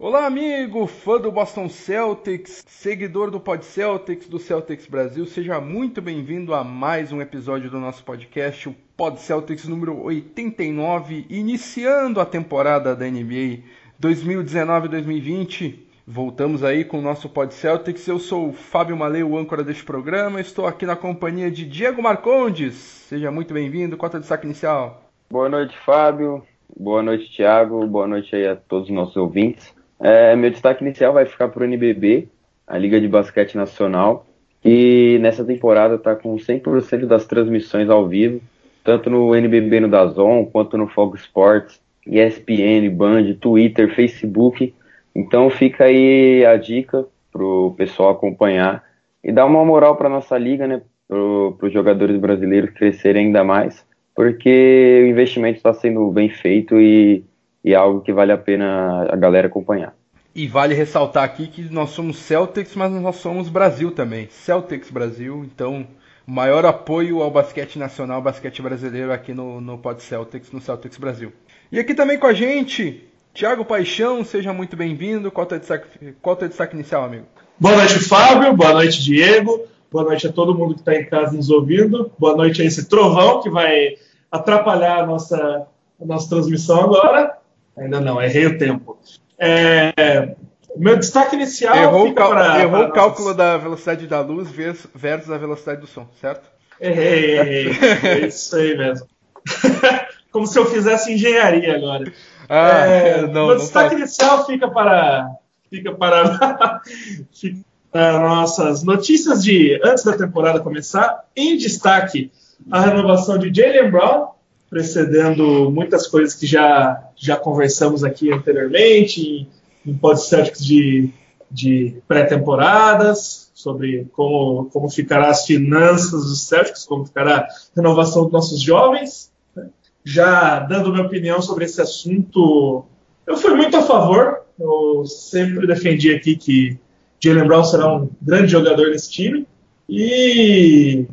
Olá, 0.00 0.26
amigo, 0.26 0.86
fã 0.86 1.20
do 1.20 1.32
Boston 1.32 1.68
Celtics, 1.68 2.64
seguidor 2.68 3.32
do 3.32 3.40
Pod 3.40 3.64
Celtics, 3.64 4.28
do 4.28 4.38
Celtics 4.38 4.86
Brasil, 4.86 5.26
seja 5.26 5.60
muito 5.60 6.00
bem-vindo 6.00 6.54
a 6.54 6.62
mais 6.62 7.10
um 7.10 7.20
episódio 7.20 7.68
do 7.68 7.80
nosso 7.80 8.04
podcast, 8.04 8.68
o 8.68 8.76
Pod 8.96 9.20
Celtics 9.20 9.66
número 9.66 10.00
89, 10.00 11.26
iniciando 11.28 12.20
a 12.20 12.24
temporada 12.24 12.94
da 12.94 13.06
NBA 13.06 13.64
2019-2020. 14.00 15.80
Voltamos 16.06 16.62
aí 16.62 16.84
com 16.84 17.00
o 17.00 17.02
nosso 17.02 17.28
Pod 17.28 17.52
Celtics. 17.52 18.06
Eu 18.06 18.20
sou 18.20 18.50
o 18.50 18.52
Fábio 18.52 18.96
Malê, 18.96 19.24
o 19.24 19.36
âncora 19.36 19.64
deste 19.64 19.82
programa. 19.82 20.40
Estou 20.40 20.64
aqui 20.68 20.86
na 20.86 20.94
companhia 20.94 21.50
de 21.50 21.66
Diego 21.66 22.00
Marcondes. 22.00 22.74
Seja 22.74 23.32
muito 23.32 23.52
bem-vindo. 23.52 23.96
Qual 23.96 24.12
é 24.12 24.16
o 24.16 24.20
destaque 24.20 24.46
inicial? 24.46 25.10
Boa 25.28 25.48
noite, 25.48 25.76
Fábio. 25.84 26.46
Boa 26.78 27.02
noite, 27.02 27.34
Thiago. 27.34 27.84
Boa 27.88 28.06
noite 28.06 28.36
aí 28.36 28.46
a 28.46 28.54
todos 28.54 28.88
os 28.88 28.94
nossos 28.94 29.16
ouvintes. 29.16 29.76
É, 30.00 30.36
meu 30.36 30.50
destaque 30.50 30.84
inicial 30.84 31.12
vai 31.12 31.26
ficar 31.26 31.48
para 31.48 31.62
o 31.62 31.64
NBB, 31.64 32.28
a 32.66 32.78
Liga 32.78 33.00
de 33.00 33.08
Basquete 33.08 33.56
Nacional, 33.56 34.26
que 34.60 35.18
nessa 35.20 35.44
temporada 35.44 35.96
está 35.96 36.14
com 36.14 36.36
100% 36.36 37.06
das 37.06 37.26
transmissões 37.26 37.88
ao 37.88 38.06
vivo, 38.06 38.40
tanto 38.84 39.10
no 39.10 39.34
NBB 39.34 39.80
no 39.80 39.88
Dazon, 39.88 40.44
quanto 40.46 40.76
no 40.78 40.86
Fox 40.86 41.20
Sports, 41.20 41.80
ESPN, 42.06 42.88
Band, 42.90 43.34
Twitter, 43.40 43.94
Facebook. 43.94 44.74
Então 45.14 45.50
fica 45.50 45.84
aí 45.84 46.44
a 46.44 46.56
dica 46.56 47.06
para 47.32 47.42
o 47.42 47.74
pessoal 47.76 48.10
acompanhar 48.10 48.84
e 49.22 49.32
dar 49.32 49.46
uma 49.46 49.64
moral 49.64 49.96
para 49.96 50.08
nossa 50.08 50.38
liga, 50.38 50.66
né? 50.66 50.80
Para 51.06 51.66
os 51.66 51.72
jogadores 51.72 52.16
brasileiros 52.18 52.70
crescerem 52.70 53.26
ainda 53.26 53.42
mais, 53.42 53.84
porque 54.14 55.02
o 55.04 55.06
investimento 55.08 55.56
está 55.56 55.72
sendo 55.72 56.10
bem 56.10 56.28
feito 56.28 56.80
e 56.80 57.24
e 57.64 57.72
é 57.72 57.76
algo 57.76 58.00
que 58.00 58.12
vale 58.12 58.32
a 58.32 58.38
pena 58.38 59.06
a 59.10 59.16
galera 59.16 59.46
acompanhar. 59.46 59.94
E 60.34 60.46
vale 60.46 60.74
ressaltar 60.74 61.24
aqui 61.24 61.48
que 61.48 61.62
nós 61.62 61.90
somos 61.90 62.18
Celtics, 62.18 62.74
mas 62.76 62.92
nós 62.92 63.16
somos 63.16 63.48
Brasil 63.48 63.90
também. 63.90 64.28
Celtics 64.30 64.90
Brasil, 64.90 65.44
então 65.44 65.86
maior 66.26 66.64
apoio 66.66 67.22
ao 67.22 67.30
basquete 67.30 67.78
nacional, 67.78 68.20
basquete 68.20 68.60
brasileiro 68.60 69.12
aqui 69.12 69.32
no, 69.32 69.60
no 69.60 69.78
Pod 69.78 70.02
Celtics, 70.02 70.52
no 70.52 70.60
Celtics 70.60 70.98
Brasil. 70.98 71.32
E 71.72 71.78
aqui 71.78 71.94
também 71.94 72.18
com 72.18 72.26
a 72.26 72.34
gente, 72.34 73.08
Thiago 73.32 73.64
Paixão, 73.64 74.24
seja 74.24 74.52
muito 74.52 74.76
bem-vindo. 74.76 75.30
Qual 75.30 75.48
é 75.50 75.54
o 75.54 75.58
destaque, 75.58 76.14
qual 76.20 76.36
o 76.36 76.48
destaque 76.48 76.74
inicial, 76.74 77.04
amigo? 77.04 77.24
Boa 77.58 77.76
noite, 77.76 77.98
Fábio. 78.00 78.54
Boa 78.54 78.74
noite, 78.74 79.02
Diego. 79.02 79.66
Boa 79.90 80.04
noite 80.04 80.26
a 80.26 80.32
todo 80.32 80.54
mundo 80.54 80.74
que 80.74 80.80
está 80.80 80.94
em 80.94 81.06
casa 81.06 81.34
nos 81.34 81.48
ouvindo. 81.48 82.12
Boa 82.18 82.36
noite 82.36 82.60
a 82.60 82.64
esse 82.64 82.88
trovão 82.88 83.40
que 83.40 83.48
vai 83.48 83.94
atrapalhar 84.30 84.98
a 84.98 85.06
nossa, 85.06 85.66
a 86.00 86.04
nossa 86.04 86.28
transmissão 86.28 86.82
agora. 86.82 87.37
Ainda 87.78 88.00
não, 88.00 88.20
errei 88.20 88.46
o 88.46 88.58
tempo. 88.58 88.98
É, 89.38 90.34
meu 90.76 90.96
destaque 90.96 91.36
inicial 91.36 91.76
errou, 91.76 92.08
fica 92.08 92.28
para, 92.28 92.60
errou 92.60 92.80
para 92.80 92.88
o 92.88 92.92
cálculo 92.92 93.34
da 93.34 93.56
velocidade 93.56 94.06
da 94.06 94.20
luz 94.20 94.50
versus 94.50 95.30
a 95.30 95.38
velocidade 95.38 95.80
do 95.80 95.86
som, 95.86 96.06
certo? 96.20 96.48
Errei, 96.80 97.38
errei. 97.38 97.68
é 98.04 98.26
isso 98.26 98.54
aí 98.56 98.76
mesmo. 98.76 99.06
Como 100.30 100.46
se 100.46 100.58
eu 100.58 100.66
fizesse 100.66 101.12
engenharia 101.12 101.76
agora. 101.76 102.12
Ah, 102.48 102.86
é, 102.86 103.22
não, 103.26 103.48
meu 103.48 103.56
destaque 103.56 103.94
inicial 103.94 104.46
fica 104.46 104.68
para 104.68 105.28
fica 105.70 105.92
para, 105.94 106.80
fica 107.32 107.60
para 107.90 108.20
nossas 108.20 108.82
notícias 108.82 109.42
de 109.42 109.80
antes 109.84 110.04
da 110.04 110.16
temporada 110.16 110.60
começar. 110.60 111.24
Em 111.34 111.56
destaque, 111.56 112.30
a 112.70 112.80
renovação 112.80 113.38
de 113.38 113.52
Jalen 113.52 113.90
Brown 113.90 114.28
precedendo 114.68 115.70
muitas 115.70 116.06
coisas 116.06 116.34
que 116.34 116.46
já, 116.46 117.02
já 117.16 117.36
conversamos 117.36 118.04
aqui 118.04 118.32
anteriormente, 118.32 119.20
em, 119.22 119.48
em 119.86 119.94
Pod 119.94 120.20
Celtics 120.20 120.64
de, 120.64 121.10
de 121.50 121.96
pré-temporadas, 122.06 123.50
sobre 123.54 124.06
como, 124.12 124.66
como 124.66 124.88
ficará 124.88 125.30
as 125.30 125.44
finanças 125.44 126.10
dos 126.10 126.46
Celtics, 126.46 126.84
como 126.84 127.06
ficará 127.06 127.38
a 127.38 127.48
renovação 127.74 128.24
dos 128.24 128.32
nossos 128.32 128.60
jovens. 128.60 129.32
Né? 129.56 129.68
Já 130.04 130.60
dando 130.60 130.92
minha 130.92 131.04
opinião 131.04 131.40
sobre 131.42 131.64
esse 131.64 131.80
assunto, 131.80 132.84
eu 133.26 133.36
fui 133.36 133.54
muito 133.54 133.76
a 133.76 133.82
favor, 133.82 134.42
eu 134.60 135.04
sempre 135.06 135.66
defendi 135.66 136.14
aqui 136.14 136.36
que 136.36 136.78
Jalen 137.20 137.46
Brown 137.46 137.64
será 137.64 137.96
um 137.96 138.08
grande 138.20 138.52
jogador 138.52 138.90
nesse 138.90 139.10
time, 139.10 139.46
e 139.88 141.06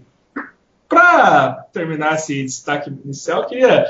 para 0.87 1.65
terminar 1.71 2.15
esse 2.15 2.43
destaque 2.43 2.89
inicial, 2.89 3.45
queria 3.45 3.85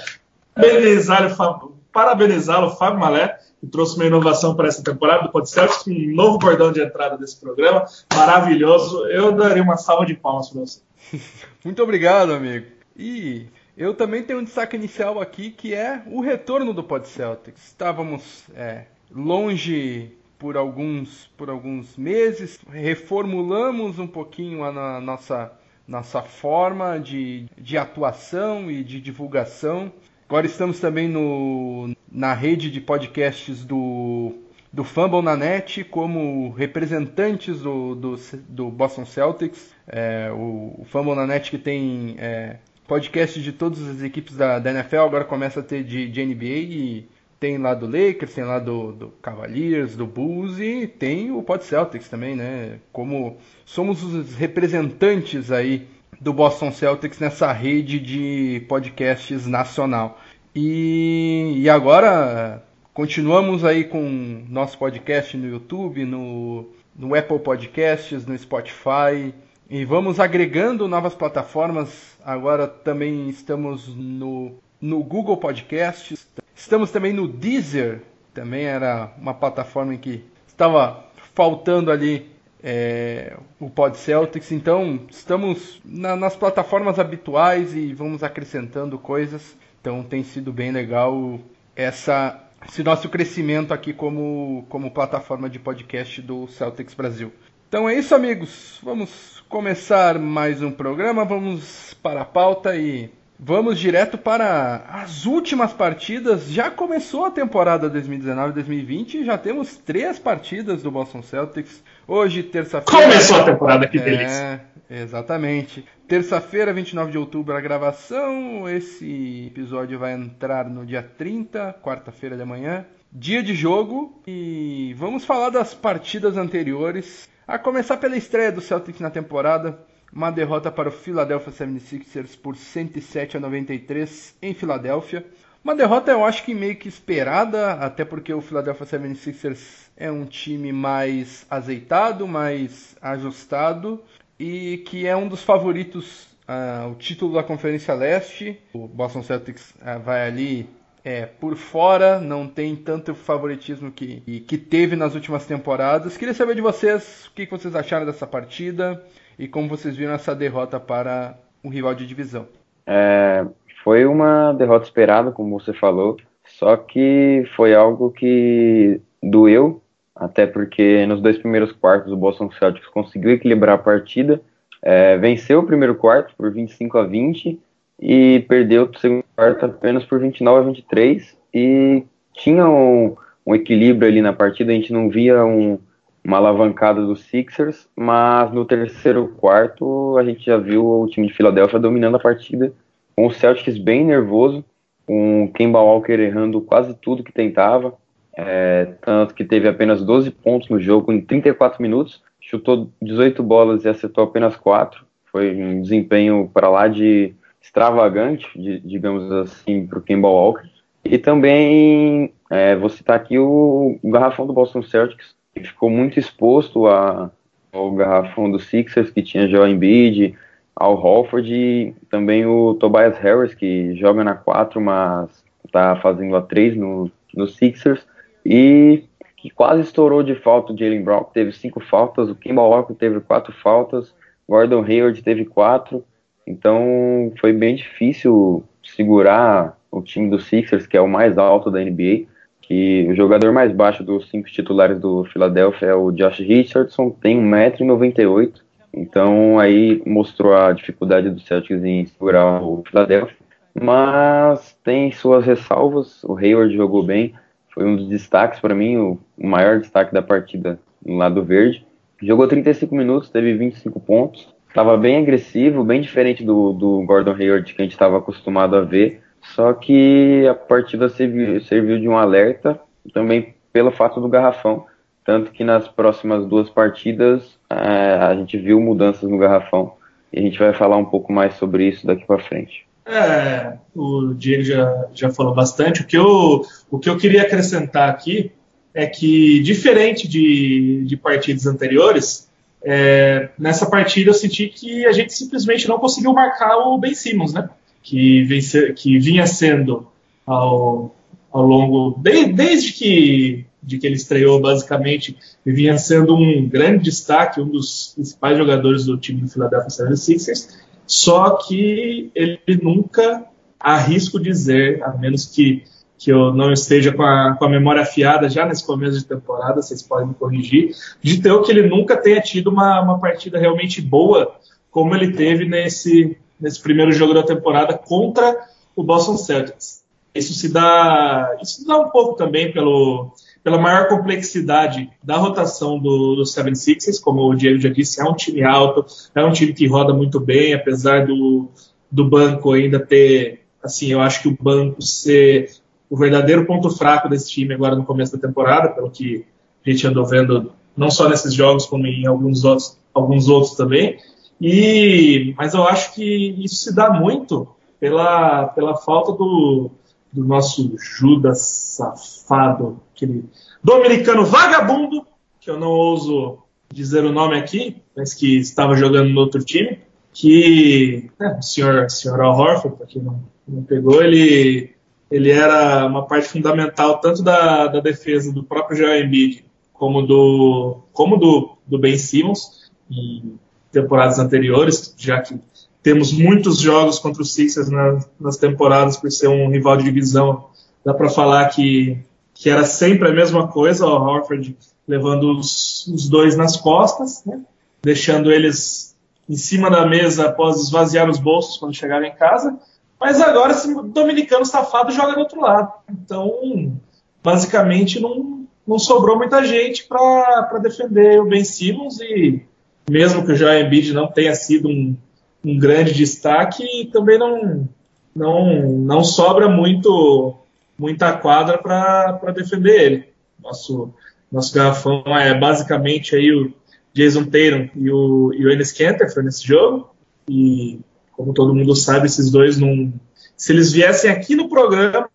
parabenizá-lo, 1.92 2.72
Fábio 2.72 3.00
Malé, 3.00 3.40
que 3.60 3.68
trouxe 3.68 3.96
uma 3.96 4.06
inovação 4.06 4.56
para 4.56 4.68
essa 4.68 4.84
temporada 4.84 5.24
do 5.24 5.32
Podcast, 5.32 5.90
um 5.90 6.14
novo 6.14 6.38
bordão 6.38 6.72
de 6.72 6.82
entrada 6.82 7.18
desse 7.18 7.40
programa, 7.40 7.86
maravilhoso. 8.14 9.06
Eu 9.08 9.32
daria 9.32 9.64
uma 9.64 9.78
salva 9.78 10.06
de 10.06 10.14
palmas 10.14 10.50
para 10.50 10.62
você. 10.62 10.82
Muito 11.64 11.82
obrigado, 11.82 12.34
amigo. 12.34 12.68
E 12.98 13.48
eu 13.78 13.94
também 13.94 14.24
tenho 14.24 14.40
um 14.40 14.44
destaque 14.44 14.76
inicial 14.76 15.20
aqui, 15.20 15.52
que 15.52 15.74
é 15.74 16.02
o 16.08 16.22
retorno 16.22 16.74
do 16.74 16.84
Pod 16.84 17.08
Celtics. 17.08 17.66
Estávamos 17.68 18.44
é, 18.56 18.86
longe 19.14 20.12
por 20.38 20.58
alguns, 20.58 21.28
por 21.38 21.50
alguns 21.50 21.96
meses, 21.98 22.60
reformulamos 22.70 24.00
um 24.00 24.08
pouquinho 24.08 24.64
a, 24.64 24.98
a 24.98 25.02
nossa 25.02 25.52
nossa 25.88 26.22
forma 26.22 27.00
de, 27.00 27.46
de 27.58 27.78
atuação 27.78 28.70
e 28.70 28.84
de 28.84 29.00
divulgação. 29.00 29.92
Agora 30.28 30.46
estamos 30.46 30.80
também 30.80 31.08
no, 31.08 31.96
na 32.12 32.34
rede 32.34 32.72
de 32.72 32.82
podcasts 32.82 33.64
do, 33.64 34.34
do 34.74 34.84
Fumble 34.84 35.22
na 35.22 35.38
Net 35.38 35.84
como 35.84 36.50
representantes 36.52 37.62
do, 37.62 37.94
do, 37.96 38.16
do 38.50 38.72
Boston 38.72 39.06
Celtics. 39.06 39.74
É, 39.88 40.32
o, 40.32 40.76
o 40.80 40.86
Fumble 40.90 41.16
na 41.16 41.28
Net 41.28 41.52
que 41.52 41.60
tem 41.60 42.16
é, 42.18 42.58
podcasts 42.88 43.44
de 43.44 43.52
todas 43.52 43.88
as 43.88 44.02
equipes 44.02 44.36
da, 44.36 44.58
da 44.58 44.72
NFL, 44.72 44.98
agora 44.98 45.24
começa 45.24 45.60
a 45.60 45.64
ter 45.64 45.84
de, 45.84 46.10
de 46.10 46.26
NBA 46.26 46.46
e 46.46 47.10
tem 47.46 47.60
lá 47.60 47.76
do 47.76 47.86
Lakers, 47.86 48.34
tem 48.34 48.44
lá 48.44 48.58
do, 48.58 48.92
do 48.92 49.08
Cavaliers, 49.22 49.96
do 49.96 50.08
Bulls 50.08 50.60
e 50.60 50.88
tem 50.88 51.30
o 51.30 51.44
Pod 51.44 51.64
Celtics 51.64 52.10
também, 52.10 52.36
né? 52.36 52.80
Como 52.92 53.38
somos 53.64 54.02
os 54.02 54.34
representantes 54.34 55.52
aí 55.52 55.88
do 56.20 56.34
Boston 56.34 56.72
Celtics 56.72 57.20
nessa 57.20 57.52
rede 57.52 58.00
de 58.00 58.66
podcasts 58.68 59.46
nacional. 59.46 60.20
E, 60.56 61.54
e 61.58 61.70
agora 61.70 62.64
continuamos 62.92 63.64
aí 63.64 63.84
com 63.84 64.44
nosso 64.50 64.76
podcast 64.80 65.38
no 65.38 65.48
YouTube, 65.48 66.04
no, 66.04 66.72
no 66.96 67.14
Apple 67.14 67.38
Podcasts, 67.38 68.26
no 68.26 68.36
Spotify. 68.36 69.36
E 69.70 69.86
vamos 69.86 70.20
agregando 70.20 70.88
novas 70.88 71.14
plataformas. 71.14 72.18
Agora 72.26 72.68
também 72.68 73.30
estamos 73.30 73.88
no, 73.96 74.56
no 74.82 75.04
Google 75.04 75.38
Podcasts, 75.38 76.26
Estamos 76.56 76.90
também 76.90 77.14
no 77.14 77.28
Deezer, 77.28 78.02
também 78.34 78.64
era 78.64 79.12
uma 79.18 79.34
plataforma 79.34 79.94
em 79.94 79.98
que 79.98 80.24
estava 80.48 81.06
faltando 81.34 81.92
ali 81.92 82.32
é, 82.64 83.38
o 83.60 83.70
Pod 83.70 83.98
Celtics. 83.98 84.52
Então, 84.52 85.02
estamos 85.10 85.82
na, 85.84 86.16
nas 86.16 86.36
plataformas 86.36 86.98
habituais 86.98 87.76
e 87.76 87.94
vamos 87.94 88.24
acrescentando 88.24 88.98
coisas. 88.98 89.56
Então, 89.82 90.02
tem 90.02 90.24
sido 90.24 90.52
bem 90.52 90.72
legal 90.72 91.40
essa, 91.76 92.42
esse 92.68 92.82
nosso 92.84 93.10
crescimento 93.10 93.74
aqui 93.74 93.94
como, 93.94 94.66
como 94.70 94.90
plataforma 94.90 95.50
de 95.50 95.60
podcast 95.60 96.22
do 96.22 96.48
Celtics 96.48 96.94
Brasil. 96.94 97.32
Então 97.68 97.90
é 97.90 97.96
isso, 97.96 98.16
amigos. 98.16 98.80
Vamos 98.82 99.44
começar 99.50 100.18
mais 100.18 100.62
um 100.62 100.72
programa. 100.72 101.26
Vamos 101.26 101.94
para 101.96 102.22
a 102.22 102.26
pauta 102.26 102.76
e 102.76 103.10
Vamos 103.38 103.78
direto 103.78 104.18
para 104.18 104.86
as 104.90 105.26
últimas 105.26 105.74
partidas. 105.74 106.50
Já 106.50 106.72
começou 106.72 107.26
a 107.26 107.32
temporada 107.32 107.90
2019-2020 107.90 109.16
e 109.16 109.26
já 109.26 109.38
temos 109.38 109.76
três 109.76 110.18
partidas 110.18 110.82
do 110.82 110.90
Boston 110.90 111.22
Celtics. 111.22 111.84
Hoje, 112.08 112.44
terça-feira. 112.44 113.04
Começou 113.04 113.42
a 113.42 113.44
temporada, 113.44 113.88
que 113.88 114.00
delícia. 114.00 114.64
É, 114.90 115.02
exatamente. 115.02 115.86
Terça-feira, 116.08 116.72
29 116.72 117.12
de 117.12 117.18
outubro, 117.18 117.56
a 117.56 117.60
gravação. 117.60 118.70
Esse 118.70 119.48
episódio 119.48 120.00
vai 120.00 120.14
entrar 120.14 120.70
no 120.70 120.86
dia 120.86 121.04
30, 121.04 121.76
quarta-feira 121.84 122.38
de 122.38 122.46
manhã. 122.46 122.86
Dia 123.12 123.44
de 123.44 123.54
jogo. 123.54 124.22
E 124.26 124.96
vamos 124.98 125.26
falar 125.26 125.50
das 125.50 125.74
partidas 125.74 126.38
anteriores. 126.38 127.28
A 127.46 127.60
começar 127.60 127.98
pela 127.98 128.16
estreia 128.16 128.52
do 128.52 128.62
Celtics 128.62 129.02
na 129.02 129.10
temporada. 129.10 129.78
Uma 130.12 130.32
derrota 130.32 130.72
para 130.72 130.90
o 130.90 130.92
Philadelphia 130.92 131.52
76ers 131.52 132.38
por 132.38 132.56
107 132.56 133.38
a 133.38 133.40
93 133.40 134.36
em 134.42 134.54
Filadélfia. 134.54 135.26
Uma 135.64 135.76
derrota 135.76 136.12
eu 136.12 136.24
acho 136.24 136.44
que 136.44 136.54
meio 136.54 136.76
que 136.76 136.88
esperada, 136.88 137.74
até 137.74 138.06
porque 138.06 138.34
o 138.34 138.40
Philadelphia 138.40 138.86
76ers 138.86 139.90
é 139.98 140.12
um 140.12 140.26
time 140.26 140.72
mais 140.72 141.46
azeitado, 141.50 142.28
mais 142.28 142.96
ajustado 143.02 144.02
e 144.40 144.84
que 144.86 145.08
é 145.08 145.16
um 145.16 145.28
dos 145.28 145.44
favoritos 145.44 146.36
uh, 146.48 146.92
o 146.92 146.96
título 146.96 147.34
da 147.34 147.44
Conferência 147.44 147.94
Leste. 147.94 148.60
O 148.74 148.88
Boston 148.88 149.24
Celtics 149.24 149.72
uh, 149.72 150.00
vai 150.04 150.28
ali 150.28 150.70
é, 151.04 151.26
por 151.26 151.56
fora, 151.56 152.20
não 152.20 152.48
tem 152.48 152.76
tanto 152.76 153.14
favoritismo 153.14 153.92
que, 153.92 154.22
que 154.48 154.58
teve 154.58 154.96
nas 154.96 155.14
últimas 155.14 155.46
temporadas. 155.46 156.18
Queria 156.18 156.34
saber 156.34 156.56
de 156.56 156.62
vocês 156.62 157.28
o 157.28 157.32
que 157.32 157.46
vocês 157.46 157.76
acharam 157.76 158.06
dessa 158.06 158.26
partida 158.26 159.04
e 159.38 159.48
como 159.48 159.68
vocês 159.68 159.96
viram 159.96 160.14
essa 160.14 160.36
derrota 160.36 160.80
para 160.80 161.38
o 161.64 161.70
rival 161.70 161.94
de 161.96 162.06
divisão. 162.06 162.48
É, 162.86 163.46
foi 163.84 164.06
uma 164.06 164.54
derrota 164.54 164.86
esperada, 164.86 165.32
como 165.32 165.60
você 165.60 165.74
falou, 165.74 166.18
só 166.46 166.78
que 166.78 167.44
foi 167.56 167.74
algo 167.74 168.12
que 168.12 169.02
doeu, 169.22 169.82
até 170.16 170.46
porque 170.46 171.06
nos 171.06 171.22
dois 171.22 171.38
primeiros 171.38 171.72
quartos 171.72 172.12
o 172.12 172.18
Boston 172.18 172.50
Celtics 172.52 172.88
conseguiu 172.90 173.32
equilibrar 173.32 173.76
a 173.76 173.82
partida, 173.82 174.42
é, 174.82 175.18
venceu 175.18 175.60
o 175.60 175.66
primeiro 175.66 175.96
quarto 175.96 176.34
por 176.38 176.52
25 176.52 176.98
a 176.98 177.04
20 177.04 177.60
e 178.00 178.46
perdeu 178.48 178.84
o 178.86 179.00
segundo 179.00 179.26
quarto 179.36 179.66
apenas 179.66 180.04
por 180.06 180.20
29 180.20 180.60
a 180.60 180.64
23 180.68 181.38
e 181.54 182.04
tinha 182.34 182.68
um, 182.70 183.16
um 183.46 183.56
equilíbrio 183.56 184.08
ali 184.08 184.22
na 184.22 184.34
partida, 184.34 184.72
a 184.72 184.76
gente 184.76 184.94
não 184.94 185.10
via 185.10 185.44
um, 185.44 185.80
uma 186.26 186.38
alavancada 186.38 187.06
dos 187.06 187.22
Sixers, 187.26 187.88
mas 187.96 188.52
no 188.52 188.66
terceiro 188.66 189.28
quarto 189.38 190.18
a 190.18 190.24
gente 190.24 190.44
já 190.44 190.58
viu 190.58 190.86
o 191.02 191.08
time 191.08 191.28
de 191.28 191.34
Filadélfia 191.34 191.80
dominando 191.80 192.16
a 192.16 192.20
partida, 192.20 192.74
com 193.16 193.28
o 193.28 193.32
Celtics 193.32 193.78
bem 193.78 194.04
nervoso, 194.04 194.66
com 195.06 195.46
o 195.46 195.52
Kemba 195.54 195.80
Walker 195.80 196.14
errando 196.14 196.60
quase 196.62 196.96
tudo 196.96 197.24
que 197.24 197.32
tentava, 197.32 197.94
é, 198.36 198.94
tanto 199.02 199.36
que 199.36 199.46
teve 199.46 199.68
apenas 199.68 200.04
12 200.04 200.32
pontos 200.32 200.68
no 200.70 200.80
jogo 200.80 201.14
em 201.14 201.22
34 201.22 201.82
minutos, 201.82 202.24
chutou 202.42 202.90
18 203.02 203.42
bolas 203.44 203.86
e 203.86 203.90
acertou 203.90 204.24
apenas 204.24 204.58
4, 204.58 205.06
foi 205.32 205.56
um 205.56 205.82
desempenho 205.82 206.50
para 206.54 206.70
lá 206.70 206.88
de 206.88 207.34
extravagante, 207.62 208.48
de, 208.56 208.80
digamos 208.80 209.32
assim, 209.32 209.86
para 209.86 210.00
o 210.00 210.02
Kemba 210.02 210.28
Walker. 210.28 210.68
E 211.04 211.18
também 211.18 212.34
é, 212.50 212.76
vou 212.76 212.90
citar 212.90 213.16
aqui 213.16 213.38
o, 213.38 214.00
o, 214.02 214.12
garrafão 214.12 214.48
do 214.48 214.54
Boston 214.54 214.82
Celtics, 214.82 215.36
que 215.56 215.64
ficou 215.64 215.90
muito 215.90 216.20
exposto 216.20 216.86
a, 216.86 217.32
ao 217.72 217.92
garrafão 217.94 218.52
do 218.52 218.60
Sixers, 218.60 219.10
que 219.10 219.24
tinha 219.24 219.48
Joel 219.48 219.70
Embiid, 219.70 220.36
ao 220.76 220.96
Holford 220.96 221.54
e 221.54 221.96
também 222.10 222.46
o 222.46 222.74
Tobias 222.74 223.18
Harris, 223.18 223.54
que 223.54 223.96
joga 223.96 224.24
na 224.24 224.36
4, 224.36 224.82
mas 224.82 225.44
está 225.66 225.96
fazendo 225.96 226.36
a 226.36 226.42
3 226.42 226.76
no, 226.76 227.10
no 227.34 227.48
Sixers. 227.48 228.06
E 228.46 229.06
que 229.38 229.50
quase 229.50 229.82
estourou 229.82 230.22
de 230.22 230.36
falta 230.36 230.74
o 230.74 230.78
Jalen 230.78 231.04
Brown, 231.04 231.24
teve 231.34 231.52
cinco 231.54 231.80
faltas, 231.80 232.30
o 232.30 232.36
Kemba 232.36 232.62
Walker 232.62 232.94
teve 232.94 233.20
quatro 233.22 233.54
faltas, 233.54 234.14
Gordon 234.48 234.84
Hayward 234.84 235.22
teve 235.24 235.46
quatro, 235.46 236.04
então 236.46 237.32
foi 237.40 237.54
bem 237.54 237.76
difícil 237.76 238.64
segurar 238.84 239.78
o 239.92 240.02
time 240.02 240.30
do 240.30 240.40
Sixers, 240.40 240.86
que 240.86 240.98
é 240.98 241.02
o 241.02 241.08
mais 241.08 241.38
alto 241.38 241.72
da 241.72 241.80
NBA, 241.80 242.26
que 242.68 243.08
o 243.10 243.16
jogador 243.16 243.52
mais 243.52 243.72
baixo 243.72 244.04
dos 244.04 244.30
cinco 244.30 244.50
titulares 244.50 245.00
do 245.00 245.24
Philadelphia 245.26 245.88
é 245.88 245.96
o 245.96 246.12
Josh 246.12 246.40
Richardson, 246.40 247.10
tem 247.10 247.40
1,98m, 247.42 248.54
então 248.94 249.60
aí 249.60 250.02
mostrou 250.06 250.56
a 250.56 250.72
dificuldade 250.72 251.30
do 251.30 251.40
Celtics 251.40 251.84
em 251.84 252.06
segurar 252.06 252.64
o 252.64 252.84
Philadelphia, 252.90 253.36
mas 253.74 254.78
tem 254.84 255.12
suas 255.12 255.46
ressalvas, 255.46 256.24
o 256.24 256.36
Hayward 256.38 256.76
jogou 256.76 257.04
bem, 257.04 257.34
foi 257.74 257.86
um 257.86 257.96
dos 257.96 258.08
destaques 258.08 258.60
para 258.60 258.74
mim, 258.74 258.98
o 258.98 259.20
maior 259.38 259.80
destaque 259.80 260.14
da 260.14 260.22
partida 260.22 260.80
no 261.06 261.18
lado 261.18 261.44
verde, 261.44 261.86
jogou 262.22 262.48
35 262.48 262.96
minutos, 262.96 263.30
teve 263.30 263.54
25 263.54 264.00
pontos, 264.00 264.56
Tava 264.76 264.98
bem 264.98 265.16
agressivo, 265.16 265.86
bem 265.86 266.02
diferente 266.02 266.44
do, 266.44 266.74
do 266.74 267.02
Gordon 267.06 267.32
Hayward 267.32 267.74
que 267.74 267.82
a 267.82 267.86
gente 267.86 267.94
estava 267.94 268.18
acostumado 268.18 268.76
a 268.76 268.82
ver. 268.82 269.22
Só 269.54 269.74
que 269.74 270.48
a 270.48 270.54
partida 270.54 271.08
serviu, 271.10 271.62
serviu 271.62 272.00
de 272.00 272.08
um 272.08 272.18
alerta 272.18 272.80
também 273.14 273.54
pelo 273.72 273.92
fato 273.92 274.20
do 274.20 274.28
garrafão. 274.28 274.86
Tanto 275.24 275.52
que 275.52 275.64
nas 275.64 275.88
próximas 275.88 276.46
duas 276.46 276.70
partidas 276.70 277.58
é, 277.70 278.14
a 278.14 278.36
gente 278.36 278.58
viu 278.58 278.80
mudanças 278.80 279.30
no 279.30 279.38
garrafão. 279.38 279.94
E 280.32 280.40
a 280.40 280.42
gente 280.42 280.60
vai 280.60 280.74
falar 280.74 280.98
um 280.98 281.06
pouco 281.06 281.32
mais 281.32 281.56
sobre 281.56 281.88
isso 281.88 282.06
daqui 282.06 282.26
para 282.26 282.40
frente. 282.40 282.86
É, 283.06 283.74
o 283.96 284.34
Diego 284.34 284.64
já, 284.64 285.08
já 285.14 285.30
falou 285.30 285.54
bastante. 285.54 286.02
O 286.02 286.06
que, 286.06 286.18
eu, 286.18 286.64
o 286.90 287.00
que 287.00 287.10
eu 287.10 287.18
queria 287.18 287.44
acrescentar 287.44 288.10
aqui 288.10 288.52
é 288.94 289.06
que, 289.06 289.60
diferente 289.60 290.28
de, 290.28 291.04
de 291.06 291.18
partidas 291.18 291.66
anteriores, 291.68 292.50
é, 292.84 293.50
nessa 293.58 293.86
partida 293.88 294.30
eu 294.30 294.34
senti 294.34 294.68
que 294.68 295.06
a 295.06 295.12
gente 295.12 295.34
simplesmente 295.34 295.88
não 295.88 296.00
conseguiu 296.00 296.34
marcar 296.34 296.78
o 296.78 296.98
Ben 296.98 297.14
Simmons, 297.14 297.54
né? 297.54 297.70
Que, 298.08 298.48
que 298.96 299.18
vinha 299.18 299.48
sendo 299.48 300.08
ao, 300.46 301.16
ao 301.52 301.62
longo. 301.64 302.20
De, 302.20 302.46
desde 302.54 302.94
que, 302.94 303.66
de 303.82 303.98
que 303.98 304.06
ele 304.06 304.16
estreou, 304.16 304.62
basicamente, 304.62 305.36
vinha 305.66 305.98
sendo 305.98 306.36
um 306.36 306.70
grande 306.70 307.06
destaque, 307.06 307.60
um 307.60 307.68
dos 307.68 308.12
principais 308.14 308.58
jogadores 308.58 309.06
do 309.06 309.18
time 309.18 309.42
do 309.42 309.48
Philadelphia 309.48 309.90
76ers. 309.90 310.70
Só 311.08 311.58
que 311.58 312.32
ele 312.36 312.60
nunca, 312.82 313.44
arrisco 313.80 314.40
dizer, 314.40 315.04
a 315.04 315.18
menos 315.18 315.46
que 315.46 315.84
que 316.18 316.32
eu 316.32 316.54
não 316.54 316.72
esteja 316.72 317.12
com 317.12 317.24
a, 317.24 317.56
com 317.58 317.66
a 317.66 317.70
memória 317.70 318.02
afiada 318.02 318.50
já 318.50 318.66
nesse 318.66 318.86
começo 318.86 319.20
de 319.20 319.26
temporada, 319.26 319.82
vocês 319.82 320.02
podem 320.02 320.30
me 320.30 320.34
corrigir, 320.34 320.96
de 321.22 321.42
ter 321.42 321.52
o 321.52 321.62
que 321.62 321.72
ele 321.72 321.88
nunca 321.88 322.16
tenha 322.18 322.42
tido 322.42 322.70
uma, 322.70 323.02
uma 323.02 323.20
partida 323.20 323.60
realmente 323.60 324.02
boa, 324.02 324.56
como 324.90 325.14
ele 325.14 325.34
teve 325.34 325.66
nesse, 325.66 326.38
nesse 326.60 326.82
primeiro 326.82 327.12
jogo 327.12 327.34
da 327.34 327.44
temporada 327.44 327.98
contra 327.98 328.68
o 328.96 329.04
Boston 329.04 329.38
Celtics. 329.38 330.04
Isso 330.34 330.54
se 330.54 330.70
dá, 330.70 331.58
isso 331.62 331.82
se 331.82 331.88
dá 331.88 331.98
um 331.98 332.10
pouco 332.10 332.36
também 332.36 332.72
pelo, 332.72 333.32
pela 333.64 333.78
maior 333.78 334.08
complexidade 334.08 335.10
da 335.24 335.38
rotação 335.38 335.98
do, 335.98 336.36
do 336.36 336.44
76ers, 336.44 337.22
como 337.22 337.50
o 337.50 337.56
Diego 337.56 337.80
já 337.80 337.90
disse, 337.90 338.22
é 338.22 338.24
um 338.24 338.34
time 338.34 338.64
alto, 338.64 339.06
é 339.34 339.44
um 339.44 339.52
time 339.52 339.74
que 339.74 339.88
roda 339.88 340.14
muito 340.14 340.40
bem, 340.40 340.74
apesar 340.74 341.26
do, 341.26 341.70
do 342.12 342.26
banco 342.26 342.74
ainda 342.74 343.00
ter, 343.00 343.62
assim, 343.82 344.12
eu 344.12 344.22
acho 344.22 344.42
que 344.42 344.50
o 344.50 344.58
banco 344.60 345.02
ser 345.02 345.72
o 346.10 346.18
verdadeiro 346.18 346.66
ponto 346.66 346.90
fraco 346.90 347.30
desse 347.30 347.50
time 347.50 347.74
agora 347.74 347.96
no 347.96 348.06
começo 348.06 348.38
da 348.38 348.48
temporada, 348.48 348.90
pelo 348.90 349.10
que 349.10 349.46
a 349.86 349.90
gente 349.90 350.06
andou 350.06 350.26
vendo 350.26 350.72
não 350.96 351.10
só 351.10 351.28
nesses 351.28 351.54
jogos, 351.54 351.86
como 351.86 352.06
em 352.08 352.26
alguns 352.26 352.64
outros, 352.64 352.98
alguns 353.14 353.48
outros 353.50 353.76
também. 353.76 354.18
E, 354.60 355.54
mas 355.58 355.74
eu 355.74 355.84
acho 355.84 356.14
que 356.14 356.56
isso 356.64 356.76
se 356.76 356.96
dá 356.96 357.10
muito 357.10 357.68
pela, 358.00 358.68
pela 358.68 358.96
falta 358.96 359.32
do, 359.34 359.92
do 360.32 360.44
nosso 360.44 360.96
Judas 360.98 361.62
safado, 361.62 363.02
aquele 363.14 363.46
dominicano 363.84 364.46
vagabundo, 364.46 365.26
que 365.60 365.70
eu 365.70 365.80
não 365.80 365.90
ouso 365.90 366.60
dizer 366.92 367.26
o 367.26 367.32
nome 367.32 367.58
aqui, 367.58 368.02
mas 368.16 368.34
que 368.34 368.58
estava 368.58 368.96
jogando 368.96 369.30
no 369.30 369.40
outro 369.42 369.64
time, 369.64 370.00
que 370.32 371.30
né, 371.40 371.58
o 371.60 371.62
senhor, 371.62 372.10
senhor 372.10 372.40
Al 372.42 372.58
Horford, 372.58 372.98
para 372.98 373.08
quem 373.08 373.22
não, 373.22 373.44
não 373.68 373.84
pegou, 373.84 374.22
ele 374.22 374.96
ele 375.30 375.50
era 375.50 376.06
uma 376.06 376.26
parte 376.28 376.48
fundamental 376.48 377.20
tanto 377.20 377.42
da, 377.42 377.88
da 377.88 378.00
defesa 378.00 378.54
do 378.54 378.64
próprio 378.64 378.98
Joel 378.98 379.26
Embiid 379.26 379.66
como 379.92 380.22
do, 380.22 381.00
como 381.12 381.38
do, 381.38 381.78
do 381.86 381.98
Ben 381.98 382.18
Simmons. 382.18 382.92
Em 383.10 383.58
temporadas 384.02 384.40
anteriores, 384.40 385.14
já 385.18 385.42
que 385.42 385.60
temos 386.04 386.32
muitos 386.32 386.80
jogos 386.80 387.18
contra 387.18 387.42
os 387.42 387.54
Sixers 387.54 387.90
nas, 387.90 388.30
nas 388.40 388.58
temporadas 388.58 389.18
por 389.18 389.32
ser 389.32 389.48
um 389.48 389.70
rival 389.70 389.98
de 389.98 390.04
divisão. 390.04 390.68
Dá 391.04 391.14
para 391.14 391.30
falar 391.30 391.68
que, 391.70 392.18
que 392.54 392.70
era 392.70 392.84
sempre 392.84 393.30
a 393.30 393.34
mesma 393.34 393.68
coisa, 393.68 394.06
o 394.06 394.12
Horford 394.12 394.78
levando 395.08 395.58
os, 395.58 396.08
os 396.08 396.30
dois 396.30 396.56
nas 396.56 396.78
costas, 396.78 397.44
né? 397.46 397.60
deixando 398.04 398.52
eles 398.52 399.16
em 399.50 399.56
cima 399.56 399.90
da 399.90 400.06
mesa 400.06 400.48
após 400.48 400.80
esvaziar 400.82 401.30
os 401.30 401.40
bolsos 401.40 401.78
quando 401.78 401.96
chegaram 401.96 402.26
em 402.26 402.36
casa 402.36 402.78
mas 403.20 403.42
agora 403.42 403.72
esse 403.72 403.94
dominicano 404.10 404.66
safado 404.66 405.12
joga 405.12 405.34
do 405.34 405.40
outro 405.40 405.62
lado. 405.62 405.92
Então, 406.10 406.96
basicamente, 407.44 408.20
não, 408.20 408.68
não 408.86 409.00
sobrou 409.00 409.38
muita 409.38 409.64
gente 409.66 410.06
para 410.06 410.78
defender 410.80 411.42
o 411.42 411.46
Ben 411.46 411.64
Simmons 411.64 412.20
e 412.20 412.64
mesmo 413.10 413.46
que 413.46 413.52
o 413.52 413.56
Joel 413.56 413.86
Embiid 413.86 414.14
não 414.14 414.28
tenha 414.28 414.56
sido 414.56 414.88
um, 414.88 415.16
um 415.64 415.78
grande 415.78 416.14
destaque, 416.14 417.10
também 417.12 417.38
não, 417.38 417.88
não, 418.36 418.92
não 418.92 419.24
sobra 419.24 419.68
muito 419.68 420.56
muita 420.98 421.34
quadra 421.34 421.78
para 421.78 422.52
defender 422.52 423.02
ele. 423.02 423.30
Nosso, 423.62 424.14
nosso 424.52 424.74
garrafão 424.74 425.24
é 425.38 425.54
basicamente 425.58 426.36
aí 426.36 426.52
o 426.52 426.74
Jason 427.14 427.44
Tatum 427.44 427.90
e 427.96 428.12
o, 428.12 428.54
e 428.54 428.66
o 428.66 428.72
Enes 428.72 428.92
Kanter 428.92 429.34
foi 429.34 429.44
nesse 429.44 429.66
jogo. 429.66 430.10
E 430.48 431.00
como 431.32 431.54
todo 431.54 431.76
mundo 431.76 431.96
sabe, 431.96 432.28
esses 432.28 432.50
dois 432.50 432.78
não. 432.78 433.14
Se 433.58 433.72
eles 433.72 433.92
viessem 433.92 434.30
aqui 434.30 434.56
no 434.56 434.70
programa, 434.70 435.30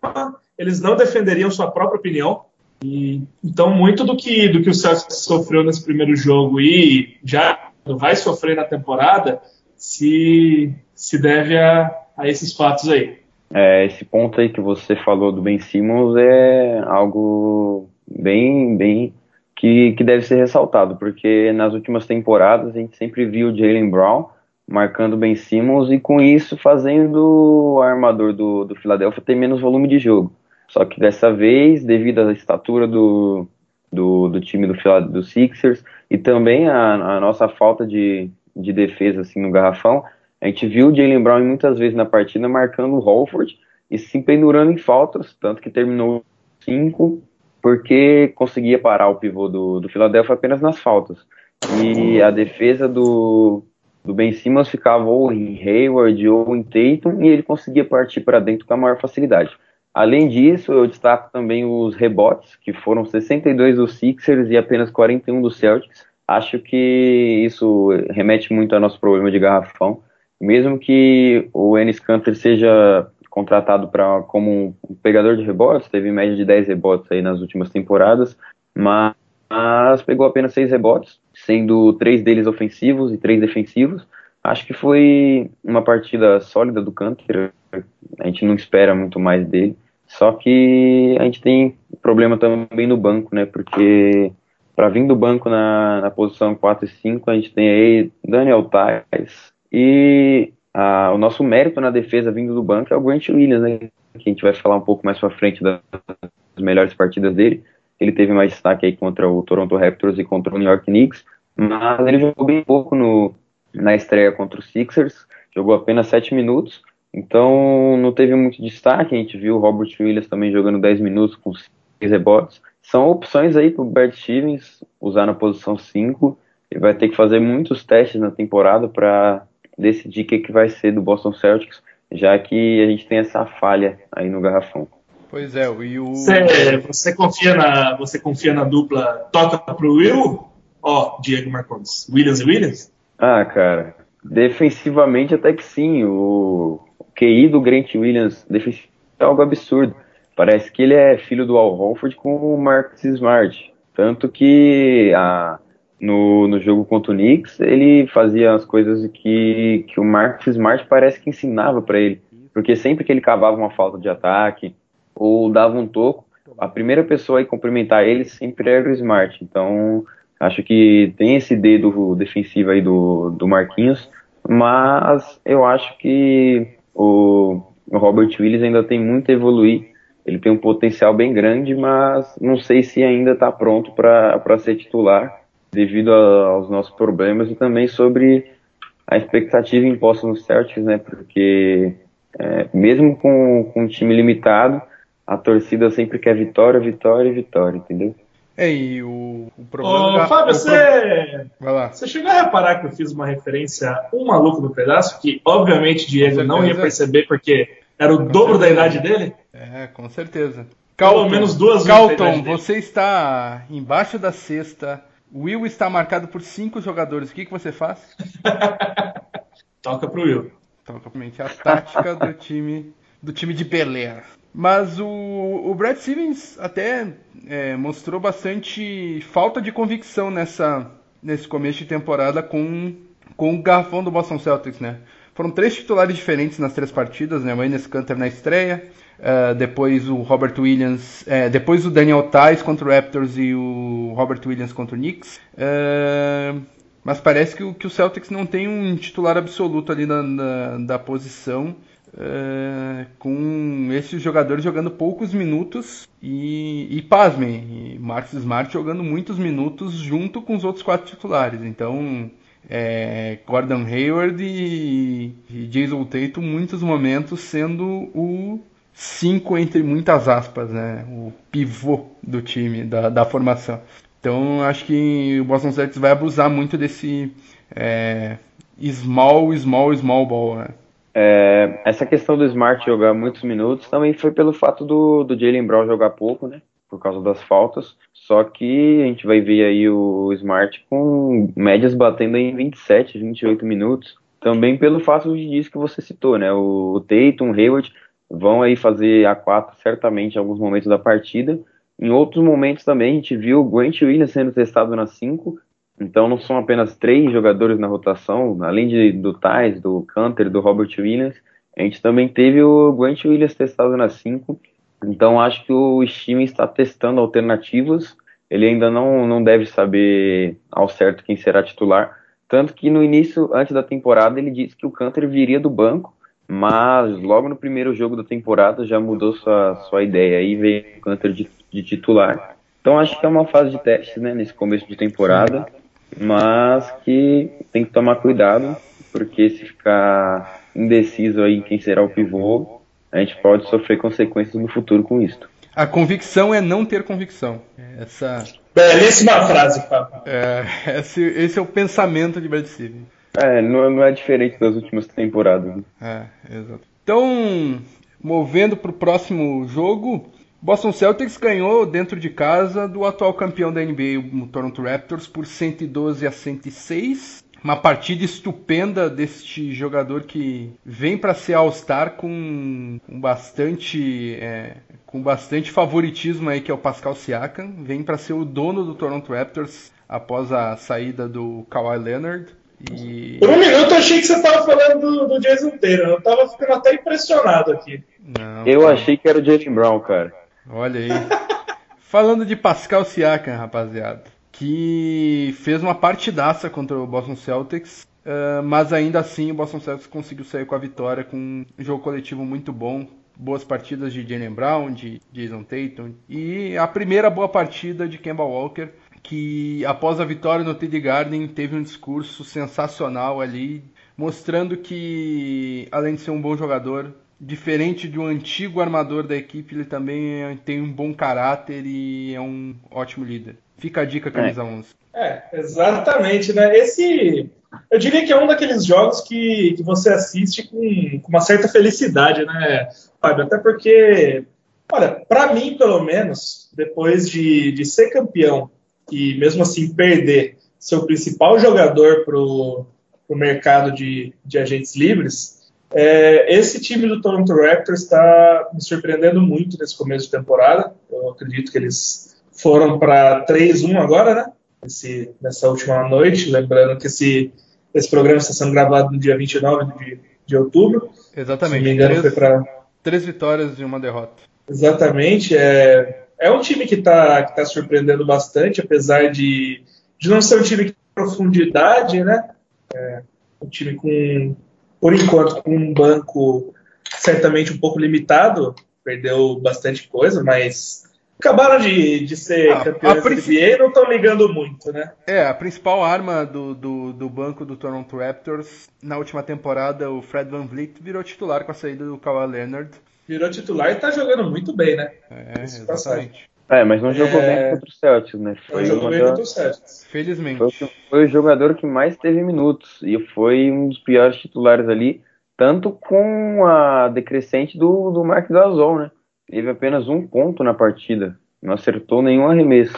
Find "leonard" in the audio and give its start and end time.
381.99-382.47, 492.45-492.91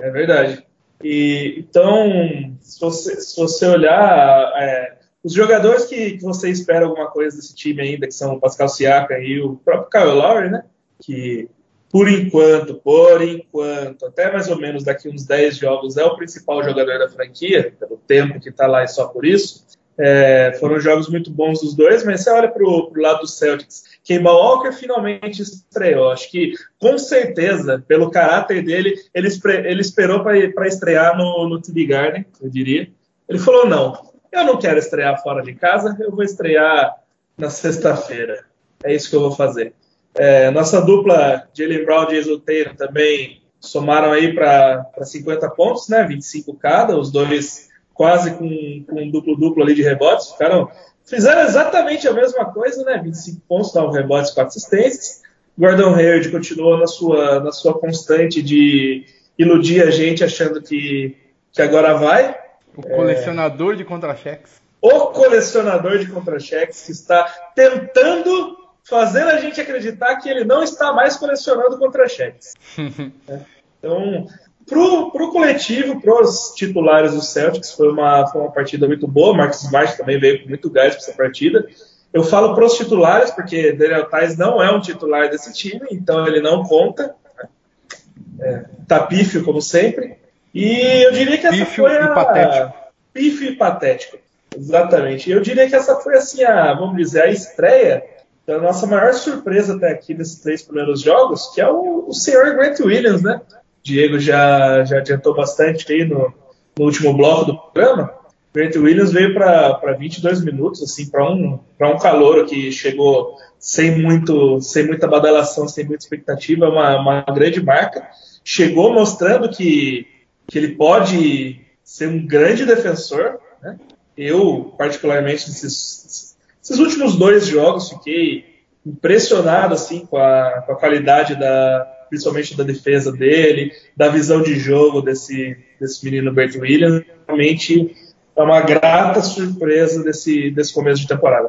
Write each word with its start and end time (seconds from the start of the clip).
É 0.00 0.10
verdade. 0.10 0.62
E, 1.02 1.56
então, 1.58 2.54
se 2.60 2.78
você, 2.78 3.20
se 3.20 3.40
você 3.40 3.66
olhar, 3.66 4.52
é, 4.56 4.98
os 5.24 5.32
jogadores 5.32 5.86
que, 5.86 6.18
que, 6.18 6.22
você 6.22 6.50
espera 6.50 6.84
alguma 6.84 7.10
coisa 7.10 7.36
desse 7.36 7.54
time 7.54 7.80
ainda, 7.80 8.06
que 8.06 8.12
são 8.12 8.34
o 8.34 8.40
Pascal 8.40 8.68
Siaka 8.68 9.18
e 9.18 9.40
o 9.40 9.56
próprio 9.56 9.90
Kyle 9.90 10.14
Lowry, 10.14 10.50
né? 10.50 10.64
Que 11.02 11.48
por 11.94 12.08
enquanto, 12.08 12.74
por 12.74 13.22
enquanto, 13.22 14.06
até 14.06 14.32
mais 14.32 14.48
ou 14.48 14.58
menos 14.58 14.82
daqui 14.82 15.08
uns 15.08 15.24
10 15.24 15.56
jogos, 15.56 15.96
é 15.96 16.04
o 16.04 16.16
principal 16.16 16.60
jogador 16.64 16.98
da 16.98 17.08
franquia, 17.08 17.72
pelo 17.78 17.96
tempo 17.98 18.40
que 18.40 18.48
está 18.48 18.66
lá 18.66 18.82
e 18.82 18.88
só 18.88 19.06
por 19.06 19.24
isso. 19.24 19.64
É, 19.96 20.56
foram 20.58 20.80
jogos 20.80 21.08
muito 21.08 21.30
bons 21.30 21.60
dos 21.60 21.72
dois, 21.72 22.04
mas 22.04 22.22
você 22.22 22.30
olha 22.30 22.48
para 22.48 22.64
o 22.64 22.92
lado 22.96 23.20
do 23.20 23.28
Celtics. 23.28 23.84
Kemba 24.02 24.32
Walker 24.32 24.72
finalmente 24.72 25.40
estreou. 25.40 26.10
Acho 26.10 26.28
que, 26.32 26.54
com 26.80 26.98
certeza, 26.98 27.84
pelo 27.86 28.10
caráter 28.10 28.64
dele, 28.64 28.96
ele, 29.14 29.28
ele 29.46 29.80
esperou 29.80 30.24
para 30.24 30.66
estrear 30.66 31.16
no, 31.16 31.48
no 31.48 31.62
TD 31.62 31.86
Garden, 31.86 32.26
eu 32.42 32.50
diria. 32.50 32.90
Ele 33.28 33.38
falou: 33.38 33.68
não, 33.68 34.10
eu 34.32 34.44
não 34.44 34.58
quero 34.58 34.80
estrear 34.80 35.22
fora 35.22 35.44
de 35.44 35.54
casa, 35.54 35.96
eu 36.00 36.10
vou 36.10 36.24
estrear 36.24 36.92
na 37.38 37.50
sexta-feira. 37.50 38.44
É 38.82 38.92
isso 38.92 39.08
que 39.08 39.14
eu 39.14 39.20
vou 39.20 39.30
fazer. 39.30 39.74
É, 40.16 40.50
nossa 40.50 40.80
dupla, 40.80 41.48
Jalen 41.52 41.84
Brown 41.84 42.10
e 42.10 42.14
Jason 42.14 42.38
Taylor, 42.38 42.74
também 42.76 43.42
somaram 43.60 44.12
aí 44.12 44.32
para 44.32 44.86
50 45.02 45.50
pontos, 45.50 45.88
né? 45.88 46.04
25 46.04 46.54
cada, 46.54 46.96
os 46.96 47.10
dois 47.10 47.68
quase 47.92 48.32
com, 48.32 48.84
com 48.88 49.02
um 49.02 49.10
duplo-duplo 49.10 49.62
ali 49.62 49.74
de 49.74 49.82
rebotes, 49.82 50.32
ficaram, 50.32 50.68
fizeram 51.04 51.42
exatamente 51.42 52.06
a 52.08 52.12
mesma 52.12 52.44
coisa, 52.46 52.84
né? 52.84 53.00
25 53.02 53.40
pontos, 53.48 53.74
9 53.74 53.98
rebotes, 53.98 54.32
4 54.32 54.48
assistências. 54.48 55.22
Gordon 55.56 55.94
Hayward 55.94 56.30
continuou 56.30 56.76
na 56.76 56.86
sua, 56.86 57.40
na 57.40 57.52
sua 57.52 57.78
constante 57.78 58.42
de 58.42 59.06
iludir 59.38 59.82
a 59.82 59.90
gente 59.90 60.24
achando 60.24 60.60
que, 60.60 61.16
que 61.52 61.62
agora 61.62 61.94
vai. 61.94 62.36
O 62.76 62.82
colecionador 62.82 63.74
é... 63.74 63.76
de 63.76 63.84
contra-cheques. 63.84 64.60
O 64.80 65.06
colecionador 65.06 65.98
de 65.98 66.06
contra-cheques 66.08 66.82
que 66.84 66.92
está 66.92 67.24
tentando 67.54 68.63
fazer 68.88 69.22
a 69.22 69.38
gente 69.38 69.60
acreditar 69.60 70.16
que 70.16 70.28
ele 70.28 70.44
não 70.44 70.62
está 70.62 70.92
mais 70.92 71.16
colecionando 71.16 71.78
contra-cheques. 71.78 72.54
é. 73.28 73.40
Então, 73.78 74.26
Pro, 74.66 75.10
pro 75.10 75.30
coletivo, 75.30 76.00
pros 76.00 76.54
titulares 76.56 77.12
do 77.12 77.20
Celtics, 77.20 77.72
foi 77.72 77.90
uma, 77.90 78.26
foi 78.26 78.40
uma 78.40 78.50
partida 78.50 78.86
muito 78.86 79.06
boa. 79.06 79.36
Marcos 79.36 79.62
Smart 79.62 79.96
também 79.96 80.18
veio 80.18 80.42
com 80.42 80.48
muito 80.48 80.70
gás 80.70 80.94
para 80.94 81.02
essa 81.02 81.12
partida. 81.12 81.66
Eu 82.12 82.22
falo 82.22 82.54
pros 82.54 82.74
titulares, 82.76 83.30
porque 83.30 83.72
Daniel 83.72 84.06
Tais 84.06 84.38
não 84.38 84.62
é 84.62 84.70
um 84.74 84.80
titular 84.80 85.28
desse 85.28 85.52
time, 85.52 85.86
então 85.90 86.26
ele 86.26 86.40
não 86.40 86.62
conta. 86.62 87.14
É, 88.40 88.64
tá 88.88 89.00
pífio, 89.00 89.44
como 89.44 89.60
sempre. 89.60 90.16
E 90.54 91.02
eu 91.04 91.12
diria 91.12 91.36
que 91.36 91.46
essa 91.46 91.56
pífio 91.56 91.84
foi 91.84 91.98
a... 91.98 92.04
e 92.04 92.14
patético. 92.14 92.74
Pífio 93.12 93.50
e 93.50 93.56
patético. 93.56 94.18
Exatamente. 94.56 95.30
Eu 95.30 95.40
diria 95.40 95.68
que 95.68 95.74
essa 95.74 95.96
foi, 95.96 96.16
assim, 96.16 96.42
a, 96.42 96.72
vamos 96.72 96.96
dizer, 96.96 97.22
a 97.22 97.30
estreia 97.30 98.02
da 98.46 98.58
nossa 98.60 98.86
maior 98.86 99.12
surpresa 99.14 99.74
até 99.74 99.90
aqui 99.90 100.14
nesses 100.14 100.40
três 100.40 100.62
primeiros 100.62 101.00
jogos, 101.00 101.50
que 101.54 101.60
é 101.60 101.68
o, 101.68 102.06
o 102.08 102.12
senhor 102.12 102.54
Grant 102.54 102.78
Williams, 102.80 103.22
né? 103.22 103.40
Diego 103.82 104.18
já, 104.18 104.84
já 104.84 104.98
adiantou 104.98 105.34
bastante 105.34 105.90
aí 105.92 106.04
no, 106.04 106.32
no 106.78 106.84
último 106.84 107.14
bloco 107.14 107.44
do 107.44 107.58
programa. 107.58 108.12
Grant 108.54 108.76
Williams 108.76 109.12
veio 109.12 109.34
para 109.34 109.92
22 109.98 110.44
minutos, 110.44 110.82
assim, 110.82 111.10
para 111.10 111.28
um, 111.28 111.58
um 111.80 111.98
calor 111.98 112.46
que 112.46 112.70
chegou 112.70 113.36
sem, 113.58 114.00
muito, 114.00 114.60
sem 114.60 114.86
muita 114.86 115.08
badalação, 115.08 115.66
sem 115.66 115.84
muita 115.84 116.04
expectativa, 116.04 116.68
uma, 116.68 116.96
uma 117.00 117.20
grande 117.22 117.62
marca. 117.62 118.06
Chegou 118.44 118.92
mostrando 118.92 119.48
que, 119.48 120.06
que 120.46 120.56
ele 120.56 120.76
pode 120.76 121.60
ser 121.82 122.08
um 122.08 122.24
grande 122.24 122.64
defensor. 122.64 123.40
Né? 123.60 123.76
Eu, 124.16 124.72
particularmente, 124.78 125.48
nesses, 125.48 126.33
nesses 126.64 126.78
últimos 126.78 127.16
dois 127.16 127.46
jogos, 127.46 127.90
fiquei 127.90 128.44
impressionado 128.86 129.74
assim, 129.74 130.06
com, 130.06 130.16
a, 130.16 130.62
com 130.66 130.72
a 130.72 130.76
qualidade 130.76 131.38
da, 131.38 131.86
principalmente 132.08 132.56
da 132.56 132.64
defesa 132.64 133.12
dele, 133.12 133.70
da 133.96 134.08
visão 134.08 134.42
de 134.42 134.58
jogo 134.58 135.02
desse, 135.02 135.56
desse 135.78 136.04
menino 136.04 136.32
Bert 136.32 136.56
Williams. 136.56 137.04
Realmente 137.26 137.94
é 138.36 138.42
uma 138.42 138.60
grata 138.62 139.20
surpresa 139.20 140.02
desse, 140.02 140.50
desse 140.50 140.72
começo 140.72 141.02
de 141.02 141.08
temporada. 141.08 141.48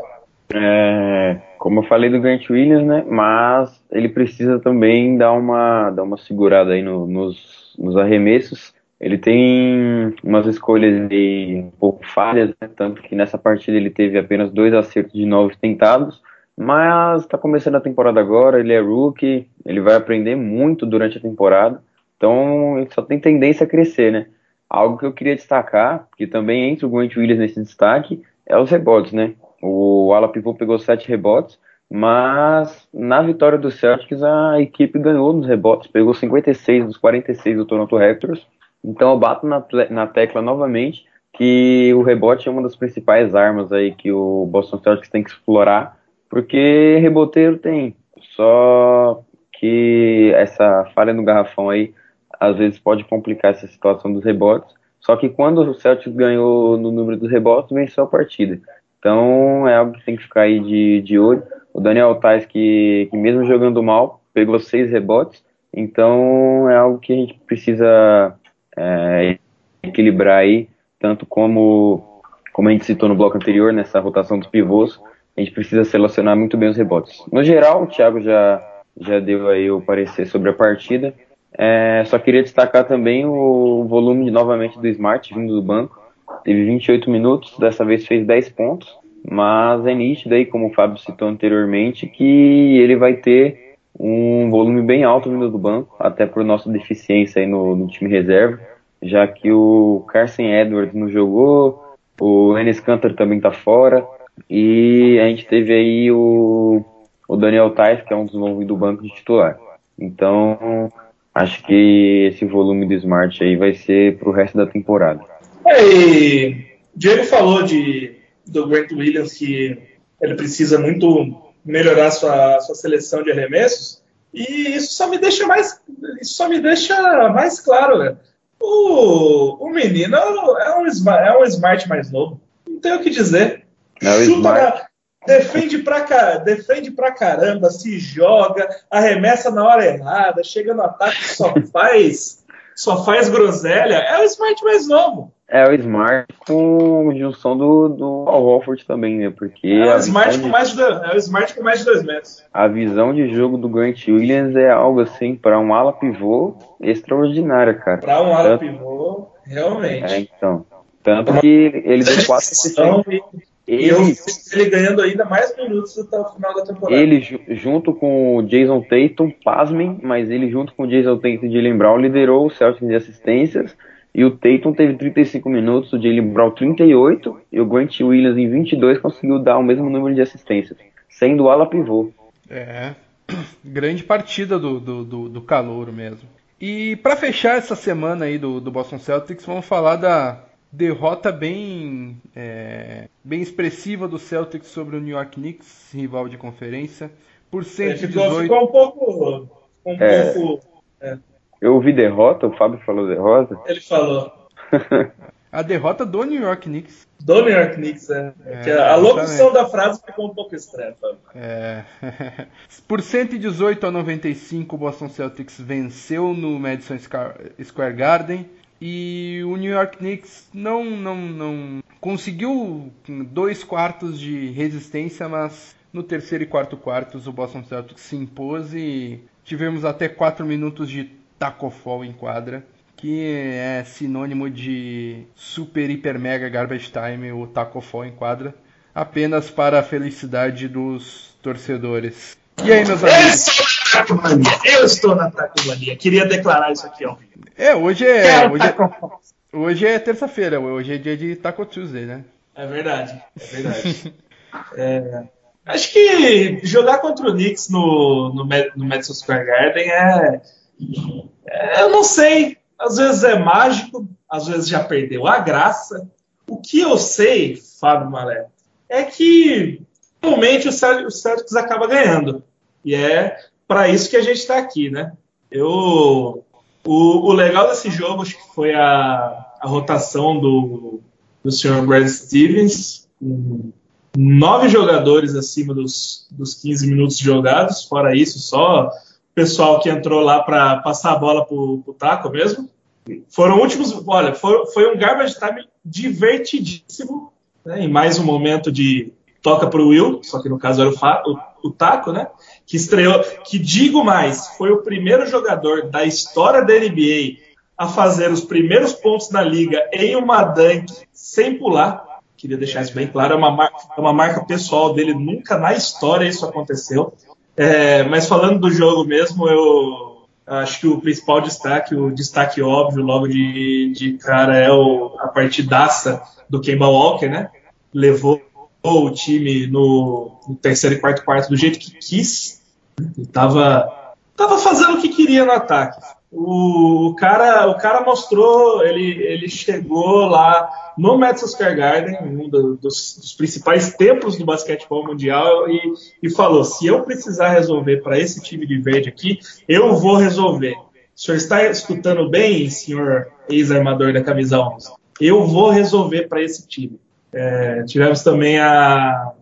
É, 0.54 1.38
como 1.58 1.80
eu 1.80 1.84
falei 1.88 2.10
do 2.10 2.22
Grant 2.22 2.50
Williams, 2.50 2.86
né? 2.86 3.04
Mas 3.10 3.82
ele 3.92 4.10
precisa 4.10 4.60
também 4.60 5.18
dar 5.18 5.32
uma, 5.32 5.90
dar 5.90 6.04
uma 6.04 6.18
segurada 6.18 6.74
aí 6.74 6.84
no, 6.84 7.08
nos, 7.08 7.74
nos 7.78 7.98
arremessos. 7.98 8.75
Ele 9.00 9.18
tem 9.18 10.14
umas 10.24 10.46
escolhas 10.48 10.94
um 11.12 11.72
pouco 11.80 12.06
falhas, 12.08 12.50
né? 12.62 12.70
tanto 12.76 13.02
que 13.02 13.16
nessa 13.16 13.38
partida 13.38 13.78
ele 13.78 13.90
teve 13.90 14.18
apenas 14.18 14.52
dois 14.52 14.74
acertos 14.74 15.14
de 15.14 15.26
nove 15.26 15.56
tentados, 15.60 16.22
mas 16.58 17.24
está 17.24 17.38
começando 17.38 17.76
a 17.76 17.82
temporada 17.82 18.20
agora, 18.20 18.60
ele 18.60 18.72
é 18.72 18.80
rookie, 18.80 19.50
ele 19.66 19.82
vai 19.82 19.96
aprender 19.96 20.36
muito 20.36 20.86
durante 20.86 21.18
a 21.18 21.22
temporada, 21.22 21.84
então 22.16 22.78
ele 22.80 22.90
só 22.92 23.02
tem 23.02 23.20
tendência 23.20 23.66
a 23.66 23.70
crescer, 23.70 24.12
né? 24.12 24.28
Algo 24.70 24.98
que 24.98 25.06
eu 25.06 25.14
queria 25.14 25.36
destacar, 25.36 26.08
que 26.18 26.26
também 26.26 26.70
entra 26.70 26.88
o 26.88 26.90
Grant 26.90 27.16
Williams 27.18 27.40
nesse 27.40 27.62
destaque, 27.62 28.22
é 28.46 28.58
os 28.58 28.70
rebotes, 28.70 29.12
né? 29.12 29.34
O 29.62 30.14
ala 30.14 30.30
pivô 30.30 30.54
pegou 30.54 30.80
sete 30.80 31.08
rebotes, 31.10 31.60
mas 31.90 32.88
na 32.94 33.22
vitória 33.22 33.58
do 33.58 33.70
Celtics 33.70 34.24
a 34.24 34.60
equipe 34.62 34.98
ganhou 34.98 35.34
nos 35.34 35.46
rebotes, 35.46 35.90
pegou 35.90 36.14
56 36.14 36.86
dos 36.86 36.98
46 36.98 37.58
do 37.58 37.66
Toronto 37.66 37.98
Raptors. 37.98 38.48
Então 38.90 39.12
eu 39.12 39.20
bato 39.20 39.46
na, 39.48 39.64
na 39.90 40.08
tecla 40.08 40.42
novamente 40.42 41.06
que 41.34 41.94
o 41.94 42.02
rebote 42.02 42.48
é 42.48 42.52
uma 42.52 42.62
das 42.62 42.76
principais 42.76 43.36
armas 43.36 43.72
aí 43.72 43.92
que 43.94 44.12
o 44.12 44.46
Boston 44.46 44.80
Celtics 44.80 45.10
tem 45.10 45.24
que 45.24 45.32
explorar, 45.32 45.98
porque 46.30 46.98
reboteiro 46.98 47.58
tem, 47.58 47.96
só 48.36 49.22
que 49.60 50.32
essa 50.36 50.86
falha 50.94 51.14
no 51.14 51.24
garrafão 51.24 51.70
aí 51.70 51.94
às 52.40 52.58
vezes 52.58 52.80
pode 52.80 53.04
complicar 53.06 53.52
essa 53.52 53.68
situação 53.68 54.12
dos 54.12 54.24
rebotes. 54.24 54.74
Só 55.00 55.16
que 55.16 55.30
quando 55.30 55.60
o 55.60 55.74
Celtics 55.74 56.14
ganhou 56.16 56.78
no 56.78 56.92
número 56.92 57.18
dos 57.20 57.30
rebotes, 57.30 57.72
venceu 57.72 58.04
a 58.04 58.08
partida. 58.08 58.60
Então 59.00 59.68
é 59.68 59.76
algo 59.76 59.94
que 59.94 60.06
tem 60.06 60.16
que 60.16 60.24
ficar 60.24 60.42
aí 60.42 60.60
de, 60.60 61.02
de 61.02 61.20
olho. 61.20 61.44
O 61.74 61.80
Daniel 61.80 62.16
Tais, 62.16 62.46
que, 62.46 63.08
que 63.12 63.18
mesmo 63.18 63.46
jogando 63.46 63.84
mal, 63.84 64.22
pegou 64.34 64.60
seis 64.60 64.90
rebotes. 64.92 65.44
Então 65.74 66.70
é 66.70 66.76
algo 66.76 67.00
que 67.00 67.14
a 67.14 67.16
gente 67.16 67.40
precisa 67.46 68.36
é, 68.78 69.38
equilibrar 69.84 70.40
aí, 70.40 70.68
tanto 71.00 71.26
como, 71.26 72.22
como 72.54 72.70
a 72.70 72.72
gente 72.72 72.86
citou 72.86 73.10
no 73.10 73.16
bloco 73.16 73.38
anterior, 73.38 73.72
nessa 73.72 74.00
rotação 74.00 74.40
dos 74.40 74.48
pivôs, 74.48 75.00
a 75.38 75.42
gente 75.42 75.52
precisa 75.52 75.84
selecionar 75.84 76.36
muito 76.36 76.58
bem 76.58 76.70
os 76.70 76.78
rebotes. 76.78 77.24
No 77.32 77.44
geral, 77.44 77.84
o 77.84 77.88
Thiago 77.88 78.22
já, 78.22 78.62
já 79.00 79.20
deu 79.20 79.50
aí 79.50 79.70
o 79.70 79.82
parecer 79.82 80.26
sobre 80.28 80.50
a 80.50 80.54
partida. 80.54 81.14
É, 81.58 82.04
só 82.06 82.18
queria 82.20 82.44
destacar 82.44 82.86
também 82.86 83.26
o 83.26 83.86
volume 83.88 84.30
novamente 84.32 84.80
do 84.80 84.88
Smart 84.88 85.34
vindo 85.34 85.54
do 85.54 85.62
banco. 85.62 86.02
Teve 86.44 86.66
28 86.66 87.10
minutos, 87.10 87.58
dessa 87.58 87.84
vez 87.84 88.06
fez 88.06 88.26
10 88.26 88.50
pontos, 88.50 88.94
mas 89.30 89.86
é 89.86 89.94
nítido 89.94 90.36
aí, 90.36 90.46
como 90.46 90.68
o 90.68 90.74
Fábio 90.74 90.98
citou 90.98 91.28
anteriormente, 91.28 92.08
que 92.08 92.78
ele 92.78 92.96
vai 92.96 93.16
ter 93.16 93.65
um 93.98 94.50
volume 94.50 94.82
bem 94.82 95.04
alto 95.04 95.30
vindo 95.30 95.50
do 95.50 95.58
banco, 95.58 95.96
até 96.00 96.26
por 96.26 96.44
nossa 96.44 96.70
deficiência 96.70 97.42
aí 97.42 97.48
no, 97.48 97.76
no 97.76 97.88
time 97.88 98.10
reserva, 98.10 98.60
já 99.02 99.28
que 99.28 99.52
o 99.52 100.04
Carson 100.08 100.44
Edwards 100.44 100.94
não 100.94 101.10
jogou, 101.10 101.84
o 102.20 102.58
Enes 102.58 102.80
Kanter 102.80 103.16
também 103.16 103.40
tá 103.40 103.52
fora, 103.52 104.06
e 104.50 105.20
a 105.20 105.28
gente 105.28 105.46
teve 105.46 105.74
aí 105.74 106.12
o, 106.12 106.84
o 107.28 107.38
Daniel 107.38 107.72
Tais, 107.72 108.02
que 108.02 108.14
é 108.14 108.16
um 108.16 108.26
dos 108.26 108.36
novos 108.36 108.66
do 108.66 108.76
banco 108.76 109.04
de 109.04 109.10
titular. 109.10 109.58
Então, 109.98 110.92
acho 111.34 111.64
que 111.64 112.30
esse 112.32 112.46
volume 112.46 112.86
do 112.86 112.94
Smart 112.96 113.42
aí 113.44 113.56
vai 113.56 113.74
ser 113.74 114.18
pro 114.18 114.32
resto 114.32 114.58
da 114.58 114.66
temporada. 114.66 115.22
É, 115.66 115.84
e 115.84 116.66
Diego 116.96 117.24
falou 117.24 117.64
de, 117.64 118.16
do 118.46 118.68
Grant 118.68 118.92
Williams 118.92 119.34
que 119.34 119.78
ele 120.22 120.36
precisa 120.36 120.80
muito 120.80 121.45
melhorar 121.66 122.12
sua, 122.12 122.60
sua 122.60 122.76
seleção 122.76 123.24
de 123.24 123.32
arremessos, 123.32 124.04
e 124.34 124.76
isso 124.76 124.94
só 124.94 125.08
me 125.08 125.18
deixa 125.18 125.48
mais, 125.48 125.82
isso 126.22 126.36
só 126.36 126.48
me 126.48 126.60
deixa 126.60 127.30
mais 127.30 127.60
claro, 127.60 127.98
né? 127.98 128.16
O, 128.62 129.66
o 129.66 129.70
menino 129.70 130.16
é 130.16 130.30
um, 130.30 130.60
é 130.60 130.80
um 130.80 130.86
smart 130.86 131.88
mais 131.88 132.12
novo. 132.12 132.42
Não 132.68 132.80
tem 132.80 132.94
o 132.94 133.02
que 133.02 133.10
dizer. 133.10 133.66
É 134.02 134.26
Chuta 134.26 134.42
na, 134.42 134.86
defende 135.26 135.80
pra, 135.80 136.38
defende 136.38 136.92
pra 136.92 137.12
caramba, 137.12 137.70
se 137.70 137.98
joga, 138.00 138.68
arremessa 138.90 139.50
na 139.50 139.66
hora 139.66 139.86
errada, 139.86 140.44
chega 140.44 140.74
no 140.74 140.84
ataque 140.84 141.36
só 141.36 141.54
faz 141.72 142.45
só 142.76 143.04
faz 143.04 143.30
groselha. 143.30 143.96
É 143.96 144.20
o 144.20 144.24
Smart 144.24 144.64
mais 144.64 144.88
novo. 144.88 145.32
É 145.48 145.68
o 145.70 145.74
Smart 145.74 146.28
com 146.46 147.14
junção 147.16 147.56
do, 147.56 147.88
do 147.88 148.26
Al 148.28 148.44
Horford 148.44 148.84
também, 148.86 149.20
né? 149.20 149.30
Porque 149.30 149.68
é 149.68 149.96
o, 149.96 150.00
Smart 150.00 150.40
com 150.40 150.48
mais 150.48 150.72
de, 150.74 150.82
é 150.82 151.14
o 151.14 151.18
Smart 151.18 151.54
com 151.54 151.64
mais 151.64 151.80
de 151.80 151.86
dois 151.86 152.04
metros. 152.04 152.44
A 152.54 152.68
visão 152.68 153.14
de 153.14 153.34
jogo 153.34 153.58
do 153.58 153.70
Grant 153.70 154.08
Williams 154.08 154.56
é 154.56 154.72
algo 154.72 155.02
assim, 155.02 155.36
para 155.36 155.60
um 155.60 155.74
ala 155.74 155.94
pivô, 155.94 156.58
extraordinária, 156.82 157.76
cara. 157.76 158.00
Para 158.00 158.22
um 158.24 158.36
ala 158.36 158.58
pivô, 158.58 159.28
realmente. 159.46 160.14
É, 160.14 160.20
então. 160.20 160.66
Tanto 161.04 161.40
que 161.40 161.84
ele 161.86 162.04
deu 162.04 162.16
quatro 162.26 162.34
assistências. 162.34 163.22
Ele, 163.68 163.90
eu 163.90 163.98
ele 164.54 164.70
ganhando 164.70 165.02
ainda 165.02 165.26
mais 165.26 165.56
minutos 165.58 165.98
até 165.98 166.20
o 166.20 166.26
final 166.26 166.54
da 166.54 166.64
temporada. 166.64 167.02
Ele, 167.02 167.20
junto 167.50 167.94
com 167.94 168.38
o 168.38 168.44
Jason 168.44 168.82
Tatum, 168.82 169.32
pasmem, 169.44 170.00
mas 170.04 170.30
ele, 170.30 170.52
junto 170.52 170.74
com 170.76 170.84
o 170.84 170.88
Jason 170.88 171.16
Tatum 171.16 171.46
e 171.48 171.52
Jalen 171.52 171.78
Brown, 171.78 171.98
liderou 171.98 172.46
o 172.46 172.52
Celtics 172.52 172.88
de 172.88 172.96
assistências. 172.96 173.76
E 174.14 174.24
o 174.24 174.32
Tatum 174.32 174.72
teve 174.72 174.94
35 174.94 175.50
minutos, 175.50 175.92
o 175.92 175.98
Jalen 175.98 176.30
Brown 176.30 176.52
38, 176.52 177.42
e 177.52 177.60
o 177.60 177.66
Grant 177.66 178.00
Williams 178.00 178.38
em 178.38 178.50
22 178.50 179.00
conseguiu 179.00 179.40
dar 179.40 179.58
o 179.58 179.64
mesmo 179.64 179.90
número 179.90 180.14
de 180.14 180.22
assistências, 180.22 180.78
sendo 181.10 181.50
ala 181.50 181.68
pivô. 181.68 182.12
É, 182.50 182.94
grande 183.66 184.04
partida 184.04 184.60
do, 184.60 184.80
do, 184.80 185.04
do, 185.04 185.30
do 185.30 185.42
calor 185.42 185.92
mesmo. 185.92 186.30
E 186.62 186.96
para 186.98 187.18
fechar 187.18 187.58
essa 187.58 187.76
semana 187.76 188.26
aí 188.26 188.38
do, 188.38 188.62
do 188.62 188.72
Boston 188.72 189.00
Celtics, 189.00 189.46
vamos 189.46 189.66
falar 189.66 189.98
da, 189.98 190.40
derrota 190.76 191.32
bem, 191.32 192.22
é, 192.36 193.08
bem 193.24 193.42
expressiva 193.42 194.08
do 194.08 194.20
Celtics 194.20 194.68
sobre 194.68 194.98
o 194.98 195.00
New 195.00 195.16
York 195.16 195.40
Knicks, 195.40 195.92
rival 195.94 196.28
de 196.28 196.38
conferência, 196.38 197.10
por 197.50 197.64
118. 197.64 198.40
É, 198.40 198.42
ficou, 198.44 198.64
um 198.64 198.68
pouco. 198.68 199.50
Um 199.86 199.94
é, 199.94 200.34
pouco 200.34 200.68
é. 201.00 201.18
Eu 201.62 201.76
ouvi 201.76 201.94
derrota, 201.94 202.48
o 202.48 202.58
Fábio 202.58 202.80
falou 202.86 203.08
derrota. 203.08 203.58
Ele 203.66 203.80
falou. 203.80 204.32
a 205.52 205.62
derrota 205.62 206.06
do 206.06 206.24
New 206.26 206.42
York 206.42 206.68
Knicks. 206.68 207.08
Do 207.22 207.42
New 207.42 207.54
York 207.54 207.76
Knicks, 207.76 208.10
é. 208.10 208.34
é 208.46 208.78
a 208.78 208.98
locução 208.98 209.54
da 209.54 209.66
frase 209.66 210.02
ficou 210.06 210.28
um 210.28 210.36
pouco 210.36 210.54
estranha, 210.56 210.94
Fábio. 211.00 211.18
É. 211.34 211.86
por 212.86 213.02
118 213.02 213.88
a 213.88 213.92
95, 213.92 214.76
o 214.76 214.80
Boston 214.80 215.08
Celtics 215.08 215.60
venceu 215.60 216.34
no 216.34 216.60
Madison 216.60 216.98
Square 217.00 217.94
Garden. 217.94 218.46
E 218.88 219.44
o 219.44 219.56
New 219.58 219.72
York 219.72 219.98
Knicks 219.98 220.48
não, 220.54 220.86
não, 220.86 221.18
não 221.18 221.84
conseguiu 222.00 222.94
dois 223.32 223.64
quartos 223.64 224.20
de 224.20 224.52
resistência, 224.52 225.28
mas 225.28 225.76
no 225.92 226.04
terceiro 226.04 226.44
e 226.44 226.48
quarto 226.48 226.78
quartos 226.78 227.26
o 227.26 227.32
Boston 227.32 227.64
Celtics 227.64 228.04
se 228.04 228.16
impôs 228.16 228.76
e 228.76 229.24
tivemos 229.44 229.84
até 229.84 230.08
quatro 230.08 230.46
minutos 230.46 230.88
de 230.88 231.10
tacofol 231.40 232.06
em 232.06 232.14
quadra, 232.14 232.64
que 232.96 233.24
é 233.24 233.84
sinônimo 233.84 234.52
de 234.52 235.24
super, 235.36 235.90
hiper, 235.90 236.20
mega 236.20 236.48
garbage 236.48 236.92
time, 236.92 237.32
o 237.32 237.48
tacofol 237.48 238.06
em 238.06 238.12
quadra, 238.12 238.54
apenas 238.94 239.50
para 239.50 239.80
a 239.80 239.84
felicidade 239.84 240.68
dos 240.68 241.36
torcedores. 241.42 242.38
E 242.64 242.72
aí, 242.72 242.86
meus 242.86 243.04
amigos? 243.04 243.65
Eu 244.66 244.86
estou 244.86 245.16
na 245.16 245.32
Tacomania. 245.32 245.96
Queria 245.96 246.26
declarar 246.26 246.72
isso 246.72 246.86
aqui 246.86 247.06
ó. 247.06 247.16
É, 247.58 247.76
hoje 247.76 248.06
é. 248.06 248.50
Hoje 248.50 248.64
é, 248.68 249.58
hoje 249.58 249.88
é 249.88 250.00
terça-feira, 250.00 250.60
hoje 250.60 250.94
é 250.94 250.98
dia 250.98 251.16
de 251.16 251.36
Taco 251.36 251.66
Tuesday, 251.66 252.06
né? 252.06 252.24
É 252.54 252.66
verdade, 252.66 253.22
é 253.40 253.46
verdade. 253.46 254.14
é, 254.76 255.24
Acho 255.66 255.92
que 255.92 256.60
jogar 256.64 257.00
contra 257.00 257.28
o 257.28 257.34
Knicks 257.34 257.70
no, 257.70 258.32
no, 258.36 258.46
no 258.76 258.86
Madison 258.86 259.14
Square 259.14 259.46
Garden 259.46 259.90
é, 259.90 260.42
é, 261.48 261.82
Eu 261.82 261.90
não 261.90 262.04
sei. 262.04 262.58
Às 262.78 262.98
vezes 262.98 263.24
é 263.24 263.40
mágico, 263.40 264.08
às 264.30 264.48
vezes 264.48 264.68
já 264.68 264.84
perdeu 264.84 265.26
a 265.26 265.40
graça. 265.40 266.08
O 266.48 266.58
que 266.58 266.82
eu 266.82 266.98
sei, 266.98 267.56
Fábio 267.80 268.12
Malé, 268.12 268.46
é 268.88 269.04
que 269.04 269.82
normalmente 270.22 270.68
o 270.68 270.72
Celtics 270.72 271.56
acaba 271.56 271.88
ganhando. 271.88 272.44
E 272.84 272.94
é 272.94 273.36
para 273.68 273.90
isso 273.90 274.10
que 274.10 274.18
a 274.18 274.22
gente 274.22 274.38
está 274.38 274.58
aqui, 274.58 274.90
né? 274.90 275.14
Eu, 275.50 276.44
o, 276.84 277.30
o, 277.30 277.34
legal 277.34 277.68
desse 277.68 277.90
jogo 277.90 278.22
acho 278.22 278.36
que 278.36 278.54
foi 278.54 278.74
a, 278.74 279.46
a 279.60 279.68
rotação 279.68 280.40
do, 280.40 281.00
do 281.44 281.52
Sr. 281.52 281.86
Brad 281.86 282.08
Stevens, 282.08 283.08
com 283.20 283.72
nove 284.18 284.70
jogadores 284.70 285.36
acima 285.36 285.74
dos, 285.74 286.28
dos 286.32 286.56
15 286.56 286.88
minutos 286.88 287.18
jogados, 287.18 287.84
fora 287.86 288.16
isso, 288.16 288.40
só 288.40 288.88
o 288.88 288.92
pessoal 289.34 289.80
que 289.80 289.90
entrou 289.90 290.22
lá 290.22 290.42
para 290.42 290.78
passar 290.78 291.14
a 291.14 291.20
bola 291.20 291.46
para 291.46 291.56
o 291.56 291.96
Taco 291.98 292.30
mesmo. 292.30 292.70
Foram 293.30 293.60
últimos, 293.60 293.94
olha, 294.08 294.34
foi, 294.34 294.66
foi 294.68 294.94
um 294.94 294.98
garbage 294.98 295.38
time 295.38 295.68
divertidíssimo, 295.84 297.32
né, 297.64 297.84
em 297.84 297.88
mais 297.88 298.18
um 298.18 298.24
momento 298.24 298.72
de 298.72 299.14
toca 299.46 299.68
para 299.68 299.80
o 299.80 299.90
Will, 299.90 300.22
só 300.24 300.42
que 300.42 300.50
no 300.50 300.58
caso 300.58 300.82
era 300.82 300.90
o, 300.90 301.32
o, 301.32 301.68
o 301.68 301.72
Taco, 301.72 302.12
né? 302.12 302.30
Que 302.66 302.78
estreou, 302.78 303.20
que 303.44 303.60
digo 303.60 304.04
mais, 304.04 304.48
foi 304.58 304.72
o 304.72 304.82
primeiro 304.82 305.28
jogador 305.28 305.88
da 305.92 306.04
história 306.04 306.66
da 306.66 306.74
NBA 306.74 307.38
a 307.78 307.88
fazer 307.88 308.32
os 308.32 308.42
primeiros 308.42 308.94
pontos 308.94 309.30
na 309.30 309.44
liga 309.44 309.88
em 309.94 310.16
uma 310.16 310.42
dunk 310.42 310.92
sem 311.14 311.60
pular. 311.60 312.22
Queria 312.36 312.58
deixar 312.58 312.82
isso 312.82 312.96
bem 312.96 313.06
claro, 313.06 313.36
é 313.36 313.38
uma, 313.38 313.52
marca, 313.52 313.78
é 313.96 314.02
uma 314.02 314.12
marca 314.12 314.44
pessoal 314.44 314.96
dele, 314.96 315.14
nunca 315.14 315.60
na 315.60 315.74
história 315.76 316.28
isso 316.28 316.44
aconteceu. 316.44 317.14
É, 317.56 318.02
mas 318.02 318.28
falando 318.28 318.60
do 318.60 318.72
jogo 318.72 319.06
mesmo, 319.06 319.48
eu 319.48 320.26
acho 320.48 320.80
que 320.80 320.88
o 320.88 321.00
principal 321.00 321.40
destaque, 321.40 321.94
o 321.94 322.10
destaque 322.10 322.64
óbvio 322.64 323.04
logo 323.04 323.28
de, 323.28 323.94
de 323.96 324.14
cara 324.14 324.58
é 324.58 324.72
o, 324.72 325.16
a 325.20 325.28
partidaça 325.28 326.24
do 326.50 326.60
Kemba 326.60 326.88
Walker, 326.88 327.30
né? 327.30 327.52
Levou 327.94 328.42
o 328.86 329.12
time 329.12 329.68
no, 329.68 330.32
no 330.48 330.56
terceiro 330.56 330.96
e 330.96 331.00
quarto 331.00 331.24
quarto 331.24 331.50
do 331.50 331.58
jeito 331.58 331.80
que 331.80 331.92
quis. 331.92 332.62
Ele 333.18 333.28
tava, 333.28 334.14
tava 334.36 334.58
fazendo 334.58 334.98
o 334.98 335.02
que 335.02 335.10
queria 335.10 335.46
no 335.46 335.52
ataque. 335.52 336.00
O, 336.32 337.08
o, 337.08 337.16
cara, 337.16 337.68
o 337.68 337.78
cara 337.78 338.04
mostrou, 338.04 338.86
ele, 338.86 339.24
ele 339.24 339.48
chegou 339.48 340.26
lá 340.26 340.70
no 340.98 341.18
Madison 341.18 341.48
Square 341.48 341.76
Garden, 341.76 342.18
um 342.24 342.50
do, 342.50 342.76
dos, 342.76 343.18
dos, 343.18 343.34
principais 343.34 343.94
templos 343.94 344.38
do 344.38 344.46
basquetebol 344.46 345.06
mundial, 345.06 345.70
e, 345.70 345.94
e 346.24 346.30
falou: 346.30 346.64
se 346.64 346.88
eu 346.88 347.04
precisar 347.04 347.50
resolver 347.50 348.02
para 348.02 348.20
esse 348.20 348.42
time 348.42 348.66
de 348.66 348.78
verde 348.78 349.10
aqui, 349.10 349.40
eu 349.68 349.96
vou 349.96 350.18
resolver. 350.18 350.74
O 350.74 351.20
senhor 351.20 351.38
está 351.38 351.64
escutando 351.64 352.30
bem, 352.30 352.70
senhor 352.70 353.28
ex-armador 353.50 354.12
da 354.12 354.22
camisa 354.22 354.60
11? 354.60 354.92
Eu 355.22 355.46
vou 355.46 355.70
resolver 355.70 356.28
para 356.28 356.44
esse 356.44 356.68
time. 356.68 357.00
É, 357.36 357.84
tivemos 357.84 358.24
também 358.24 358.58
a, 358.58 359.34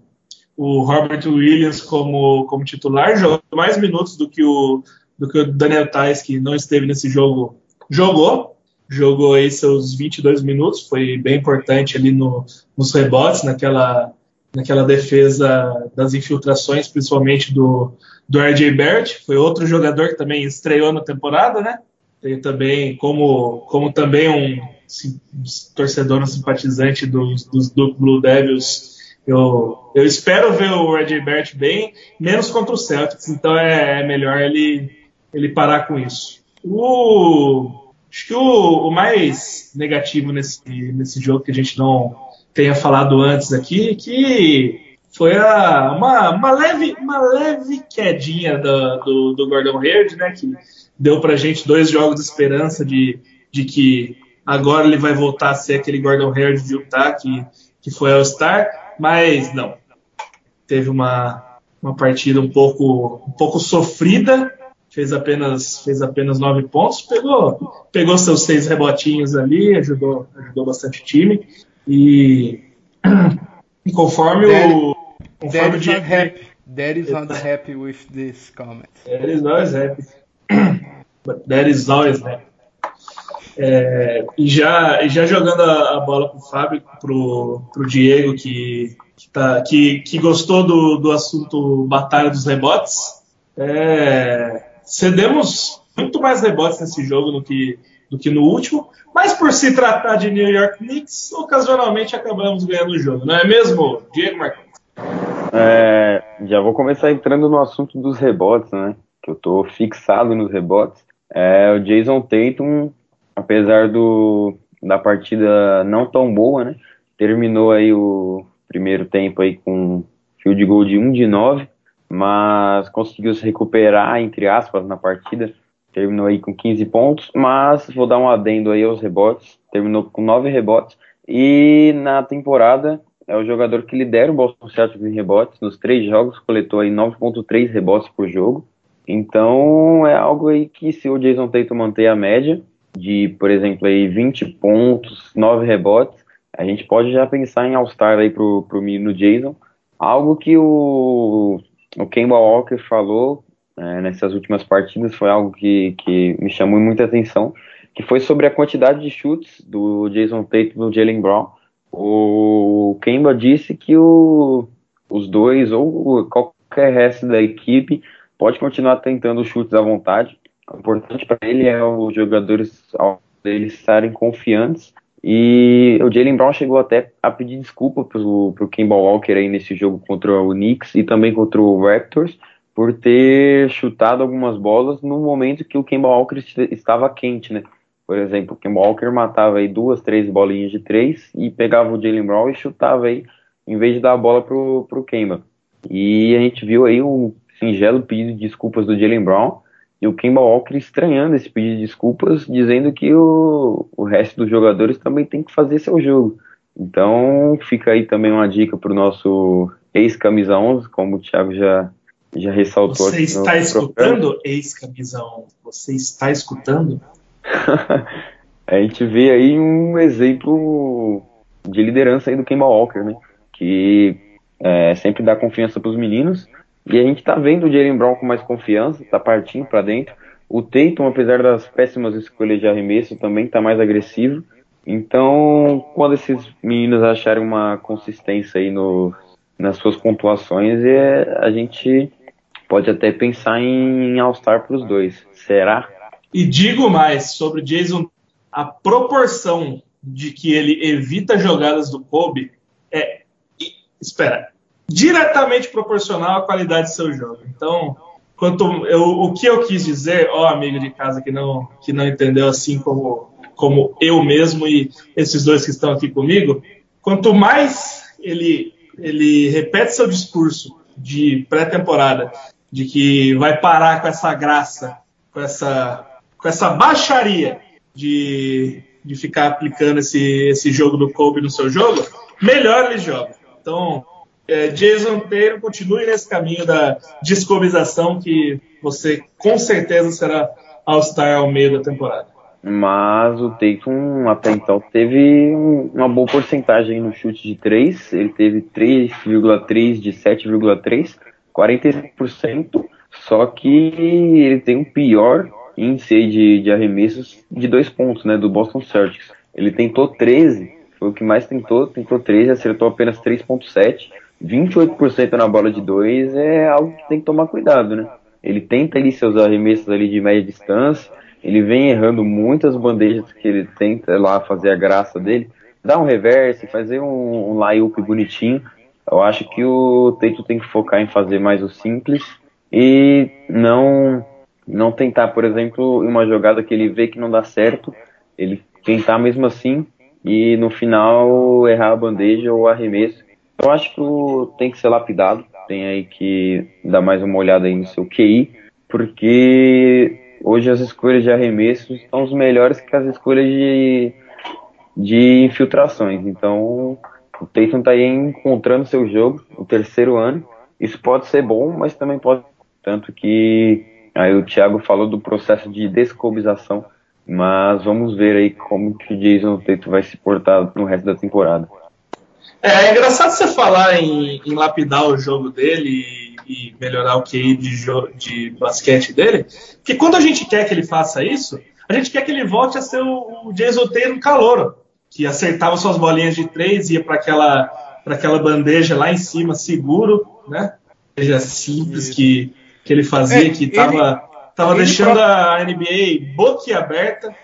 o 0.58 0.82
Robert 0.82 1.27
Williams 1.27 1.79
como, 1.79 2.45
como 2.47 2.65
titular, 2.65 3.15
jogou 3.15 3.39
mais 3.53 3.77
minutos 3.77 4.17
do 4.17 4.27
que 4.27 4.43
o, 4.43 4.84
do 5.17 5.29
que 5.29 5.38
o 5.38 5.53
Daniel 5.53 5.89
Tais, 5.89 6.23
que 6.23 6.39
não 6.39 6.56
esteve 6.56 6.88
nesse 6.88 7.08
jogo, 7.08 7.56
jogou. 7.88 8.58
Jogou 8.89 9.36
aí 9.36 9.49
seus 9.49 9.93
22 9.93 10.41
minutos, 10.41 10.88
foi 10.88 11.17
bem 11.17 11.38
importante 11.38 11.95
ali 11.95 12.12
no, 12.12 12.45
nos 12.75 12.91
rebotes, 12.93 13.43
naquela, 13.43 14.12
naquela 14.56 14.84
defesa 14.84 15.89
das 15.95 16.13
infiltrações, 16.13 16.88
principalmente 16.88 17.53
do, 17.53 17.93
do 18.27 18.39
RJ 18.39 18.71
Barrett. 18.71 19.23
Foi 19.25 19.38
outro 19.38 19.65
jogador 19.65 20.10
que 20.10 20.17
também 20.17 20.43
estreou 20.43 20.91
na 20.91 21.01
temporada, 21.01 21.62
né? 21.62 21.79
Tem 22.21 22.41
também, 22.41 22.97
como, 22.97 23.60
como 23.69 23.91
também 23.91 24.29
um 24.29 24.60
torcedor, 25.75 26.21
um 26.21 26.25
simpatizante 26.25 27.06
dos, 27.06 27.45
dos 27.45 27.69
do 27.69 27.93
Blue 27.93 28.21
Devils, 28.21 28.93
eu, 29.25 29.91
eu 29.95 30.06
espero 30.06 30.53
ver 30.53 30.71
o 30.71 30.95
RJ 30.95 31.21
Barrett 31.21 31.58
bem, 31.58 31.93
menos 32.19 32.49
contra 32.49 32.73
o 32.73 32.77
Celtics, 32.77 33.29
então 33.29 33.58
é, 33.58 34.01
é 34.01 34.08
melhor 34.08 34.41
ele 34.41 35.03
ele 35.34 35.49
parar 35.49 35.88
com 35.88 35.97
isso. 35.97 36.43
O, 36.63 37.71
acho 38.10 38.27
que 38.27 38.34
o, 38.34 38.88
o, 38.88 38.91
mais 38.91 39.71
negativo 39.75 40.32
nesse, 40.32 40.62
nesse 40.93 41.19
jogo 41.19 41.43
que 41.43 41.51
a 41.51 41.53
gente 41.53 41.77
não 41.77 42.15
tenha 42.53 42.75
falado 42.75 43.19
antes 43.19 43.51
aqui, 43.51 43.95
que 43.95 44.97
foi 45.12 45.36
a, 45.36 45.91
uma, 45.91 46.29
uma, 46.29 46.51
leve, 46.51 46.95
uma 46.99 47.19
leve 47.19 47.82
quedinha 47.89 48.58
do, 48.58 48.97
do, 48.97 49.34
do 49.34 49.49
Gordon 49.49 49.79
Hayward, 49.79 50.15
né, 50.15 50.32
que 50.32 50.53
deu 50.97 51.19
pra 51.19 51.36
gente 51.36 51.67
dois 51.67 51.89
jogos 51.89 52.15
de 52.15 52.21
esperança 52.21 52.86
de, 52.86 53.19
de 53.51 53.65
que 53.65 54.17
agora 54.45 54.88
ele 54.88 54.97
vai 54.97 55.13
voltar 55.13 55.51
a 55.51 55.56
ser 55.56 55.75
aquele 55.75 55.99
Gordon 55.99 56.34
Hayward 56.34 56.62
de 56.62 56.73
Utah 56.73 57.13
que, 57.13 57.45
que 57.82 57.91
foi 57.91 58.13
ao 58.13 58.23
Star, 58.23 58.95
mas 58.99 59.53
não. 59.53 59.75
Teve 60.67 60.89
uma, 60.89 61.60
uma 61.82 61.95
partida 61.95 62.39
um 62.39 62.49
pouco, 62.49 63.23
um 63.27 63.32
pouco 63.32 63.60
sofrida, 63.60 64.53
fez 64.89 65.12
apenas, 65.12 65.79
fez 65.84 66.01
apenas 66.01 66.39
nove 66.39 66.63
pontos, 66.67 67.01
pegou, 67.01 67.88
pegou 67.91 68.17
seus 68.17 68.43
seis 68.43 68.67
rebotinhos 68.67 69.36
ali, 69.36 69.75
ajudou, 69.75 70.27
ajudou 70.36 70.65
bastante 70.65 71.01
o 71.01 71.06
time. 71.06 71.47
E, 71.88 72.63
e 73.86 73.91
conforme 73.91 74.47
Daddy, 74.47 74.73
o. 74.73 74.95
Conforme 75.39 75.69
Daddy's 75.71 75.88
o 75.88 75.91
not 75.91 76.13
happy. 76.13 76.47
Daddy's 76.65 77.12
not 77.12 77.32
happy 77.32 77.75
with 77.75 78.08
this 78.12 78.49
comment. 78.51 78.89
Daddy's 79.06 79.45
always 79.45 79.73
happy. 79.73 80.03
But 81.25 81.47
Daddy's 81.47 81.89
always 81.89 82.21
happy. 82.21 82.52
É, 83.57 84.25
e 84.37 84.47
já, 84.47 85.07
já 85.07 85.25
jogando 85.25 85.61
a, 85.61 85.97
a 85.97 85.99
bola 85.99 86.29
para 86.29 86.37
o 86.37 86.41
Fábio, 86.41 86.81
para 86.99 87.11
o 87.11 87.85
Diego, 87.87 88.33
que, 88.35 88.95
que, 89.15 89.29
tá, 89.29 89.61
que, 89.61 89.99
que 89.99 90.19
gostou 90.19 90.63
do, 90.63 90.97
do 90.97 91.11
assunto 91.11 91.85
Batalha 91.85 92.29
dos 92.29 92.45
Rebotes. 92.45 93.23
É, 93.55 94.63
cedemos 94.83 95.81
muito 95.95 96.19
mais 96.19 96.41
rebotes 96.41 96.79
nesse 96.79 97.03
jogo 97.05 97.31
do 97.31 97.43
que, 97.43 97.77
do 98.09 98.17
que 98.17 98.29
no 98.29 98.41
último, 98.41 98.89
mas 99.13 99.33
por 99.33 99.53
se 99.53 99.75
tratar 99.75 100.15
de 100.15 100.31
New 100.31 100.49
York 100.49 100.79
Knicks, 100.79 101.31
ocasionalmente 101.33 102.15
acabamos 102.15 102.65
ganhando 102.65 102.93
o 102.93 102.99
jogo, 102.99 103.25
não 103.25 103.35
é 103.35 103.45
mesmo, 103.45 104.01
Diego 104.11 104.39
Marcos? 104.39 104.63
É, 105.53 106.23
já 106.47 106.59
vou 106.59 106.73
começar 106.73 107.11
entrando 107.11 107.47
no 107.47 107.59
assunto 107.59 107.99
dos 108.01 108.17
rebotes, 108.17 108.71
né? 108.71 108.95
Que 109.21 109.29
eu 109.29 109.35
tô 109.35 109.63
fixado 109.63 110.33
nos 110.33 110.51
rebotes. 110.51 111.03
É, 111.31 111.71
o 111.73 111.83
Jason 111.83 112.21
Tatum, 112.21 112.91
apesar 113.35 113.89
do, 113.89 114.57
da 114.81 114.97
partida 114.97 115.83
não 115.83 116.05
tão 116.05 116.33
boa, 116.33 116.65
né? 116.65 116.75
Terminou 117.17 117.71
aí 117.71 117.93
o 117.93 118.45
primeiro 118.67 119.05
tempo 119.05 119.41
aí 119.41 119.57
com 119.57 120.03
field 120.41 120.65
goal 120.65 120.85
de 120.85 120.97
1 120.97 121.11
de 121.11 121.27
9, 121.27 121.67
mas 122.09 122.89
conseguiu 122.89 123.33
se 123.33 123.43
recuperar, 123.43 124.19
entre 124.19 124.47
aspas, 124.47 124.85
na 124.85 124.97
partida. 124.97 125.53
Terminou 125.93 126.25
aí 126.25 126.39
com 126.39 126.53
15 126.53 126.85
pontos, 126.87 127.31
mas 127.35 127.87
vou 127.93 128.07
dar 128.07 128.17
um 128.17 128.27
adendo 128.27 128.71
aí 128.71 128.83
aos 128.83 128.99
rebotes. 128.99 129.59
Terminou 129.71 130.03
com 130.05 130.23
9 130.23 130.49
rebotes. 130.49 130.97
E 131.27 131.93
na 131.95 132.23
temporada 132.23 132.99
é 133.27 133.37
o 133.37 133.45
jogador 133.45 133.83
que 133.83 133.95
lidera 133.95 134.31
o 134.31 134.35
Boston 134.35 134.69
Celtics 134.69 135.05
em 135.05 135.13
rebotes. 135.13 135.59
Nos 135.61 135.77
três 135.77 136.05
jogos 136.05 136.39
coletou 136.39 136.79
aí 136.79 136.89
9.3 136.89 137.71
rebotes 137.71 138.09
por 138.09 138.27
jogo. 138.27 138.67
Então 139.07 140.05
é 140.07 140.15
algo 140.15 140.47
aí 140.47 140.67
que 140.67 140.91
se 140.91 141.09
o 141.09 141.17
Jason 141.17 141.47
Tatum 141.47 141.75
manter 141.75 142.07
a 142.07 142.15
média 142.15 142.61
de, 142.97 143.36
por 143.39 143.49
exemplo, 143.49 143.88
aí 143.88 144.08
20 144.08 144.45
pontos, 144.45 145.32
9 145.36 145.65
rebotes, 145.65 146.23
a 146.56 146.63
gente 146.63 146.84
pode 146.84 147.12
já 147.12 147.25
pensar 147.25 147.67
em 147.67 147.75
All-Star 147.75 148.19
aí 148.19 148.29
pro, 148.29 148.63
pro 148.69 148.82
menino 148.82 149.13
Jason. 149.13 149.56
Algo 149.97 150.36
que 150.36 150.58
o 150.58 151.62
o 151.97 152.08
Kemba 152.08 152.38
Walker 152.38 152.77
falou 152.77 153.43
é, 153.77 154.01
nessas 154.01 154.34
últimas 154.34 154.63
partidas 154.63 155.15
foi 155.15 155.29
algo 155.29 155.51
que, 155.51 155.93
que 155.99 156.36
me 156.39 156.49
chamou 156.49 156.79
muita 156.79 157.06
atenção, 157.06 157.53
que 157.93 158.03
foi 158.03 158.19
sobre 158.19 158.45
a 158.45 158.51
quantidade 158.51 159.01
de 159.01 159.10
chutes 159.10 159.62
do 159.62 160.10
Jason 160.10 160.43
Tatum 160.43 160.58
e 160.58 160.73
do 160.73 160.93
Jalen 160.93 161.21
Brown. 161.21 161.51
O 161.91 162.97
Kemba 163.01 163.36
disse 163.36 163.75
que 163.75 163.95
o, 163.95 164.67
os 165.10 165.27
dois, 165.27 165.71
ou 165.71 166.25
qualquer 166.25 166.91
resto 166.91 167.27
da 167.27 167.41
equipe, 167.41 168.01
pode 168.38 168.60
continuar 168.60 168.97
tentando 168.97 169.43
chutes 169.43 169.73
à 169.73 169.82
vontade. 169.82 170.38
O 170.71 170.78
importante 170.78 171.26
para 171.26 171.38
ele 171.41 171.67
é 171.67 171.84
os 171.84 172.13
jogadores 172.13 172.84
eles 173.43 173.73
estarem 173.73 174.12
confiantes 174.12 174.93
e 175.23 175.97
o 176.02 176.12
Jalen 176.12 176.36
Brown 176.36 176.54
chegou 176.54 176.78
até 176.78 177.12
a 177.21 177.32
pedir 177.32 177.60
desculpa 177.60 178.04
pro, 178.04 178.54
pro 178.54 178.67
Kemba 178.67 178.95
Walker 178.95 179.34
aí 179.34 179.47
nesse 179.47 179.76
jogo 179.76 180.02
contra 180.06 180.41
o 180.41 180.52
Knicks 180.52 180.95
e 180.95 181.04
também 181.04 181.34
contra 181.34 181.62
o 181.62 181.82
Raptors 181.86 182.38
por 182.76 182.93
ter 182.93 183.69
chutado 183.69 184.21
algumas 184.21 184.58
bolas 184.58 185.02
no 185.02 185.19
momento 185.19 185.63
que 185.63 185.78
o 185.78 185.84
Kemba 185.84 186.08
Walker 186.08 186.38
estava 186.71 187.10
quente, 187.10 187.54
né? 187.54 187.63
Por 188.06 188.17
exemplo, 188.17 188.54
o 188.54 188.58
Kemba 188.58 188.82
Walker 188.82 189.10
matava 189.12 189.60
aí 189.60 189.67
duas, 189.67 190.02
três 190.02 190.30
bolinhas 190.30 190.71
de 190.71 190.80
três 190.80 191.32
e 191.36 191.49
pegava 191.49 191.93
o 191.93 192.02
Jalen 192.02 192.26
Brown 192.26 192.49
e 192.49 192.56
chutava 192.56 193.06
aí 193.06 193.23
em 193.65 193.78
vez 193.78 193.95
de 193.95 194.02
dar 194.02 194.13
a 194.13 194.17
bola 194.17 194.41
pro, 194.41 194.86
pro 194.89 195.04
Kemba. 195.04 195.41
E 195.89 196.36
a 196.36 196.39
gente 196.39 196.65
viu 196.65 196.86
aí 196.86 197.02
um 197.02 197.34
singelo 197.60 198.02
pedido 198.02 198.34
de 198.34 198.39
desculpas 198.39 198.86
do 198.86 198.97
Jalen 198.97 199.23
Brown 199.23 199.62
e 200.03 200.07
o 200.07 200.11
Kemba 200.11 200.41
Walker 200.41 200.75
estranhando 200.75 201.33
esse 201.33 201.49
pedido 201.49 201.77
de 201.77 201.85
desculpas, 201.85 202.45
dizendo 202.45 202.91
que 202.91 203.13
o, 203.13 203.87
o 203.95 204.03
resto 204.03 204.35
dos 204.35 204.49
jogadores 204.49 204.97
também 204.97 205.23
tem 205.23 205.41
que 205.41 205.53
fazer 205.53 205.79
seu 205.79 205.97
jogo. 206.01 206.37
Então 206.77 207.57
fica 207.69 207.91
aí 207.91 208.05
também 208.05 208.29
uma 208.29 208.45
dica 208.45 208.75
para 208.75 208.91
o 208.91 208.95
nosso 208.95 209.71
ex-camisa 209.93 210.57
11, 210.57 210.89
como 210.89 211.15
o 211.15 211.19
Thiago 211.21 211.55
já, 211.55 211.89
já 212.35 212.51
ressaltou. 212.51 213.11
Você 213.11 213.21
está 213.21 213.57
escutando, 213.57 214.37
ex-camisa 214.43 215.23
11? 215.23 215.55
Você 215.63 215.95
está 215.95 216.29
escutando? 216.29 216.99
a 218.67 218.75
gente 218.81 219.05
vê 219.05 219.31
aí 219.31 219.57
um 219.57 219.97
exemplo 219.97 221.23
de 221.65 221.81
liderança 221.81 222.29
aí 222.29 222.35
do 222.35 222.43
Kemba 222.43 222.65
Walker, 222.65 223.05
né? 223.05 223.15
Que 223.53 224.17
é, 224.59 224.95
sempre 224.95 225.23
dá 225.23 225.33
confiança 225.33 225.79
para 225.79 225.91
os 225.91 225.95
meninos. 225.95 226.45
E 226.85 226.99
a 226.99 227.03
gente 227.03 227.19
está 227.19 227.35
vendo 227.35 227.65
o 227.65 227.71
Jalen 227.71 227.97
Brown 227.97 228.15
com 228.15 228.25
mais 228.25 228.41
confiança, 228.41 229.01
está 229.01 229.19
partindo 229.19 229.65
para 229.65 229.81
dentro. 229.81 230.13
O 230.49 230.61
Tatum, 230.61 231.07
apesar 231.07 231.41
das 231.41 231.67
péssimas 231.67 232.13
escolhas 232.15 232.59
de 232.59 232.67
arremesso, 232.67 233.15
também 233.15 233.45
está 233.45 233.61
mais 233.61 233.79
agressivo. 233.79 234.43
Então, 234.85 235.85
quando 235.95 236.13
esses 236.13 236.45
meninos 236.61 237.01
acharem 237.01 237.41
uma 237.41 237.77
consistência 237.77 238.59
aí 238.59 238.69
no, 238.69 239.13
nas 239.57 239.77
suas 239.77 239.95
pontuações, 239.95 240.83
é, 240.83 241.37
a 241.39 241.49
gente 241.49 242.11
pode 242.67 242.89
até 242.89 243.11
pensar 243.11 243.61
em 243.61 244.19
All-Star 244.19 244.67
para 244.67 244.75
os 244.75 244.85
dois. 244.85 245.25
Será? 245.31 245.87
E 246.33 246.45
digo 246.45 246.89
mais 246.89 247.31
sobre 247.31 247.61
o 247.61 247.63
Jason, 247.63 248.09
a 248.51 248.65
proporção 248.65 249.81
de 250.03 250.31
que 250.31 250.53
ele 250.53 250.85
evita 250.85 251.37
jogadas 251.37 251.89
do 251.89 252.01
Kobe 252.01 252.51
é, 252.91 253.21
espera, 254.01 254.52
diretamente 254.87 255.69
proporcional 255.69 256.39
à 256.39 256.41
qualidade 256.41 256.89
do 256.89 256.95
seu 256.95 257.13
jogo. 257.13 257.39
Então, 257.55 257.95
quanto 258.35 258.85
eu, 258.87 259.01
o 259.01 259.33
que 259.33 259.45
eu 259.45 259.65
quis 259.65 259.85
dizer, 259.85 260.29
ó 260.31 260.47
amigo 260.47 260.79
de 260.79 260.89
casa 260.91 261.21
que 261.21 261.31
não 261.31 261.67
que 261.81 261.93
não 261.93 262.07
entendeu 262.07 262.47
assim 262.47 262.79
como 262.79 263.33
como 263.55 263.95
eu 264.01 264.23
mesmo 264.23 264.67
e 264.67 264.91
esses 265.15 265.45
dois 265.45 265.63
que 265.63 265.71
estão 265.71 265.91
aqui 265.91 266.09
comigo, 266.09 266.61
quanto 267.01 267.33
mais 267.33 268.03
ele, 268.19 268.73
ele 268.97 269.49
repete 269.49 269.93
seu 269.93 270.07
discurso 270.07 270.75
de 270.97 271.45
pré-temporada, 271.49 272.31
de 272.71 272.85
que 272.85 273.35
vai 273.35 273.59
parar 273.59 274.01
com 274.01 274.07
essa 274.07 274.33
graça, 274.33 274.97
com 275.31 275.39
essa, 275.39 276.07
com 276.37 276.47
essa 276.47 276.71
baixaria 276.71 277.59
de, 277.93 278.83
de 279.03 279.15
ficar 279.15 279.47
aplicando 279.47 279.99
esse, 279.99 280.49
esse 280.49 280.71
jogo 280.71 280.97
do 280.97 281.11
Kobe 281.11 281.41
no 281.41 281.49
seu 281.49 281.69
jogo, 281.69 282.03
melhor 282.41 282.91
ele 282.91 282.99
joga. 282.99 283.35
Então, 283.61 284.05
é, 284.47 284.67
Jason 284.69 285.19
Taylor 285.21 285.60
continue 285.60 286.06
nesse 286.06 286.27
caminho 286.27 286.65
da 286.65 286.97
descobização 287.21 288.19
que 288.19 288.60
você 288.82 289.23
com 289.38 289.58
certeza 289.58 290.12
será 290.12 290.49
All-Star 290.86 291.38
ao 291.38 291.51
meio 291.51 291.77
da 291.77 291.84
temporada. 291.84 292.27
Mas 292.62 293.41
o 293.41 293.49
Tatum 293.49 294.29
até 294.29 294.51
então 294.51 294.82
teve 294.91 295.53
uma 295.93 296.08
boa 296.08 296.27
porcentagem 296.27 297.01
no 297.01 297.13
chute 297.13 297.43
de 297.43 297.56
3. 297.56 298.13
Ele 298.13 298.29
teve 298.29 298.62
3,3 298.62 299.99
de 299.99 300.13
7,3, 300.13 301.17
45%. 301.53 302.86
Só 303.12 303.45
que 303.47 303.67
ele 303.67 304.62
tem 304.62 304.77
um 304.77 304.84
pior 304.86 305.49
índice 305.77 306.25
de, 306.27 306.62
de 306.62 306.71
arremessos 306.71 307.43
de 307.51 307.67
dois 307.67 307.89
pontos, 307.89 308.23
né? 308.23 308.38
Do 308.38 308.49
Boston 308.49 308.82
Celtics. 308.82 309.32
Ele 309.53 309.71
tentou 309.71 310.08
13, 310.08 310.71
foi 310.97 311.10
o 311.10 311.13
que 311.13 311.23
mais 311.23 311.45
tentou, 311.45 311.86
tentou 311.88 312.17
13, 312.17 312.51
acertou 312.51 312.88
apenas 312.88 313.19
3,7. 313.19 314.10
28% 314.43 315.32
na 315.34 315.47
bola 315.47 315.71
de 315.71 315.82
2 315.82 316.36
é 316.36 316.67
algo 316.67 316.95
que 316.95 317.08
tem 317.08 317.19
que 317.19 317.25
tomar 317.25 317.47
cuidado, 317.47 317.95
né? 317.95 318.08
Ele 318.43 318.60
tenta 318.60 318.97
ali 318.97 319.12
seus 319.12 319.38
arremessos 319.38 319.89
ali 319.89 320.10
de 320.10 320.19
média 320.19 320.43
distância 320.43 321.10
ele 321.43 321.62
vem 321.62 321.89
errando 321.89 322.23
muitas 322.23 322.75
bandejas 322.75 323.32
que 323.34 323.47
ele 323.47 323.67
tenta 323.77 324.17
lá 324.17 324.39
fazer 324.39 324.71
a 324.71 324.75
graça 324.75 325.19
dele. 325.19 325.49
Dar 325.84 325.99
um 325.99 326.06
reverse, 326.06 326.65
fazer 326.67 327.01
um, 327.01 327.51
um 327.51 327.58
layup 327.58 328.01
bonitinho. 328.01 328.62
Eu 329.12 329.21
acho 329.21 329.43
que 329.49 329.63
o 329.63 330.13
Teito 330.13 330.41
tem 330.43 330.58
que 330.58 330.65
focar 330.65 331.01
em 331.01 331.08
fazer 331.08 331.39
mais 331.39 331.62
o 331.62 331.67
simples 331.67 332.23
e 332.71 333.29
não 333.49 334.25
não 334.65 334.93
tentar, 334.93 335.27
por 335.27 335.43
exemplo, 335.43 336.06
em 336.06 336.08
uma 336.08 336.25
jogada 336.25 336.63
que 336.63 336.73
ele 336.73 336.88
vê 336.88 337.10
que 337.10 337.19
não 337.19 337.29
dá 337.29 337.43
certo, 337.43 337.93
ele 338.38 338.63
tentar 338.82 339.19
mesmo 339.19 339.45
assim 339.45 339.86
e 340.23 340.56
no 340.56 340.69
final 340.69 341.67
errar 341.67 341.91
a 341.91 341.97
bandeja 341.97 342.53
ou 342.53 342.69
arremesso. 342.69 343.21
Eu 343.61 343.71
acho 343.71 343.93
que 343.93 344.01
tem 344.57 344.71
que 344.71 344.77
ser 344.77 344.89
lapidado, 344.89 345.45
tem 345.67 345.85
aí 345.85 346.03
que 346.03 346.67
dar 346.83 347.01
mais 347.01 347.21
uma 347.21 347.37
olhada 347.37 347.67
aí 347.67 347.75
no 347.75 347.85
seu 347.85 348.05
QI, 348.05 348.51
porque 348.87 350.37
hoje 350.43 350.69
as 350.69 350.79
escolhas 350.79 351.23
de 351.23 351.31
arremessos 351.31 352.01
são 352.09 352.23
os 352.23 352.33
melhores 352.33 352.81
que 352.81 352.95
as 352.95 353.05
escolhas 353.05 353.45
de, 353.45 354.13
de 354.97 355.45
infiltrações. 355.45 356.25
Então, 356.25 356.97
o 357.39 357.45
Tatum 357.45 357.79
está 357.79 357.91
aí 357.91 358.03
encontrando 358.03 358.85
seu 358.85 359.07
jogo, 359.07 359.43
o 359.57 359.65
terceiro 359.65 360.17
ano. 360.17 360.47
Isso 360.79 360.99
pode 361.01 361.27
ser 361.27 361.41
bom, 361.41 361.71
mas 361.71 361.95
também 361.95 362.19
pode. 362.19 362.43
Tanto 362.81 363.13
que 363.13 363.85
aí 364.13 364.35
o 364.35 364.43
Thiago 364.43 364.79
falou 364.79 365.07
do 365.07 365.19
processo 365.19 365.69
de 365.69 365.87
descobização, 365.87 366.83
mas 367.25 367.83
vamos 367.83 368.15
ver 368.15 368.35
aí 368.35 368.49
como 368.49 368.97
que 368.97 369.13
o 369.13 369.17
Jason 369.17 369.57
Tatum 369.59 369.91
vai 369.91 370.03
se 370.03 370.17
portar 370.17 370.71
no 370.75 370.83
resto 370.83 371.05
da 371.05 371.15
temporada. 371.15 371.67
É, 372.63 372.86
é 372.86 372.91
engraçado 372.91 373.32
você 373.32 373.47
falar 373.47 374.02
em, 374.02 374.41
em 374.45 374.56
lapidar 374.56 375.06
o 375.06 375.17
jogo 375.17 375.49
dele 375.49 376.34
e 376.47 376.73
melhorar 376.80 377.17
o 377.17 377.23
QI 377.23 377.58
de, 377.58 377.86
de 378.15 378.49
basquete 378.52 379.12
dele, 379.12 379.45
porque 379.76 379.95
quando 379.95 380.15
a 380.15 380.21
gente 380.21 380.45
quer 380.45 380.65
que 380.65 380.73
ele 380.73 380.84
faça 380.84 381.23
isso, 381.23 381.60
a 381.88 381.93
gente 381.93 382.10
quer 382.10 382.21
que 382.21 382.32
ele 382.32 382.45
volte 382.45 382.78
a 382.78 382.82
ser 382.82 383.02
o, 383.02 383.47
o 383.49 383.54
Jason 383.54 383.88
Taylor 383.88 384.17
calouro, 384.19 384.76
que 385.10 385.26
acertava 385.28 385.76
suas 385.76 385.97
bolinhas 385.97 386.36
de 386.36 386.47
três, 386.47 386.89
ia 386.89 387.04
para 387.04 387.15
aquela, 387.15 387.69
aquela 388.06 388.39
bandeja 388.39 388.95
lá 388.95 389.12
em 389.12 389.17
cima, 389.17 389.54
seguro, 389.54 390.26
né? 390.47 390.73
Seja 391.17 391.39
simples 391.39 392.10
que, 392.10 392.54
que 392.84 392.93
ele 392.93 393.04
fazia, 393.04 393.47
é, 393.47 393.49
que 393.49 393.65
estava 393.65 394.23
tava 394.56 394.76
deixando 394.76 395.13
próprio... 395.13 395.26
a 395.26 395.63
NBA 395.63 396.34
boquiaberta. 396.36 397.36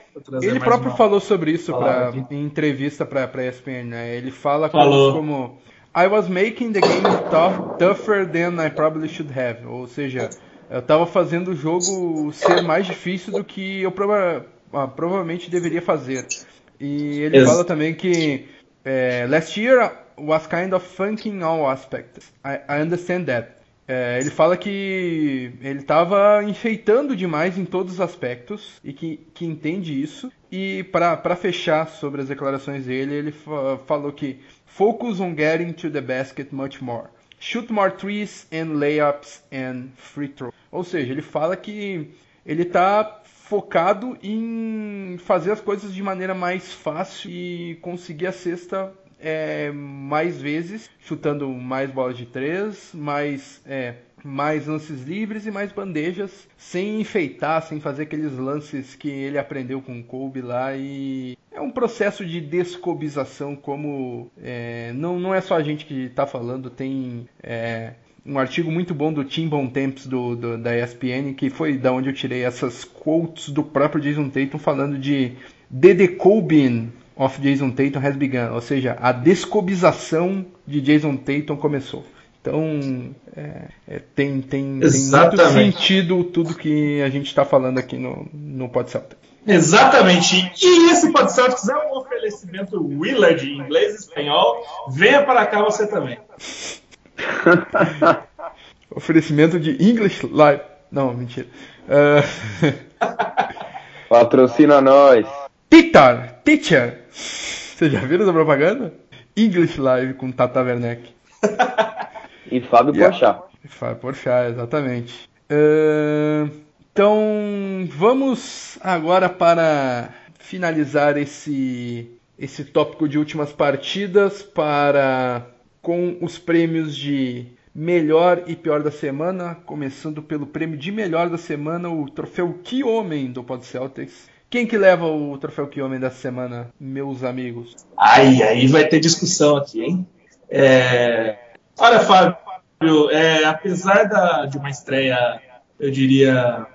Ele 0.41 0.59
próprio 0.59 0.89
uma... 0.89 0.97
falou 0.97 1.19
sobre 1.19 1.51
isso 1.51 1.75
pra, 1.75 2.11
em 2.31 2.43
entrevista 2.43 3.05
para 3.05 3.29
a 3.33 3.47
ESPN, 3.47 3.85
né? 3.85 4.15
Ele 4.15 4.31
fala 4.31 4.69
coisas 4.69 5.13
como 5.13 5.57
I 5.95 6.07
was 6.07 6.27
making 6.27 6.71
the 6.71 6.81
game 6.81 7.03
tough, 7.31 7.77
tougher 7.77 8.27
than 8.27 8.63
I 8.63 8.69
probably 8.69 9.09
should 9.09 9.31
have. 9.37 9.65
Ou 9.65 9.87
seja, 9.87 10.29
eu 10.69 10.79
estava 10.79 11.05
fazendo 11.05 11.49
o 11.51 11.55
jogo 11.55 12.31
ser 12.31 12.61
mais 12.61 12.85
difícil 12.85 13.33
do 13.33 13.43
que 13.43 13.81
eu 13.81 13.91
prova 13.91 14.45
ah, 14.71 14.87
provavelmente 14.87 15.49
deveria 15.49 15.81
fazer. 15.81 16.27
E 16.79 17.19
ele 17.19 17.45
fala 17.45 17.65
também 17.65 17.93
que 17.93 18.47
é, 18.85 19.25
last 19.27 19.59
year 19.59 19.91
was 20.17 20.45
kind 20.47 20.73
of 20.73 20.85
funky 20.85 21.29
in 21.29 21.41
all 21.41 21.67
aspects. 21.69 22.31
I, 22.45 22.59
I 22.69 22.81
understand 22.81 23.25
that. 23.25 23.58
É, 23.91 24.19
ele 24.19 24.29
fala 24.29 24.55
que 24.55 25.51
ele 25.61 25.79
estava 25.79 26.43
enfeitando 26.43 27.15
demais 27.15 27.57
em 27.57 27.65
todos 27.65 27.93
os 27.93 28.01
aspectos 28.01 28.79
e 28.83 28.93
que, 28.93 29.19
que 29.33 29.45
entende 29.45 29.99
isso. 29.99 30.31
E 30.51 30.83
para 30.83 31.35
fechar 31.35 31.87
sobre 31.87 32.21
as 32.21 32.27
declarações 32.27 32.85
dele, 32.85 33.15
ele 33.15 33.33
falou 33.85 34.11
que 34.11 34.39
Focus 34.79 35.19
on 35.19 35.35
getting 35.35 35.73
to 35.73 35.89
the 35.89 35.99
basket 35.99 36.53
much 36.53 36.81
more. 36.81 37.09
Shoot 37.37 37.69
more 37.69 37.91
threes 37.91 38.47
and 38.49 38.79
layups 38.79 39.41
and 39.51 39.89
free 39.97 40.29
throw. 40.29 40.53
Ou 40.71 40.85
seja, 40.85 41.11
ele 41.11 41.21
fala 41.21 41.57
que 41.57 42.11
ele 42.45 42.61
está 42.63 43.21
focado 43.25 44.17
em 44.23 45.17
fazer 45.19 45.51
as 45.51 45.59
coisas 45.59 45.93
de 45.93 46.01
maneira 46.01 46.33
mais 46.33 46.71
fácil 46.71 47.29
e 47.29 47.77
conseguir 47.81 48.27
a 48.27 48.31
cesta 48.31 48.93
é, 49.19 49.71
mais 49.71 50.41
vezes, 50.41 50.89
chutando 50.99 51.47
mais 51.49 51.91
bolas 51.91 52.17
de 52.17 52.25
três, 52.25 52.91
mais 52.93 53.61
é, 53.65 53.95
mais 54.23 54.67
lances 54.67 55.03
livres 55.03 55.45
e 55.45 55.51
mais 55.51 55.71
bandejas, 55.71 56.47
sem 56.57 57.01
enfeitar, 57.01 57.61
sem 57.61 57.79
fazer 57.79 58.03
aqueles 58.03 58.33
lances 58.33 58.95
que 58.95 59.09
ele 59.09 59.37
aprendeu 59.37 59.81
com 59.81 59.99
o 59.99 60.03
Kobe 60.03 60.41
lá 60.41 60.75
e 60.75 61.37
é 61.51 61.61
um 61.61 61.71
processo 61.71 62.25
de 62.25 62.39
descobização 62.39 63.55
como 63.55 64.29
é, 64.41 64.91
não, 64.93 65.19
não 65.19 65.33
é 65.33 65.41
só 65.41 65.55
a 65.55 65.63
gente 65.63 65.85
que 65.85 66.05
está 66.05 66.25
falando, 66.25 66.69
tem 66.69 67.27
é, 67.41 67.93
um 68.25 68.37
artigo 68.37 68.71
muito 68.71 68.93
bom 68.93 69.11
do 69.11 69.23
Tim 69.23 69.47
Bontemps 69.47 70.05
do, 70.05 70.35
do, 70.35 70.57
da 70.57 70.77
ESPN 70.77 71.33
que 71.35 71.49
foi 71.49 71.77
da 71.77 71.91
onde 71.91 72.09
eu 72.09 72.13
tirei 72.13 72.43
essas 72.43 72.83
quotes 72.83 73.49
do 73.49 73.63
próprio 73.63 74.01
Jason 74.01 74.29
Tatum 74.29 74.57
falando 74.57 74.97
de 74.97 75.33
The 75.69 75.93
Decobing 75.93 76.91
of 77.19 77.39
Jason 77.41 77.71
Tatum 77.71 77.99
has 77.99 78.15
begun, 78.15 78.53
ou 78.53 78.61
seja, 78.61 78.97
a 79.01 79.11
descobização 79.11 80.45
de 80.65 80.79
Jason 80.79 81.17
Tatum 81.17 81.57
começou. 81.57 82.05
Então, 82.41 83.13
é, 83.35 83.63
é, 83.85 83.99
tem, 84.15 84.39
tem, 84.39 84.79
tem, 84.79 84.79
muito 84.79 85.49
sentido 85.51 86.23
tudo 86.23 86.55
que 86.55 87.01
a 87.01 87.09
gente 87.09 87.27
está 87.27 87.43
falando 87.43 87.77
aqui 87.77 87.97
no, 87.97 88.25
no 88.33 88.69
Pod 88.69 88.89
Celtics. 88.89 89.19
Exatamente. 89.45 90.49
E 90.63 90.91
esse 90.91 91.11
Pod 91.11 91.29
Celtics 91.29 91.67
é 91.67 91.75
um 91.75 91.97
oferecimento 91.97 92.81
Willard 92.81 93.45
em 93.45 93.57
inglês 93.59 93.95
e 93.95 93.97
espanhol. 93.97 94.63
Venha 94.89 95.21
para 95.23 95.45
cá 95.45 95.61
você 95.61 95.85
também. 95.87 96.17
Oferecimento 98.95 99.59
de 99.59 99.71
English 99.83 100.25
Live. 100.25 100.61
Não, 100.89 101.13
mentira. 101.13 101.47
Uh... 101.85 102.23
Patrocina 104.07 104.79
nós. 104.79 105.27
Teacher, 105.69 106.35
teacher. 106.43 107.05
Vocês 107.11 107.91
já 107.91 107.99
viram 107.99 108.23
essa 108.23 108.33
propaganda? 108.33 108.93
English 109.35 109.79
Live 109.79 110.15
com 110.15 110.31
Tata 110.31 110.61
Werneck. 110.61 111.13
e 112.51 112.61
Fábio 112.61 112.93
yeah. 112.95 113.17
Porchat. 113.17 113.43
Fábio 113.67 113.95
Porchat, 113.97 114.51
exatamente. 114.51 115.29
Uh... 115.51 116.69
Então, 116.91 117.87
vamos 117.91 118.77
agora 118.81 119.29
para 119.29 120.09
finalizar 120.37 121.15
esse 121.17 122.11
esse 122.37 122.65
tópico 122.65 123.07
de 123.07 123.17
últimas 123.17 123.53
partidas 123.53 124.41
para 124.41 125.45
com 125.81 126.17
os 126.21 126.37
prêmios 126.37 126.93
de 126.95 127.45
melhor 127.73 128.43
e 128.47 128.55
pior 128.55 128.83
da 128.83 128.91
semana, 128.91 129.55
começando 129.65 130.21
pelo 130.21 130.45
prêmio 130.45 130.77
de 130.77 130.91
melhor 130.91 131.29
da 131.29 131.37
semana, 131.37 131.89
o 131.89 132.09
troféu 132.09 132.59
Que 132.63 132.83
Homem 132.83 133.31
do 133.31 133.45
Pod 133.45 133.65
Celtics. 133.65 134.29
Quem 134.49 134.65
que 134.65 134.79
leva 134.79 135.05
o 135.05 135.37
troféu 135.37 135.67
Que 135.67 135.79
Homem 135.79 135.99
da 135.99 136.09
semana, 136.09 136.73
meus 136.79 137.23
amigos? 137.23 137.75
Ai, 137.95 138.41
aí 138.41 138.65
vai 138.65 138.87
ter 138.87 138.99
discussão 138.99 139.55
aqui, 139.55 139.83
hein? 139.83 140.07
É... 140.49 141.37
Olha, 141.77 141.99
Fábio, 141.99 143.11
é, 143.11 143.45
apesar 143.45 144.05
da, 144.05 144.47
de 144.47 144.57
uma 144.57 144.71
estreia, 144.71 145.39
eu 145.79 145.91
diria, 145.91 146.65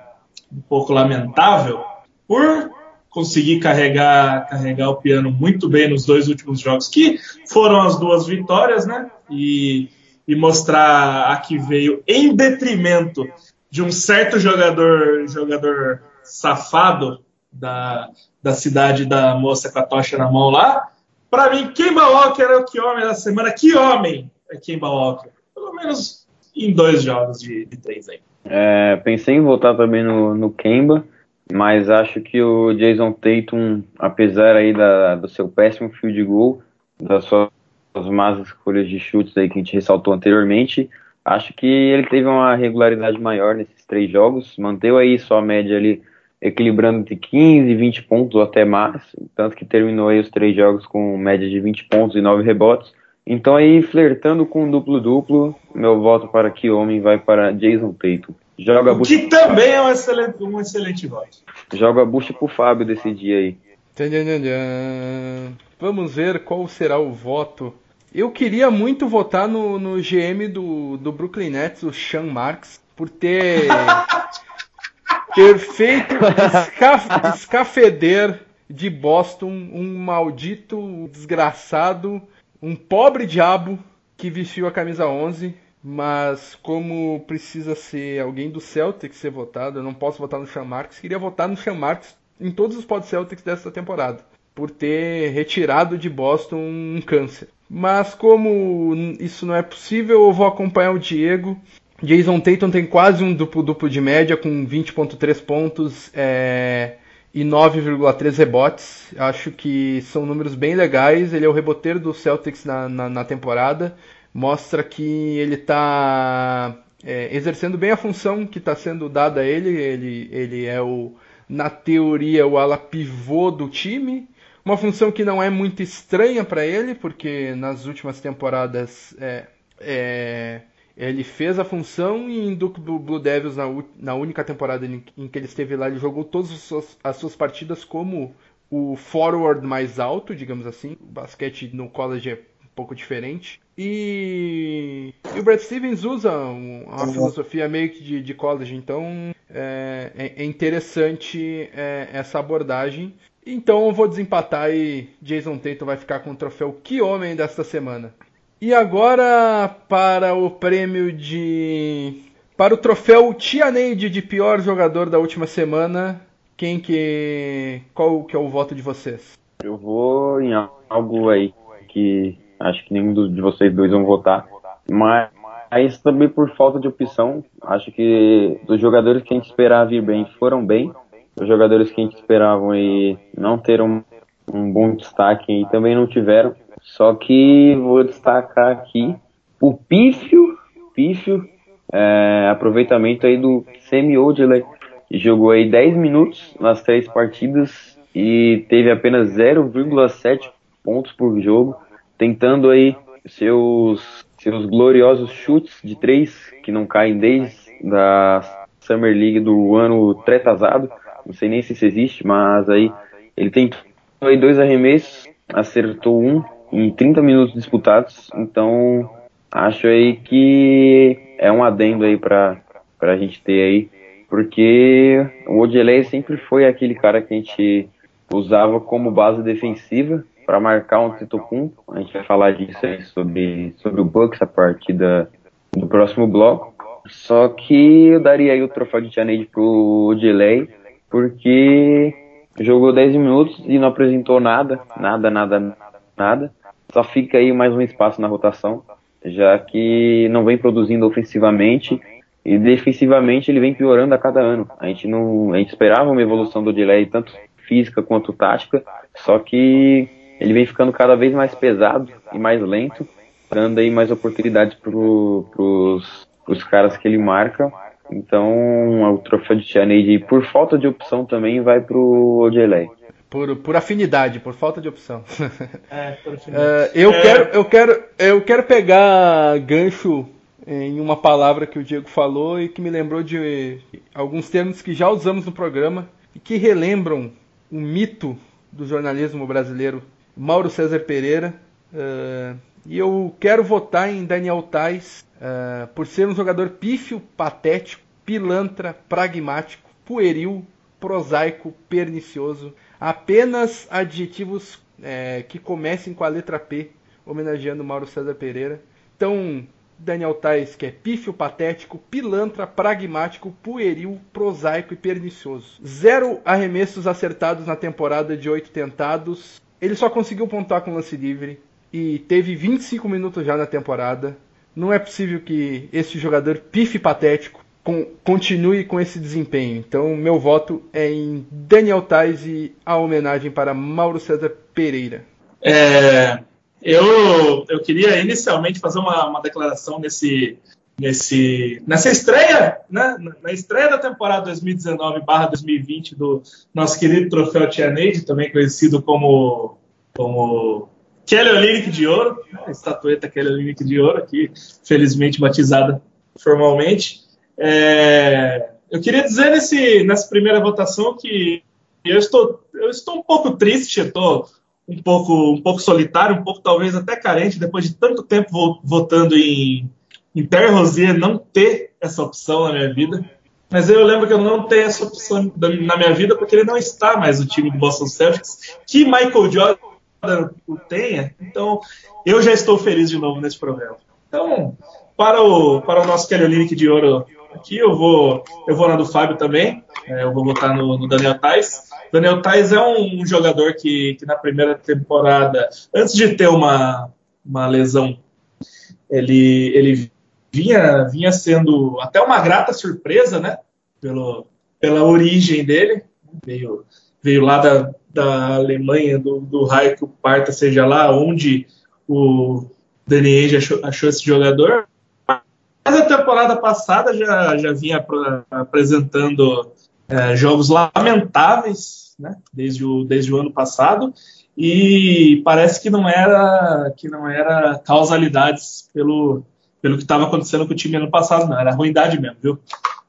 um 0.52 0.60
pouco 0.60 0.92
lamentável, 0.92 1.84
por 2.28 2.70
conseguir 3.10 3.58
carregar, 3.58 4.48
carregar 4.48 4.90
o 4.90 4.96
piano 4.96 5.32
muito 5.32 5.68
bem 5.68 5.90
nos 5.90 6.06
dois 6.06 6.28
últimos 6.28 6.60
jogos, 6.60 6.86
que 6.86 7.18
foram 7.48 7.82
as 7.82 7.98
duas 7.98 8.24
vitórias, 8.24 8.86
né? 8.86 9.10
E, 9.28 9.88
e 10.28 10.36
mostrar 10.36 11.32
a 11.32 11.36
que 11.38 11.58
veio 11.58 12.04
em 12.06 12.36
detrimento 12.36 13.26
de 13.68 13.82
um 13.82 13.90
certo 13.90 14.38
jogador, 14.38 15.26
jogador 15.26 16.02
safado 16.22 17.24
da, 17.54 18.10
da 18.42 18.52
cidade 18.52 19.06
da 19.06 19.34
moça 19.34 19.70
com 19.70 19.78
a 19.78 19.82
tocha 19.82 20.18
na 20.18 20.30
mão 20.30 20.50
lá. 20.50 20.88
Para 21.30 21.50
mim, 21.50 21.72
Kemba 21.72 22.08
Walker 22.08 22.42
é 22.42 22.56
o 22.56 22.64
que 22.64 22.80
homem 22.80 23.04
da 23.04 23.14
semana. 23.14 23.52
Que 23.52 23.76
homem 23.76 24.30
é 24.50 24.56
Kemba 24.56 24.88
Walker? 24.88 25.30
Pelo 25.54 25.74
menos 25.74 26.26
em 26.54 26.72
dois 26.72 27.02
jogos 27.02 27.40
de, 27.40 27.64
de 27.64 27.76
três 27.76 28.08
aí. 28.08 28.20
É, 28.44 28.96
pensei 28.96 29.36
em 29.36 29.40
voltar 29.40 29.74
também 29.74 30.04
no, 30.04 30.34
no 30.34 30.50
Kemba 30.50 31.04
mas 31.52 31.90
acho 31.90 32.20
que 32.20 32.40
o 32.40 32.72
Jason 32.74 33.12
Tatum, 33.12 33.82
apesar 33.98 34.56
aí 34.56 34.72
da, 34.72 35.16
do 35.16 35.28
seu 35.28 35.48
péssimo 35.48 35.90
field 35.90 36.22
goal, 36.24 36.62
das 37.00 37.24
suas 37.24 37.50
más 38.10 38.38
escolhas 38.38 38.88
de 38.88 38.98
chutes 38.98 39.36
aí 39.36 39.48
que 39.48 39.58
a 39.58 39.62
gente 39.62 39.74
ressaltou 39.74 40.14
anteriormente, 40.14 40.88
acho 41.24 41.52
que 41.52 41.66
ele 41.66 42.06
teve 42.06 42.26
uma 42.26 42.54
regularidade 42.54 43.20
maior 43.20 43.54
nesses 43.54 43.84
três 43.84 44.10
jogos, 44.10 44.56
manteve 44.56 44.96
aí 44.96 45.18
sua 45.18 45.42
média 45.42 45.76
ali 45.76 46.02
equilibrando 46.44 47.00
entre 47.00 47.16
15 47.16 47.70
e 47.70 47.74
20 47.74 48.02
pontos 48.02 48.34
ou 48.34 48.42
até 48.42 48.66
mais, 48.66 49.00
tanto 49.34 49.56
que 49.56 49.64
terminou 49.64 50.08
aí 50.08 50.20
os 50.20 50.28
três 50.28 50.54
jogos 50.54 50.84
com 50.84 51.16
média 51.16 51.48
de 51.48 51.58
20 51.58 51.84
pontos 51.84 52.14
e 52.16 52.20
9 52.20 52.42
rebotes. 52.42 52.92
Então 53.26 53.56
aí, 53.56 53.80
flertando 53.80 54.44
com 54.44 54.70
duplo-duplo, 54.70 55.56
meu 55.74 55.98
voto 56.02 56.28
para 56.28 56.50
que 56.50 56.70
homem 56.70 57.00
vai 57.00 57.18
para 57.18 57.50
Jason 57.52 57.92
Tatum. 57.92 58.34
Joga 58.58 58.90
a 58.90 58.94
bucha. 58.94 59.16
Que 59.16 59.26
também 59.26 59.70
é 59.72 59.80
um 59.80 59.88
excelente, 59.88 60.44
um 60.44 60.60
excelente 60.60 61.06
voto. 61.06 61.38
Joga 61.72 62.02
a 62.02 62.04
bucha 62.04 62.34
pro 62.34 62.46
Fábio 62.46 62.84
desse 62.84 63.10
dia 63.12 63.38
aí. 63.38 63.56
Vamos 65.80 66.14
ver 66.14 66.44
qual 66.44 66.68
será 66.68 66.98
o 66.98 67.10
voto. 67.10 67.74
Eu 68.14 68.30
queria 68.30 68.70
muito 68.70 69.08
votar 69.08 69.48
no, 69.48 69.78
no 69.78 69.96
GM 69.96 70.46
do, 70.52 70.98
do 70.98 71.10
Brooklyn 71.10 71.50
Nets, 71.50 71.82
o 71.82 71.92
Sean 71.92 72.24
Marks, 72.24 72.80
por 72.94 73.08
ter, 73.08 73.66
ter 75.34 75.58
feito 75.58 76.14
escaf, 76.24 77.08
escafeder 77.34 78.40
de 78.68 78.88
Boston 78.88 79.50
um 79.50 79.98
maldito 79.98 81.08
desgraçado, 81.12 82.22
um 82.62 82.74
pobre 82.74 83.26
diabo 83.26 83.78
que 84.16 84.30
vestiu 84.30 84.66
a 84.66 84.72
camisa 84.72 85.06
11 85.06 85.54
mas 85.86 86.54
como 86.62 87.22
precisa 87.26 87.74
ser 87.74 88.22
alguém 88.22 88.50
do 88.50 88.58
Celtics 88.58 89.18
ser 89.18 89.28
votado, 89.28 89.78
eu 89.78 89.82
não 89.82 89.92
posso 89.92 90.16
votar 90.16 90.40
no 90.40 90.46
Sean 90.46 90.64
Marks. 90.64 90.98
Queria 90.98 91.18
votar 91.18 91.46
no 91.46 91.58
Sean 91.58 91.74
Marks 91.74 92.16
em 92.40 92.50
todos 92.50 92.74
os 92.78 92.86
pod 92.86 93.04
Celtics 93.04 93.44
dessa 93.44 93.70
temporada, 93.70 94.24
por 94.54 94.70
ter 94.70 95.28
retirado 95.28 95.98
de 95.98 96.08
Boston 96.08 96.56
um 96.56 97.02
câncer. 97.04 97.48
Mas 97.68 98.14
como 98.14 98.94
isso 99.20 99.44
não 99.44 99.54
é 99.54 99.62
possível, 99.62 100.24
eu 100.24 100.32
vou 100.32 100.46
acompanhar 100.46 100.92
o 100.92 100.98
Diego. 100.98 101.60
Jason 102.02 102.40
Tatum 102.40 102.70
tem 102.70 102.86
quase 102.86 103.22
um 103.22 103.32
duplo-duplo 103.32 103.88
de 103.88 104.00
média, 104.00 104.36
com 104.36 104.66
20.3 104.66 105.42
pontos 105.42 106.10
é, 106.14 106.96
e 107.32 107.42
9,3 107.42 108.36
rebotes. 108.36 109.14
Acho 109.16 109.50
que 109.50 110.02
são 110.02 110.26
números 110.26 110.54
bem 110.54 110.74
legais. 110.74 111.32
Ele 111.32 111.46
é 111.46 111.48
o 111.48 111.52
reboteiro 111.52 112.00
do 112.00 112.12
Celtics 112.12 112.64
na, 112.64 112.88
na, 112.88 113.08
na 113.08 113.24
temporada 113.24 113.96
mostra 114.34 114.82
que 114.82 115.04
ele 115.38 115.54
está 115.54 116.76
é, 117.04 117.34
exercendo 117.34 117.78
bem 117.78 117.92
a 117.92 117.96
função 117.96 118.44
que 118.44 118.58
está 118.58 118.74
sendo 118.74 119.08
dada 119.08 119.42
a 119.42 119.44
ele. 119.44 119.70
ele. 119.70 120.28
Ele 120.32 120.66
é 120.66 120.82
o, 120.82 121.14
na 121.48 121.70
teoria, 121.70 122.44
o 122.44 122.58
ala 122.58 122.76
pivô 122.76 123.52
do 123.52 123.68
time. 123.68 124.28
Uma 124.64 124.76
função 124.76 125.12
que 125.12 125.24
não 125.24 125.42
é 125.42 125.48
muito 125.50 125.82
estranha 125.82 126.42
para 126.42 126.66
ele, 126.66 126.94
porque 126.94 127.54
nas 127.54 127.86
últimas 127.86 128.20
temporadas 128.20 129.14
é, 129.20 129.46
é, 129.78 130.62
ele 130.96 131.24
fez 131.24 131.58
a 131.58 131.64
função 131.64 132.28
e 132.28 132.46
em 132.46 132.54
Duke 132.54 132.80
Blue 132.80 133.18
Devils, 133.18 133.56
na, 133.56 133.64
na 133.96 134.14
única 134.14 134.44
temporada 134.44 134.86
em, 134.86 135.00
que 135.00 135.38
ele 135.38 135.46
esteve 135.46 135.76
lá, 135.76 135.88
ele 135.88 135.98
jogou 135.98 136.24
todas 136.24 136.50
as 136.52 136.58
suas, 136.58 136.98
as 137.02 137.16
suas 137.16 137.34
partidas 137.34 137.84
como 137.84 138.34
o 138.70 138.96
forward 138.96 139.66
mais 139.66 139.98
alto, 139.98 140.34
digamos 140.34 140.66
assim. 140.66 140.96
O 141.00 141.06
basquete 141.06 141.70
no 141.72 141.88
college 141.88 142.30
é 142.30 142.40
pouco 142.74 142.94
diferente. 142.94 143.60
E, 143.76 145.12
e 145.34 145.40
o 145.40 145.42
Brad 145.42 145.58
Stevens 145.58 146.04
usa 146.04 146.32
uma 146.32 147.06
uhum. 147.06 147.12
filosofia 147.12 147.68
meio 147.68 147.90
que 147.90 148.02
de, 148.02 148.22
de 148.22 148.34
college, 148.34 148.74
então 148.74 149.34
é, 149.50 150.12
é, 150.16 150.42
é 150.42 150.44
interessante 150.44 151.68
é, 151.74 152.08
essa 152.12 152.38
abordagem. 152.38 153.14
Então 153.46 153.86
eu 153.86 153.92
vou 153.92 154.08
desempatar 154.08 154.70
e 154.70 155.10
Jason 155.20 155.58
Tatum 155.58 155.86
vai 155.86 155.96
ficar 155.96 156.20
com 156.20 156.30
o 156.30 156.36
troféu 156.36 156.72
Que 156.82 157.02
Homem 157.02 157.36
desta 157.36 157.62
semana. 157.62 158.14
E 158.64 158.72
agora 158.72 159.68
para 159.90 160.32
o 160.32 160.48
prêmio 160.48 161.12
de. 161.12 162.22
Para 162.56 162.72
o 162.72 162.78
troféu 162.78 163.34
Tia 163.34 163.70
Neide 163.70 164.08
de 164.08 164.22
pior 164.22 164.58
jogador 164.58 165.10
da 165.10 165.18
última 165.18 165.46
semana, 165.46 166.18
quem 166.56 166.80
que. 166.80 167.82
Qual 167.92 168.24
que 168.24 168.34
é 168.34 168.38
o 168.38 168.48
voto 168.48 168.74
de 168.74 168.80
vocês? 168.80 169.34
Eu 169.62 169.76
vou 169.76 170.40
em 170.40 170.54
algo 170.88 171.28
aí 171.28 171.52
que 171.88 172.38
Acho 172.58 172.82
que 172.86 172.94
nenhum 172.94 173.12
de 173.12 173.38
vocês 173.42 173.70
dois 173.70 173.90
vão 173.90 174.06
votar. 174.06 174.46
Mas 174.90 175.98
também 175.98 176.30
por 176.30 176.48
falta 176.56 176.80
de 176.80 176.88
opção, 176.88 177.44
acho 177.60 177.92
que 177.92 178.58
dos 178.66 178.80
jogadores 178.80 179.22
que 179.22 179.34
a 179.34 179.36
gente 179.36 179.50
esperava 179.50 179.90
vir 179.90 180.00
bem 180.00 180.24
foram 180.38 180.64
bem. 180.64 180.90
Os 181.38 181.46
jogadores 181.46 181.90
que 181.90 182.00
a 182.00 182.04
gente 182.04 182.16
esperava 182.16 182.78
e 182.78 183.18
não 183.36 183.58
teram 183.58 184.02
um 184.50 184.72
bom 184.72 184.94
destaque 184.94 185.52
e 185.52 185.66
também 185.66 185.94
não 185.94 186.06
tiveram. 186.06 186.54
Só 186.84 187.14
que 187.14 187.74
vou 187.76 188.04
destacar 188.04 188.70
aqui 188.70 189.16
o 189.60 189.74
pífio, 189.74 190.58
pífio 190.94 191.48
é, 191.92 192.48
aproveitamento 192.50 193.26
aí 193.26 193.36
do 193.36 193.64
Semi 193.80 194.16
Odile, 194.18 194.64
que 195.08 195.18
jogou 195.18 195.50
aí 195.50 195.68
10 195.68 195.96
minutos 195.96 196.54
nas 196.60 196.82
três 196.82 197.08
partidas 197.08 197.98
e 198.14 198.64
teve 198.68 198.90
apenas 198.90 199.34
0,7 199.34 200.50
pontos 200.84 201.10
por 201.12 201.40
jogo 201.40 201.74
tentando 202.18 202.70
aí 202.70 202.96
seus, 203.26 204.24
seus 204.38 204.66
gloriosos 204.66 205.30
chutes 205.30 205.80
de 205.82 205.96
três, 205.96 206.52
que 206.62 206.70
não 206.70 206.86
caem 206.86 207.18
desde 207.18 207.64
da 207.82 208.66
Summer 208.80 209.16
League 209.16 209.40
do 209.40 209.74
ano 209.74 210.14
tretazado, 210.14 210.90
não 211.24 211.32
sei 211.32 211.48
nem 211.48 211.62
se 211.62 211.72
isso 211.72 211.84
existe, 211.84 212.26
mas 212.26 212.68
aí 212.68 212.92
ele 213.36 213.50
tentou 213.50 213.80
aí 214.20 214.36
dois 214.36 214.58
arremessos, 214.58 215.26
acertou 215.48 216.22
um 216.22 216.42
em 216.74 216.90
30 216.90 217.22
minutos 217.22 217.54
disputados, 217.54 218.30
então 218.34 219.08
acho 219.50 219.86
aí 219.86 220.16
que 220.16 221.18
é 221.38 221.50
um 221.50 221.62
adendo 221.62 222.04
aí 222.04 222.16
para 222.16 222.60
a 223.00 223.16
gente 223.16 223.42
ter 223.42 223.62
aí, 223.62 223.88
porque 224.28 225.24
o 225.46 225.60
Odelei 225.60 226.04
sempre 226.04 226.36
foi 226.36 226.66
aquele 226.66 226.94
cara 226.94 227.22
que 227.22 227.32
a 227.32 227.36
gente 227.36 227.88
usava 228.32 228.80
como 228.80 229.10
base 229.10 229.42
defensiva, 229.42 230.24
para 230.44 230.60
marcar 230.60 231.00
um 231.00 231.10
Titocum. 231.10 231.70
A 231.92 232.00
gente 232.00 232.12
vai 232.12 232.22
falar 232.24 232.52
disso 232.52 232.84
aí 232.84 233.02
sobre, 233.02 233.74
sobre 233.78 234.00
o 234.00 234.04
Bucks 234.04 234.40
a 234.42 234.46
partir 234.46 234.92
da, 234.92 235.26
do 235.72 235.86
próximo 235.86 236.26
bloco. 236.26 236.74
Só 237.06 237.48
que 237.48 238.08
eu 238.08 238.20
daria 238.20 238.52
aí 238.52 238.62
o 238.62 238.68
troféu 238.68 239.00
de 239.00 239.14
Janeide 239.14 239.46
pro 239.46 240.16
Delay, 240.20 240.68
porque 241.10 242.14
jogou 242.60 242.92
10 242.92 243.16
minutos 243.16 243.62
e 243.66 243.78
não 243.78 243.88
apresentou 243.88 244.40
nada, 244.40 244.80
nada, 244.96 245.30
nada, 245.30 245.76
nada. 246.16 246.52
Só 246.94 247.02
fica 247.02 247.38
aí 247.38 247.52
mais 247.52 247.72
um 247.72 247.80
espaço 247.80 248.20
na 248.20 248.28
rotação, 248.28 248.84
já 249.24 249.58
que 249.58 250.28
não 250.28 250.44
vem 250.44 250.56
produzindo 250.56 251.04
ofensivamente 251.04 252.00
e 252.44 252.56
defensivamente 252.56 253.50
ele 253.50 253.58
vem 253.58 253.74
piorando 253.74 254.14
a 254.14 254.18
cada 254.18 254.40
ano. 254.40 254.70
A 254.78 254.86
gente 254.86 255.08
não, 255.08 255.52
a 255.52 255.58
gente 255.58 255.70
esperava 255.70 256.08
uma 256.08 256.22
evolução 256.22 256.62
do 256.62 256.72
Delay 256.72 257.06
tanto 257.06 257.32
física 257.66 258.00
quanto 258.00 258.32
tática, 258.32 258.80
só 259.16 259.40
que 259.40 260.08
ele 260.38 260.52
vem 260.52 260.64
ficando 260.64 260.92
cada 260.92 261.16
vez 261.16 261.34
mais 261.34 261.52
pesado 261.52 262.12
e 262.32 262.38
mais 262.38 262.62
lento, 262.62 263.04
dando 263.50 263.80
aí 263.80 263.90
mais 263.90 264.12
oportunidades 264.12 264.78
pros, 264.78 266.28
pros 266.44 266.62
caras 266.62 266.96
que 266.96 267.08
ele 267.08 267.18
marca. 267.18 267.72
Então 268.08 269.14
o 269.14 269.18
troféu 269.18 269.56
de 269.56 269.64
Tianade, 269.64 270.20
por 270.28 270.44
falta 270.44 270.78
de 270.78 270.86
opção 270.86 271.24
também, 271.24 271.60
vai 271.60 271.80
pro 271.80 272.38
Odelay. 272.38 272.88
Por, 273.34 273.56
por 273.56 273.74
afinidade, 273.74 274.38
por 274.38 274.54
falta 274.54 274.80
de 274.80 274.86
opção. 274.86 275.24
É, 275.90 276.12
por 276.12 276.34
afinidade. 276.34 276.66
Uh, 276.66 276.90
eu, 276.94 277.12
é... 277.12 277.20
quero, 277.20 277.50
eu, 277.50 277.64
quero, 277.64 278.04
eu 278.16 278.42
quero 278.42 278.62
pegar 278.62 279.58
gancho 279.58 280.28
em 280.64 281.00
uma 281.00 281.16
palavra 281.16 281.66
que 281.66 281.76
o 281.76 281.82
Diego 281.82 282.08
falou 282.08 282.60
e 282.60 282.68
que 282.68 282.80
me 282.80 282.90
lembrou 282.90 283.24
de 283.24 283.80
alguns 284.14 284.48
termos 284.48 284.80
que 284.80 284.94
já 284.94 285.08
usamos 285.08 285.44
no 285.44 285.50
programa 285.50 286.08
e 286.32 286.38
que 286.38 286.56
relembram 286.56 287.32
um 287.72 287.80
mito 287.80 288.38
do 288.70 288.86
jornalismo 288.86 289.44
brasileiro, 289.48 290.00
Mauro 290.36 290.70
César 290.70 291.00
Pereira. 291.00 291.54
Uh, 291.92 292.56
e 292.86 292.96
eu 292.96 293.34
quero 293.40 293.64
votar 293.64 294.08
em 294.08 294.24
Daniel 294.24 294.62
Tais 294.62 295.26
uh, 295.38 295.88
por 295.88 296.06
ser 296.06 296.28
um 296.28 296.36
jogador 296.36 296.68
pífio, 296.70 297.20
patético, 297.36 298.00
pilantra, 298.24 298.96
pragmático, 299.08 299.90
pueril, 300.04 300.64
prosaico, 301.00 301.74
pernicioso. 301.88 302.72
Apenas 303.04 303.86
adjetivos 303.90 304.82
é, 305.02 305.44
que 305.46 305.58
comecem 305.58 306.14
com 306.14 306.24
a 306.24 306.28
letra 306.28 306.58
P, 306.58 306.88
homenageando 307.26 307.84
Mauro 307.84 308.06
César 308.06 308.34
Pereira. 308.34 308.80
Então, 309.14 309.66
Daniel 309.98 310.32
Tais, 310.32 310.74
que 310.74 310.86
é 310.86 310.90
pífio, 310.90 311.30
patético, 311.30 311.98
pilantra, 312.10 312.66
pragmático, 312.66 313.54
pueril, 313.62 314.18
prosaico 314.32 314.94
e 314.94 314.96
pernicioso. 314.96 315.78
Zero 315.86 316.40
arremessos 316.46 317.06
acertados 317.06 317.66
na 317.66 317.76
temporada 317.76 318.34
de 318.34 318.48
oito 318.48 318.70
tentados. 318.70 319.60
Ele 319.82 319.94
só 319.94 320.08
conseguiu 320.08 320.48
pontuar 320.48 320.80
com 320.80 320.94
lance 320.94 321.14
livre 321.14 321.60
e 321.92 322.20
teve 322.20 322.56
25 322.56 323.06
minutos 323.06 323.44
já 323.44 323.54
na 323.54 323.66
temporada. 323.66 324.34
Não 324.74 324.90
é 324.90 324.98
possível 324.98 325.42
que 325.42 325.90
esse 325.92 326.18
jogador 326.18 326.56
pífio 326.56 327.02
patético 327.02 327.63
com, 327.84 328.06
continue 328.24 328.84
com 328.84 328.98
esse 328.98 329.20
desempenho. 329.20 329.76
Então, 329.76 330.16
meu 330.16 330.40
voto 330.40 330.82
é 330.92 331.12
em 331.12 331.46
Daniel 331.50 332.00
Tais 332.00 332.44
e 332.46 332.74
a 332.84 332.96
homenagem 332.96 333.50
para 333.50 333.74
Mauro 333.74 334.18
César 334.18 334.50
Pereira. 334.74 335.24
É, 335.62 336.40
eu, 336.82 337.64
eu 337.68 337.82
queria 337.82 338.18
inicialmente 338.20 338.80
fazer 338.80 338.98
uma, 338.98 339.28
uma 339.28 339.42
declaração 339.42 339.98
nesse, 339.98 340.58
nesse, 340.98 341.82
nessa 341.86 342.10
estreia, 342.10 342.78
né, 342.90 343.16
na 343.42 343.52
estreia 343.52 343.90
da 343.90 343.98
temporada 343.98 344.50
2019/2020 344.50 346.16
do 346.16 346.42
nosso 346.72 346.98
querido 346.98 347.28
troféu 347.28 347.68
Tia 347.68 347.90
Neide, 347.90 348.24
também 348.24 348.50
conhecido 348.50 349.02
como, 349.02 349.78
como 350.16 350.88
Kelly 351.26 351.50
Olynyk 351.50 351.90
de 351.90 352.06
Ouro, 352.06 352.42
né, 352.50 352.60
a 352.66 352.70
estatueta 352.70 353.28
Kelly 353.28 353.48
Olynyk 353.48 353.84
de 353.84 354.00
Ouro, 354.00 354.18
aqui 354.18 354.50
felizmente 354.84 355.38
batizada 355.38 356.02
formalmente. 356.38 357.23
É, 357.58 358.70
eu 358.90 359.00
queria 359.00 359.22
dizer 359.22 359.50
nesse, 359.50 360.04
nessa 360.04 360.28
primeira 360.28 360.60
votação 360.60 361.16
que 361.16 361.62
eu 362.04 362.18
estou, 362.18 362.62
eu 362.74 362.90
estou 362.90 363.16
um 363.16 363.22
pouco 363.22 363.56
triste, 363.56 364.00
estou 364.00 364.48
um 364.86 365.02
pouco, 365.02 365.52
um 365.52 365.62
pouco 365.62 365.80
solitário, 365.80 366.36
um 366.36 366.44
pouco 366.44 366.60
talvez 366.60 366.94
até 366.94 367.16
carente, 367.16 367.58
depois 367.58 367.84
de 367.84 367.94
tanto 367.94 368.22
tempo 368.22 368.80
votando 368.84 369.36
em, 369.36 369.90
em 370.34 370.46
Terry 370.46 370.72
Rozier, 370.72 371.18
não 371.18 371.38
ter 371.38 371.92
essa 372.00 372.22
opção 372.22 372.64
na 372.64 372.72
minha 372.72 372.92
vida. 372.92 373.24
Mas 373.70 373.88
eu 373.88 374.04
lembro 374.04 374.26
que 374.26 374.32
eu 374.32 374.38
não 374.38 374.68
tenho 374.68 374.82
essa 374.82 375.04
opção 375.04 375.50
na 375.56 375.96
minha 375.96 376.12
vida 376.12 376.36
porque 376.36 376.54
ele 376.54 376.64
não 376.64 376.76
está 376.76 377.16
mais 377.16 377.40
no 377.40 377.46
time 377.46 377.70
do 377.70 377.78
Boston 377.78 378.06
Celtics, 378.06 378.78
que 378.86 379.04
Michael 379.04 379.50
Jordan 379.50 380.50
o 380.66 380.76
tenha. 380.76 381.34
Então, 381.40 381.80
eu 382.24 382.40
já 382.40 382.52
estou 382.52 382.78
feliz 382.78 383.10
de 383.10 383.18
novo 383.18 383.40
nesse 383.40 383.58
programa. 383.58 383.96
Então, 384.28 384.76
para 385.16 385.42
o, 385.42 385.80
para 385.82 386.02
o 386.02 386.06
nosso 386.06 386.28
Kelly 386.28 386.44
Olynyk 386.44 386.74
de 386.76 386.88
ouro 386.88 387.26
aqui, 387.64 387.78
eu 387.78 387.96
vou, 387.96 388.44
eu 388.68 388.76
vou 388.76 388.86
na 388.86 388.96
do 388.96 389.06
Fábio 389.06 389.38
também. 389.38 389.82
É, 390.06 390.22
eu 390.22 390.32
vou 390.32 390.44
votar 390.44 390.76
no, 390.76 390.98
no 390.98 391.08
Daniel 391.08 391.38
Tais. 391.38 391.88
Daniel 392.12 392.42
Tais 392.42 392.72
é 392.72 392.80
um 392.80 393.24
jogador 393.26 393.74
que, 393.74 394.14
que 394.14 394.26
na 394.26 394.36
primeira 394.36 394.74
temporada, 394.74 395.68
antes 395.94 396.14
de 396.14 396.36
ter 396.36 396.48
uma, 396.48 397.10
uma 397.44 397.66
lesão, 397.66 398.18
ele, 399.10 399.72
ele 399.74 400.12
vinha, 400.52 401.04
vinha 401.04 401.32
sendo 401.32 401.98
até 402.00 402.20
uma 402.20 402.40
grata 402.40 402.72
surpresa, 402.74 403.40
né? 403.40 403.56
Pelo, 404.00 404.46
pela 404.78 405.02
origem 405.02 405.64
dele. 405.64 406.04
Veio, 406.44 406.84
veio 407.22 407.42
lá 407.42 407.58
da, 407.58 407.94
da 408.12 408.56
Alemanha, 408.56 409.18
do, 409.18 409.40
do 409.40 409.64
raio 409.64 409.96
que 409.96 410.04
o 410.04 410.08
parta 410.08 410.52
seja 410.52 410.84
lá, 410.84 411.10
onde 411.10 411.66
o 412.06 412.66
Danny 413.06 413.56
achou, 413.56 413.80
achou 413.82 414.08
esse 414.08 414.24
jogador. 414.24 414.86
Mas 415.84 415.96
a 415.96 416.06
temporada 416.06 416.56
passada 416.56 417.14
já, 417.14 417.56
já 417.58 417.72
vinha 417.72 418.04
apresentando 418.50 419.72
é, 420.08 420.34
jogos 420.34 420.70
lamentáveis 420.70 422.14
né, 422.18 422.36
desde, 422.52 422.84
o, 422.84 423.04
desde 423.04 423.32
o 423.32 423.38
ano 423.38 423.52
passado, 423.52 424.12
e 424.56 425.42
parece 425.44 425.82
que 425.82 425.90
não 425.90 426.08
era 426.08 426.92
que 426.96 427.08
não 427.08 427.28
era 427.28 427.78
causalidades 427.84 428.88
pelo, 428.94 429.44
pelo 429.82 429.96
que 429.96 430.04
estava 430.04 430.24
acontecendo 430.24 430.66
com 430.66 430.72
o 430.72 430.76
time 430.76 430.96
ano 430.96 431.10
passado, 431.10 431.48
não, 431.48 431.58
era 431.58 431.74
ruindade 431.74 432.20
mesmo, 432.20 432.36
viu? 432.40 432.58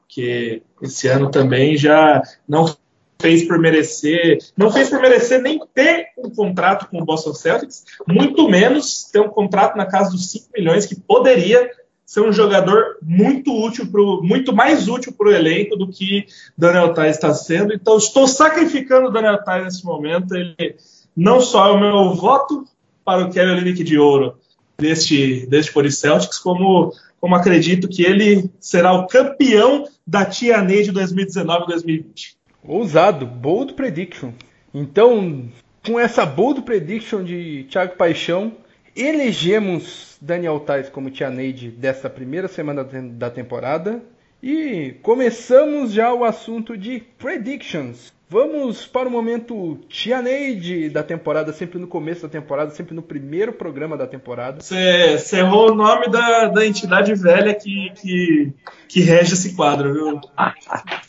Porque 0.01 0.63
esse 0.81 1.07
ano 1.07 1.29
também 1.29 1.77
já 1.77 2.21
não 2.47 2.75
fez 3.21 3.47
por 3.47 3.59
merecer, 3.59 4.39
não 4.57 4.71
fez 4.71 4.89
por 4.89 4.99
merecer 4.99 5.41
nem 5.41 5.59
ter 5.73 6.07
um 6.17 6.29
contrato 6.29 6.87
com 6.89 6.99
o 6.99 7.05
Boston 7.05 7.33
Celtics, 7.33 7.85
muito 8.07 8.49
menos 8.49 9.05
ter 9.11 9.19
um 9.19 9.29
contrato 9.29 9.77
na 9.77 9.85
casa 9.85 10.11
dos 10.11 10.31
5 10.31 10.47
milhões 10.55 10.85
que 10.85 10.99
poderia 10.99 11.69
ser 12.05 12.21
um 12.21 12.31
jogador 12.31 12.97
muito 13.01 13.51
útil, 13.51 13.87
pro, 13.87 14.21
muito 14.21 14.53
mais 14.53 14.87
útil 14.87 15.11
para 15.11 15.27
o 15.27 15.33
elenco 15.33 15.75
do 15.75 15.87
que 15.87 16.25
Daniel 16.57 16.93
Tais 16.93 17.15
está 17.15 17.33
sendo. 17.33 17.73
Então, 17.73 17.97
estou 17.97 18.27
sacrificando 18.27 19.07
o 19.07 19.11
Daniel 19.11 19.43
Tais 19.43 19.63
nesse 19.63 19.85
momento. 19.85 20.35
Ele 20.35 20.75
não 21.15 21.41
só 21.41 21.67
é 21.67 21.71
o 21.71 21.79
meu 21.79 22.13
voto 22.13 22.65
para 23.03 23.23
o 23.23 23.31
Kevin 23.31 23.53
Olynyk 23.53 23.83
de 23.83 23.97
ouro 23.97 24.37
deste, 24.77 25.47
deste 25.47 25.71
Pori 25.71 25.91
Celtics, 25.91 26.37
como, 26.37 26.93
como 27.19 27.35
acredito 27.35 27.87
que 27.87 28.03
ele 28.03 28.49
será 28.59 28.93
o 28.93 29.07
campeão 29.07 29.87
da 30.05 30.25
Tia 30.25 30.61
de 30.61 30.91
2019-2020. 30.91 32.35
Ousado, 32.63 33.25
bold 33.25 33.73
prediction. 33.73 34.31
Então, 34.73 35.49
com 35.85 35.99
essa 35.99 36.25
bold 36.25 36.61
prediction 36.63 37.23
de 37.23 37.65
Thiago 37.69 37.95
Paixão, 37.95 38.53
elegemos 38.95 40.17
Daniel 40.21 40.59
Tais 40.59 40.89
como 40.89 41.11
Tia 41.11 41.29
Neide 41.29 41.69
dessa 41.69 42.09
primeira 42.09 42.47
semana 42.47 42.83
da 42.83 43.29
temporada 43.29 44.01
e 44.41 44.95
começamos 45.01 45.91
já 45.91 46.13
o 46.13 46.23
assunto 46.23 46.77
de 46.77 47.03
predictions. 47.17 48.13
Vamos 48.27 48.87
para 48.87 49.07
o 49.07 49.11
momento 49.11 49.79
Tia 49.87 50.21
Neide 50.21 50.89
da 50.89 51.03
temporada, 51.03 51.53
sempre 51.53 51.77
no 51.77 51.87
começo 51.87 52.23
da 52.23 52.29
temporada, 52.29 52.71
sempre 52.71 52.95
no 52.95 53.01
primeiro 53.01 53.53
programa 53.53 53.95
da 53.95 54.07
temporada. 54.07 54.61
Você 54.61 55.37
errou 55.37 55.71
o 55.71 55.75
nome 55.75 56.09
da, 56.09 56.47
da 56.47 56.65
entidade 56.65 57.13
velha 57.13 57.53
que, 57.53 57.91
que, 57.95 58.53
que 58.87 59.01
rege 59.01 59.33
esse 59.33 59.55
quadro, 59.55 59.93
viu? 59.93 60.21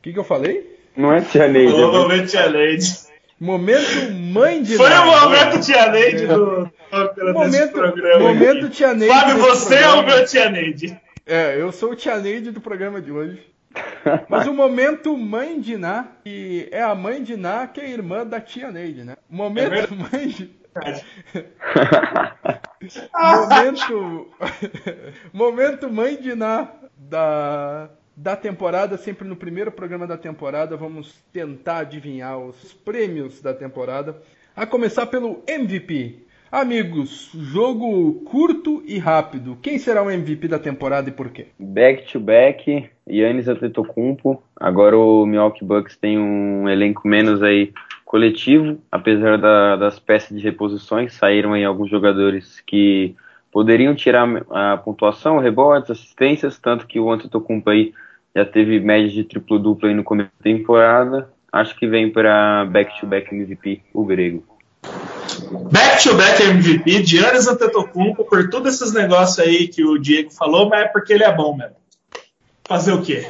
O 0.00 0.02
que, 0.02 0.14
que 0.14 0.18
eu 0.18 0.24
falei? 0.24 0.80
Não 0.96 1.12
é 1.12 1.20
Tia 1.20 1.46
Neide. 1.46 1.74
Provavelmente 1.74 2.22
é 2.22 2.40
Tia 2.40 2.50
Neide. 2.50 3.09
Momento 3.40 4.12
mãe 4.12 4.62
de 4.62 4.76
Foi 4.76 4.90
o 4.90 5.06
momento 5.06 5.60
tia 5.60 5.90
Neide 5.90 6.26
do, 6.26 6.66
do 6.66 6.70
momento, 7.32 7.72
programa. 7.72 8.28
Momento 8.28 8.68
tia 8.68 8.92
Neide. 8.92 9.14
Fábio, 9.14 9.38
você 9.38 9.78
programa. 9.78 9.96
é 9.96 10.02
o 10.02 10.06
meu 10.06 10.26
tia 10.26 10.50
Neide. 10.50 11.00
É, 11.24 11.56
eu 11.58 11.72
sou 11.72 11.92
o 11.92 11.96
tia 11.96 12.18
Neide 12.18 12.50
do 12.50 12.60
programa 12.60 13.00
de 13.00 13.10
hoje. 13.10 13.42
Mas 14.28 14.46
o 14.46 14.52
momento 14.52 15.16
mãe 15.16 15.58
de 15.58 15.78
Ná, 15.78 16.08
que 16.22 16.68
é 16.70 16.82
a 16.82 16.94
mãe 16.94 17.22
de 17.22 17.34
Ná, 17.34 17.66
que 17.66 17.80
é 17.80 17.88
irmã 17.88 18.26
da 18.26 18.42
tia 18.42 18.70
Neide, 18.70 19.04
né? 19.04 19.16
Momento 19.28 19.74
é 19.74 19.86
mãe 19.86 20.28
de. 20.28 20.50
momento. 23.16 24.28
momento 25.32 25.90
mãe 25.90 26.16
de 26.16 26.34
Ná 26.34 26.68
da 26.94 27.88
da 28.16 28.36
temporada, 28.36 28.96
sempre 28.96 29.26
no 29.26 29.36
primeiro 29.36 29.72
programa 29.72 30.06
da 30.06 30.16
temporada, 30.16 30.76
vamos 30.76 31.14
tentar 31.32 31.78
adivinhar 31.78 32.38
os 32.38 32.72
prêmios 32.72 33.40
da 33.40 33.54
temporada. 33.54 34.20
A 34.54 34.66
começar 34.66 35.06
pelo 35.06 35.42
MVP. 35.46 36.26
Amigos, 36.52 37.30
jogo 37.32 38.24
curto 38.24 38.82
e 38.84 38.98
rápido. 38.98 39.56
Quem 39.62 39.78
será 39.78 40.02
o 40.02 40.10
MVP 40.10 40.48
da 40.48 40.58
temporada 40.58 41.08
e 41.08 41.12
por 41.12 41.30
quê? 41.30 41.46
Back 41.56 42.10
to 42.10 42.18
back, 42.18 42.90
Yannis 43.08 43.46
Antetokounmpo. 43.46 44.42
Agora 44.56 44.98
o 44.98 45.24
Milwaukee 45.24 45.64
Bucks 45.64 45.96
tem 45.96 46.18
um 46.18 46.68
elenco 46.68 47.06
menos 47.06 47.40
aí 47.40 47.72
coletivo, 48.04 48.80
apesar 48.90 49.38
da, 49.38 49.76
das 49.76 50.00
peças 50.00 50.36
de 50.36 50.42
reposições, 50.42 51.14
saíram 51.14 51.52
aí 51.52 51.64
alguns 51.64 51.88
jogadores 51.88 52.60
que 52.66 53.14
poderiam 53.52 53.94
tirar 53.94 54.28
a 54.50 54.76
pontuação, 54.76 55.38
rebotes, 55.38 55.90
assistências, 55.90 56.58
tanto 56.58 56.86
que 56.86 57.00
o 57.00 57.10
Antetokounmpo 57.10 57.70
aí 57.70 57.92
já 58.34 58.44
teve 58.44 58.78
média 58.80 59.08
de 59.08 59.24
triplo-duplo 59.24 59.88
aí 59.88 59.94
no 59.94 60.04
começo 60.04 60.30
da 60.38 60.44
temporada. 60.44 61.28
Acho 61.52 61.76
que 61.76 61.86
vem 61.86 62.10
para 62.10 62.64
back-to-back 62.66 63.34
MVP, 63.34 63.82
o 63.92 64.04
grego. 64.04 64.44
Back-to-back 65.72 66.42
MVP, 66.42 67.04
Giannis 67.04 67.48
Antetokounmpo, 67.48 68.24
por 68.24 68.48
todos 68.48 68.74
esses 68.74 68.92
negócios 68.92 69.38
aí 69.40 69.66
que 69.66 69.84
o 69.84 69.98
Diego 69.98 70.30
falou, 70.30 70.68
mas 70.68 70.82
é 70.82 70.88
porque 70.88 71.12
ele 71.12 71.24
é 71.24 71.34
bom 71.34 71.56
mesmo. 71.56 71.76
Fazer 72.66 72.92
o 72.92 73.02
quê? 73.02 73.26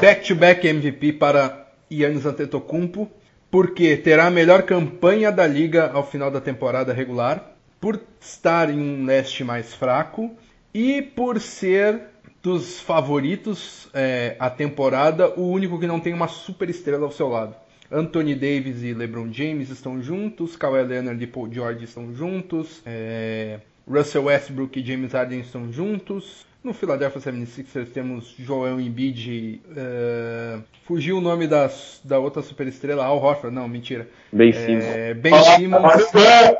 Back-to-back 0.00 0.66
MVP 0.66 1.14
para 1.14 1.68
Giannis 1.90 2.26
Antetokounmpo, 2.26 3.10
porque 3.50 3.96
terá 3.96 4.26
a 4.26 4.30
melhor 4.30 4.62
campanha 4.62 5.32
da 5.32 5.46
liga 5.46 5.90
ao 5.92 6.04
final 6.04 6.30
da 6.30 6.40
temporada 6.40 6.92
regular, 6.92 7.57
por 7.80 8.00
estar 8.20 8.70
em 8.70 8.78
um 8.78 9.04
leste 9.04 9.44
mais 9.44 9.74
fraco 9.74 10.30
e 10.72 11.02
por 11.02 11.40
ser 11.40 12.00
dos 12.42 12.80
favoritos 12.80 13.88
é, 13.92 14.36
a 14.38 14.48
temporada, 14.48 15.28
o 15.38 15.48
único 15.48 15.78
que 15.78 15.86
não 15.86 16.00
tem 16.00 16.14
uma 16.14 16.28
super 16.28 16.68
estrela 16.70 17.04
ao 17.04 17.12
seu 17.12 17.28
lado. 17.28 17.54
Anthony 17.90 18.34
Davis 18.34 18.82
e 18.82 18.92
LeBron 18.92 19.32
James 19.32 19.70
estão 19.70 20.00
juntos, 20.02 20.56
Kawhi 20.56 20.82
Leonard 20.82 21.22
e 21.22 21.26
Paul 21.26 21.52
George 21.52 21.84
estão 21.84 22.14
juntos, 22.14 22.82
é, 22.84 23.60
Russell 23.88 24.24
Westbrook 24.24 24.78
e 24.78 24.84
James 24.84 25.12
Harden 25.12 25.40
estão 25.40 25.72
juntos. 25.72 26.46
No 26.62 26.72
Philadelphia 26.74 27.20
76ers 27.20 27.90
temos 27.92 28.34
Joel 28.36 28.80
Embiid, 28.80 29.62
uh, 29.68 30.60
fugiu 30.84 31.18
o 31.18 31.20
nome 31.20 31.46
das, 31.46 32.00
da 32.04 32.18
outra 32.18 32.42
superestrela, 32.42 33.04
Al 33.04 33.16
Horford, 33.16 33.54
não, 33.54 33.68
mentira. 33.68 34.08
Ben 34.32 34.52
Simmons. 34.52 34.84
É, 34.84 35.14
ben 35.14 35.32
Simmons. 35.56 36.02
uh, 36.12 36.58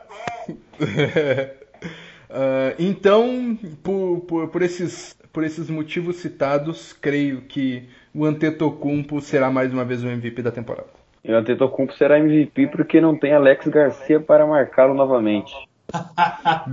então, 2.79 3.59
por, 3.83 4.21
por, 4.21 4.49
por, 4.49 4.63
esses, 4.63 5.17
por 5.33 5.43
esses 5.43 5.69
motivos 5.69 6.15
citados, 6.17 6.93
creio 6.93 7.41
que 7.43 7.89
o 8.15 8.25
Antetokounmpo 8.25 9.21
será 9.21 9.51
mais 9.51 9.73
uma 9.73 9.85
vez 9.85 10.05
o 10.05 10.07
MVP 10.07 10.43
da 10.43 10.53
temporada. 10.53 10.87
E 11.25 11.33
o 11.33 11.37
Antetokounmpo 11.37 11.93
será 11.95 12.21
MVP 12.21 12.69
porque 12.69 13.01
não 13.01 13.19
tem 13.19 13.35
Alex 13.35 13.67
Garcia 13.67 14.21
para 14.21 14.47
marcá-lo 14.47 14.95
novamente. 14.95 15.53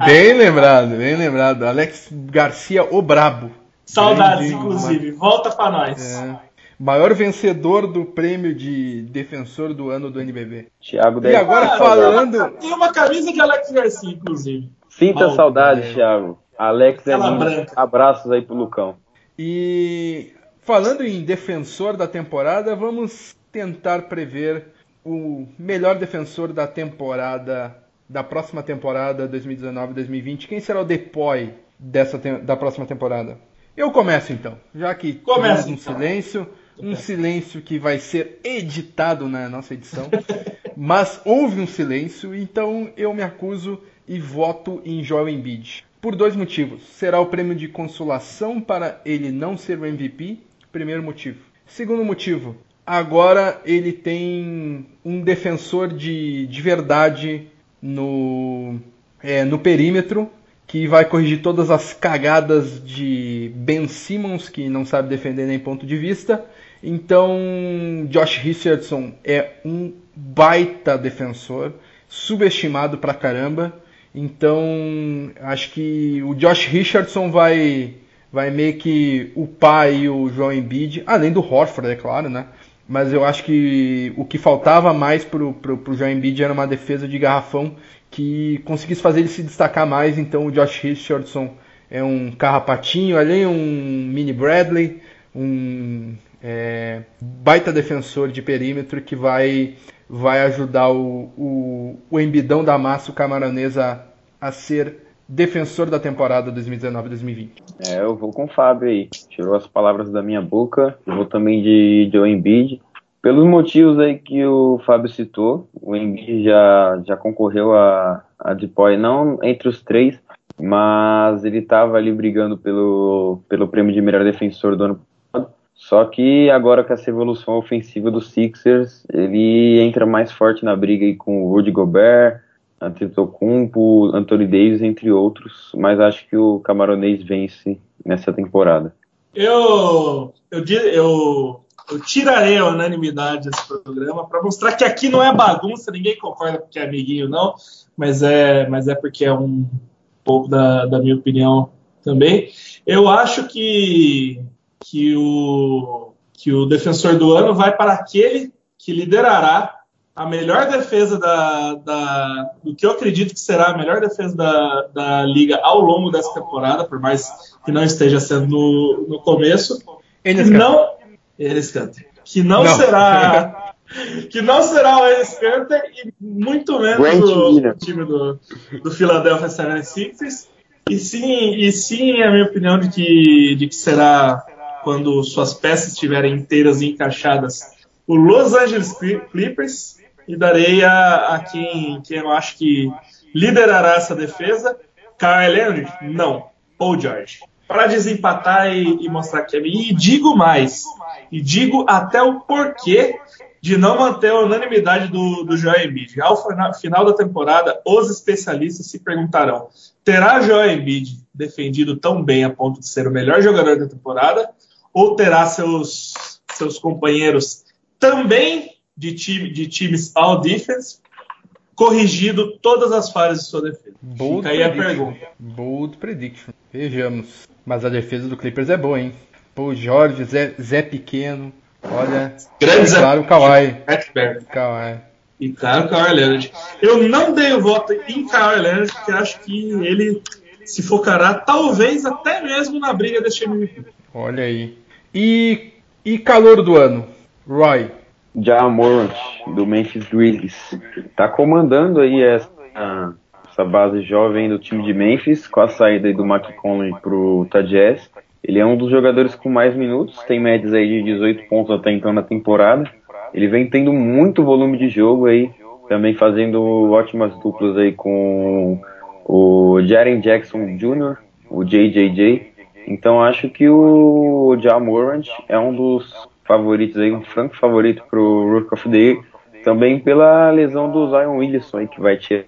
Bem 0.06 0.34
lembrado, 0.34 0.98
bem 0.98 1.16
lembrado. 1.16 1.64
Alex 1.64 2.10
Garcia, 2.12 2.84
o 2.84 3.02
brabo. 3.02 3.52
Saudades, 3.86 4.52
inclusive. 4.52 5.12
Volta 5.12 5.52
para 5.52 5.72
nós. 5.72 6.22
É. 6.22 6.40
Maior 6.78 7.14
vencedor 7.14 7.88
do 7.88 8.04
prêmio 8.04 8.54
de 8.54 9.04
defensor 9.04 9.74
do 9.74 9.90
ano 9.90 10.12
do 10.12 10.20
NBB. 10.20 10.68
Thiago 10.82 11.26
E 11.26 11.36
agora 11.36 11.68
ah, 11.68 11.78
falando. 11.78 12.50
Tem 12.60 12.74
uma 12.74 12.92
camisa 12.92 13.32
de 13.32 13.40
Alex 13.40 13.72
Garcia, 13.72 14.10
inclusive. 14.10 14.70
Sinta 14.90 15.28
Mal, 15.28 15.36
saudade, 15.36 15.82
é. 15.82 15.94
Thiago. 15.94 16.38
Alex 16.58 17.08
é 17.08 17.16
lindo. 17.16 17.66
Abraços 17.76 18.30
aí 18.32 18.42
pro 18.42 18.56
Lucão. 18.56 18.98
E 19.40 20.34
falando 20.62 21.06
em 21.06 21.24
defensor 21.24 21.96
da 21.96 22.08
temporada, 22.08 22.76
vamos 22.76 23.36
tentar 23.52 24.04
prever 24.04 24.66
o 25.06 25.48
melhor 25.58 25.96
defensor 25.96 26.52
da 26.52 26.68
temporada, 26.68 27.76
da 28.08 28.24
próxima 28.24 28.62
temporada 28.62 29.28
2019-2020. 29.28 30.48
Quem 30.48 30.60
será 30.60 30.82
o 30.82 30.86
depoy 30.86 31.54
dessa 31.78 32.18
da 32.18 32.56
próxima 32.56 32.86
temporada? 32.86 33.38
Eu 33.76 33.92
começo 33.92 34.32
então, 34.32 34.58
já 34.74 34.94
que 34.96 35.14
começa 35.14 35.68
um 35.68 35.74
então. 35.74 35.94
silêncio, 35.94 36.48
um 36.80 36.96
silêncio 36.96 37.62
que 37.62 37.78
vai 37.78 38.00
ser 38.00 38.40
editado 38.44 39.28
na 39.28 39.50
nossa 39.50 39.74
edição, 39.74 40.10
mas 40.78 41.20
houve 41.26 41.60
um 41.60 41.68
silêncio, 41.68 42.34
então 42.34 42.90
eu 42.96 43.14
me 43.14 43.22
acuso 43.22 43.82
e 44.08 44.20
voto 44.20 44.82
em 44.86 45.04
Joel 45.04 45.28
Embiid. 45.28 45.84
Por 46.00 46.16
dois 46.16 46.36
motivos. 46.36 46.84
Será 46.84 47.20
o 47.20 47.26
prêmio 47.26 47.56
de 47.56 47.68
consolação 47.68 48.62
para 48.62 49.02
ele 49.04 49.32
não 49.32 49.58
ser 49.58 49.80
o 49.80 49.86
MVP, 49.86 50.38
primeiro 50.72 51.02
motivo. 51.02 51.40
Segundo 51.66 52.06
motivo, 52.06 52.56
agora 52.86 53.60
ele 53.66 53.92
tem 53.92 54.86
um 55.04 55.22
defensor 55.22 55.88
de, 55.88 56.46
de 56.46 56.62
verdade 56.62 57.48
no, 57.86 58.80
é, 59.22 59.46
no 59.46 59.60
perímetro 59.60 60.30
que 60.66 60.88
vai 60.88 61.06
corrigir 61.06 61.42
todas 61.42 61.70
as 61.70 61.94
cagadas 61.94 62.84
de 62.84 63.52
Ben 63.56 63.88
Simmons, 63.88 64.50
que 64.50 64.68
não 64.68 64.84
sabe 64.84 65.08
defender 65.08 65.46
nem 65.46 65.60
ponto 65.60 65.86
de 65.86 65.96
vista. 65.96 66.44
Então, 66.82 67.38
Josh 68.10 68.38
Richardson 68.38 69.14
é 69.24 69.52
um 69.64 69.94
baita 70.16 70.98
defensor, 70.98 71.74
subestimado 72.08 72.98
pra 72.98 73.14
caramba. 73.14 73.74
Então, 74.14 75.32
acho 75.42 75.72
que 75.72 76.24
o 76.24 76.34
Josh 76.34 76.66
Richardson 76.66 77.30
vai 77.30 77.94
vai 78.32 78.50
meio 78.50 78.78
que 78.78 79.32
o 79.36 79.48
pai 79.48 80.10
o 80.10 80.28
João 80.30 80.52
Embiid, 80.52 81.04
além 81.06 81.32
do 81.32 81.40
Horford, 81.40 81.90
é 81.92 81.96
claro, 81.96 82.30
né? 82.30 82.48
Mas 82.88 83.12
eu 83.12 83.26
acho 83.26 83.44
que 83.44 84.14
o 84.16 84.26
que 84.26 84.38
faltava 84.38 84.94
mais 84.94 85.24
pro, 85.24 85.54
pro, 85.54 85.78
pro 85.78 85.94
Joel 85.96 86.12
Embiid 86.12 86.44
era 86.44 86.54
uma 86.54 86.68
defesa 86.68 87.08
de 87.08 87.18
garrafão 87.18 87.76
que 88.12 88.62
conseguisse 88.66 89.02
fazer 89.02 89.22
ele 89.22 89.30
se 89.30 89.44
destacar 89.44 89.86
mais, 89.88 90.18
então 90.18 90.46
o 90.46 90.52
Josh 90.52 90.80
Richardson 90.82 91.54
é 91.90 92.04
um 92.04 92.32
carrapatinho 92.32 93.18
ali, 93.18 93.46
um 93.46 94.08
mini 94.12 94.32
Bradley, 94.32 95.02
um 95.34 96.16
é, 96.42 97.02
baita 97.20 97.74
defensor 97.74 98.32
de 98.32 98.42
perímetro 98.42 99.02
que 99.02 99.16
vai, 99.16 99.76
vai 100.08 100.42
ajudar 100.42 100.90
o, 100.90 101.32
o, 101.36 102.00
o 102.10 102.20
embidão 102.20 102.64
da 102.64 102.78
massa, 102.78 103.12
o 103.12 103.16
camaronesa, 103.16 104.04
a 104.40 104.52
ser 104.52 105.05
defensor 105.28 105.90
da 105.90 106.00
temporada 106.00 106.52
2019-2020. 106.52 107.50
É, 107.88 108.02
eu 108.02 108.16
vou 108.16 108.32
com 108.32 108.46
o 108.46 108.48
Fábio 108.48 108.90
aí. 108.90 109.10
Tirou 109.30 109.56
as 109.56 109.68
palavras 109.68 110.12
da 110.12 110.22
minha 110.22 110.42
boca. 110.42 110.98
Eu 111.06 111.16
vou 111.16 111.26
também 111.26 111.62
de 111.62 112.10
Joe 112.14 112.30
Embiid. 112.30 112.82
Pelos 113.22 113.46
motivos 113.46 113.98
aí 113.98 114.20
que 114.20 114.46
o 114.46 114.80
Fábio 114.86 115.10
citou, 115.10 115.68
o 115.82 115.96
Embiid 115.96 116.44
já, 116.44 117.02
já 117.08 117.18
concorreu 117.18 117.74
a, 117.74 118.24
a 118.38 118.54
Depoy, 118.54 118.98
não 118.98 119.40
entre 119.42 119.68
os 119.68 119.82
três, 119.82 120.20
mas 120.62 121.44
ele 121.44 121.58
estava 121.58 121.98
ali 121.98 122.12
brigando 122.12 122.56
pelo, 122.56 123.42
pelo 123.50 123.68
prêmio 123.68 123.92
de 123.92 124.00
melhor 124.00 124.24
defensor 124.24 124.76
do 124.76 124.84
ano 124.84 125.02
passado. 125.32 125.52
Só 125.74 126.06
que 126.06 126.52
agora 126.52 126.84
com 126.84 126.94
essa 126.94 127.10
evolução 127.10 127.56
ofensiva 127.56 128.12
dos 128.12 128.30
Sixers, 128.30 129.04
ele 129.12 129.80
entra 129.82 130.06
mais 130.06 130.32
forte 130.32 130.64
na 130.64 130.76
briga 130.76 131.04
aí 131.04 131.16
com 131.16 131.44
o 131.44 131.50
Rudy 131.50 131.72
Gobert, 131.72 132.42
Antetokounmpo, 132.80 134.12
Anthony 134.14 134.46
Davis, 134.46 134.82
entre 134.82 135.12
outros, 135.12 135.72
mas 135.76 136.00
acho 136.00 136.28
que 136.28 136.36
o 136.36 136.60
camaronês 136.60 137.24
vence 137.24 137.80
nessa 138.06 138.34
temporada. 138.34 138.94
Eu, 139.34 140.34
eu, 140.52 140.64
eu, 140.66 141.66
eu 141.92 142.00
tirarei 142.02 142.58
a 142.58 142.68
unanimidade 142.68 143.50
desse 143.50 143.68
programa 143.68 144.28
para 144.28 144.42
mostrar 144.42 144.74
que 144.74 144.84
aqui 144.84 145.10
não 145.10 145.24
é 145.24 145.34
bagunça, 145.34 145.92
ninguém 145.92 146.18
concorda 146.18 146.60
porque 146.60 146.80
é 146.80 146.84
amiguinho, 146.86 147.28
não, 147.30 147.56
mas 147.98 148.22
é, 148.22 148.68
mas 148.68 148.88
é 148.88 148.96
porque 148.96 149.26
é 149.26 149.34
um 149.34 149.68
pouco 150.24 150.48
da, 150.48 150.86
da 150.86 151.00
minha 151.00 151.16
opinião 151.16 151.70
também. 152.04 152.50
Eu 152.86 153.08
acho 153.10 153.48
que, 153.48 154.42
que, 154.80 155.16
o, 155.16 156.14
que 156.34 156.54
o 156.54 156.66
defensor 156.66 157.18
do 157.18 157.34
ano 157.34 157.54
vai 157.54 157.76
para 157.76 157.94
aquele 157.94 158.54
que 158.78 158.94
liderará 158.94 159.80
a 160.16 160.26
melhor 160.26 160.70
defesa 160.70 161.20
da, 161.20 161.76
da, 161.76 162.52
do 162.64 162.74
que 162.74 162.86
eu 162.86 162.92
acredito 162.92 163.34
que 163.34 163.40
será 163.40 163.66
a 163.66 163.78
melhor 163.78 164.00
defesa 164.00 164.34
da, 164.36 164.88
da 164.94 165.26
liga 165.26 165.60
ao 165.62 165.82
longo 165.82 166.10
dessa 166.10 166.34
temporada, 166.34 166.86
por 166.86 167.00
mais 167.00 167.30
que 167.66 167.72
não 167.72 167.84
esteja 167.84 168.20
sendo 168.22 168.48
no, 168.48 169.06
no 169.10 169.20
começo. 169.22 169.84
Enes 170.24 170.50
não, 170.50 170.94
Enes 171.38 171.70
Kanter, 171.70 172.08
que 172.24 172.42
não, 172.42 172.64
não. 172.64 172.78
será 172.78 173.74
que 174.32 174.42
não 174.42 174.64
será 174.64 175.02
o 175.02 175.08
Enes 175.08 175.38
Kanter 175.38 175.84
e 175.94 176.14
muito 176.22 176.80
menos 176.80 177.30
o, 177.30 177.58
o, 177.58 177.74
time 177.74 178.06
do, 178.06 178.40
do 178.82 178.92
Philadelphia 178.92 179.48
76ers. 179.48 180.48
E 180.90 180.98
sim, 180.98 181.56
e 181.56 181.72
sim, 181.72 182.22
é 182.22 182.28
a 182.28 182.32
minha 182.32 182.46
opinião 182.46 182.80
de 182.80 182.90
que, 182.90 183.56
de 183.56 183.68
que 183.68 183.76
será 183.76 184.46
quando 184.84 185.24
suas 185.24 185.54
peças 185.54 185.94
estiverem 185.94 186.36
inteiras 186.36 186.80
e 186.80 186.92
encaixadas 186.92 187.76
o 188.08 188.16
Los 188.16 188.54
Angeles 188.54 188.94
Clippers 189.32 189.98
e 190.28 190.36
darei 190.36 190.84
a, 190.84 191.36
a 191.36 191.40
quem, 191.40 192.02
quem 192.02 192.18
eu 192.18 192.32
acho 192.32 192.58
que 192.58 192.92
liderará 193.34 193.96
essa 193.96 194.16
defesa. 194.16 194.78
Kyle 195.18 195.54
Leonard? 195.54 195.92
Não. 196.02 196.48
Paul 196.78 197.00
George. 197.00 197.40
Para 197.68 197.88
desempatar 197.88 198.76
e, 198.76 199.06
e, 199.06 199.10
mostrar 199.10 199.44
que 199.44 199.58
é 199.58 199.60
E 199.60 199.94
digo 199.94 200.36
mais. 200.36 200.84
E 201.32 201.42
digo 201.42 201.86
até 201.88 202.22
o 202.22 202.42
porquê 202.42 203.20
de 203.62 203.78
não 203.78 203.98
manter 203.98 204.30
a 204.30 204.42
unanimidade 204.42 205.08
do, 205.08 205.44
do 205.44 205.58
Joel 205.58 205.90
Embiid. 205.90 206.22
Ao 206.22 206.38
final 206.76 207.04
da 207.04 207.14
temporada, 207.14 207.82
os 207.84 208.12
especialistas 208.12 208.86
se 208.86 209.00
perguntarão: 209.00 209.70
terá 210.04 210.40
Joel 210.42 210.72
Embiid 210.78 211.20
defendido 211.34 211.98
tão 211.98 212.24
bem 212.24 212.44
a 212.44 212.50
ponto 212.52 212.80
de 212.80 212.88
ser 212.88 213.08
o 213.08 213.12
melhor 213.12 213.42
jogador 213.42 213.80
da 213.80 213.88
temporada? 213.88 214.50
Ou 214.94 215.16
terá 215.16 215.48
seus, 215.48 216.14
seus 216.54 216.78
companheiros 216.78 217.66
também 218.00 218.75
de, 218.96 219.14
time, 219.14 219.50
de 219.52 219.68
times 219.68 220.12
all 220.16 220.42
defense 220.42 221.00
corrigido 221.76 222.58
todas 222.62 222.92
as 222.92 223.12
falhas 223.12 223.40
de 223.40 223.46
sua 223.46 223.62
defesa. 223.62 223.96
Bold 224.02 224.38
Fica 224.38 224.50
aí 224.50 224.64
a 224.64 224.72
pergunta. 224.72 225.28
Bold 225.38 225.98
prediction. 225.98 226.54
Vejamos. 226.72 227.48
Mas 227.66 227.84
a 227.84 227.90
defesa 227.90 228.28
do 228.28 228.38
Clippers 228.38 228.70
é 228.70 228.78
boa, 228.78 229.00
hein? 229.00 229.14
Pô, 229.54 229.76
Jorge, 229.76 230.24
Zé, 230.24 230.54
Zé 230.62 230.82
Pequeno. 230.82 231.52
Olha. 231.84 232.36
Grande 232.60 232.88
Zé. 232.88 233.00
Claro, 233.00 233.24
Kawhi. 233.26 233.76
Kawhi. 234.52 235.00
E 235.40 235.50
claro, 235.52 235.90
Kawhi 235.90 236.14
Leonard. 236.14 236.52
Eu 236.82 237.08
não 237.10 237.34
dei 237.34 237.54
o 237.54 237.62
voto 237.62 237.94
em 238.08 238.26
Kawhi 238.28 238.62
Leonard, 238.62 238.92
porque 238.94 239.12
acho 239.12 239.40
que 239.42 239.72
ele 239.72 240.22
se 240.64 240.82
focará, 240.82 241.34
talvez 241.34 242.06
até 242.06 242.42
mesmo 242.42 242.80
na 242.80 242.94
briga 242.94 243.22
deste 243.22 243.46
MVP. 243.46 243.86
Olha 244.14 244.44
aí. 244.44 244.78
E, 245.14 245.74
e 246.04 246.18
calor 246.18 246.64
do 246.64 246.76
ano? 246.76 247.08
Roy. 247.48 247.92
Jamorant, 248.38 249.16
do 249.48 249.66
Memphis 249.66 250.08
Grizzlies. 250.10 250.80
Tá 251.16 251.28
comandando 251.28 252.02
aí 252.02 252.22
essa, 252.22 252.50
essa 253.50 253.64
base 253.64 254.02
jovem 254.02 254.50
do 254.50 254.60
time 254.60 254.84
de 254.84 254.94
Memphis, 254.94 255.48
com 255.48 255.62
a 255.62 255.68
saída 255.68 256.12
do 256.14 256.26
McConley 256.26 256.94
pro 257.02 257.44
Utah 257.44 257.62
Jazz. 257.62 258.10
Ele 258.44 258.60
é 258.60 258.66
um 258.66 258.78
dos 258.78 258.92
jogadores 258.92 259.34
com 259.34 259.50
mais 259.50 259.76
minutos, 259.76 260.22
tem 260.24 260.40
médias 260.40 260.74
aí 260.74 260.88
de 260.88 261.04
18 261.04 261.48
pontos 261.50 261.72
até 261.72 261.92
então 261.92 262.14
na 262.14 262.22
temporada. 262.22 262.90
Ele 263.34 263.48
vem 263.48 263.70
tendo 263.70 263.92
muito 263.92 264.44
volume 264.44 264.78
de 264.78 264.90
jogo 264.90 265.26
aí, 265.26 265.50
também 265.90 266.14
fazendo 266.14 266.62
ótimas 266.92 267.36
duplas 267.40 267.78
aí 267.78 267.92
com 267.92 268.80
o 269.26 269.82
Jaren 269.82 270.20
Jackson 270.20 270.78
Jr., 270.78 271.18
o 271.50 271.64
JJJ. 271.64 272.54
Então 272.88 273.22
acho 273.22 273.50
que 273.50 273.68
o 273.68 274.56
Jamorant 274.60 275.28
é 275.50 275.58
um 275.58 275.74
dos 275.74 276.14
favoritos 276.46 276.98
aí, 276.98 277.12
um 277.12 277.24
franco 277.24 277.58
favorito 277.58 278.04
pro 278.10 278.52
Rook 278.52 278.74
of 278.74 278.90
the 278.90 278.98
Year, 278.98 279.24
também 279.64 280.00
pela 280.00 280.52
lesão 280.52 280.92
do 280.92 281.10
Zion 281.10 281.38
Williamson 281.38 281.88
que 281.88 282.00
vai 282.00 282.18
tirar 282.18 282.46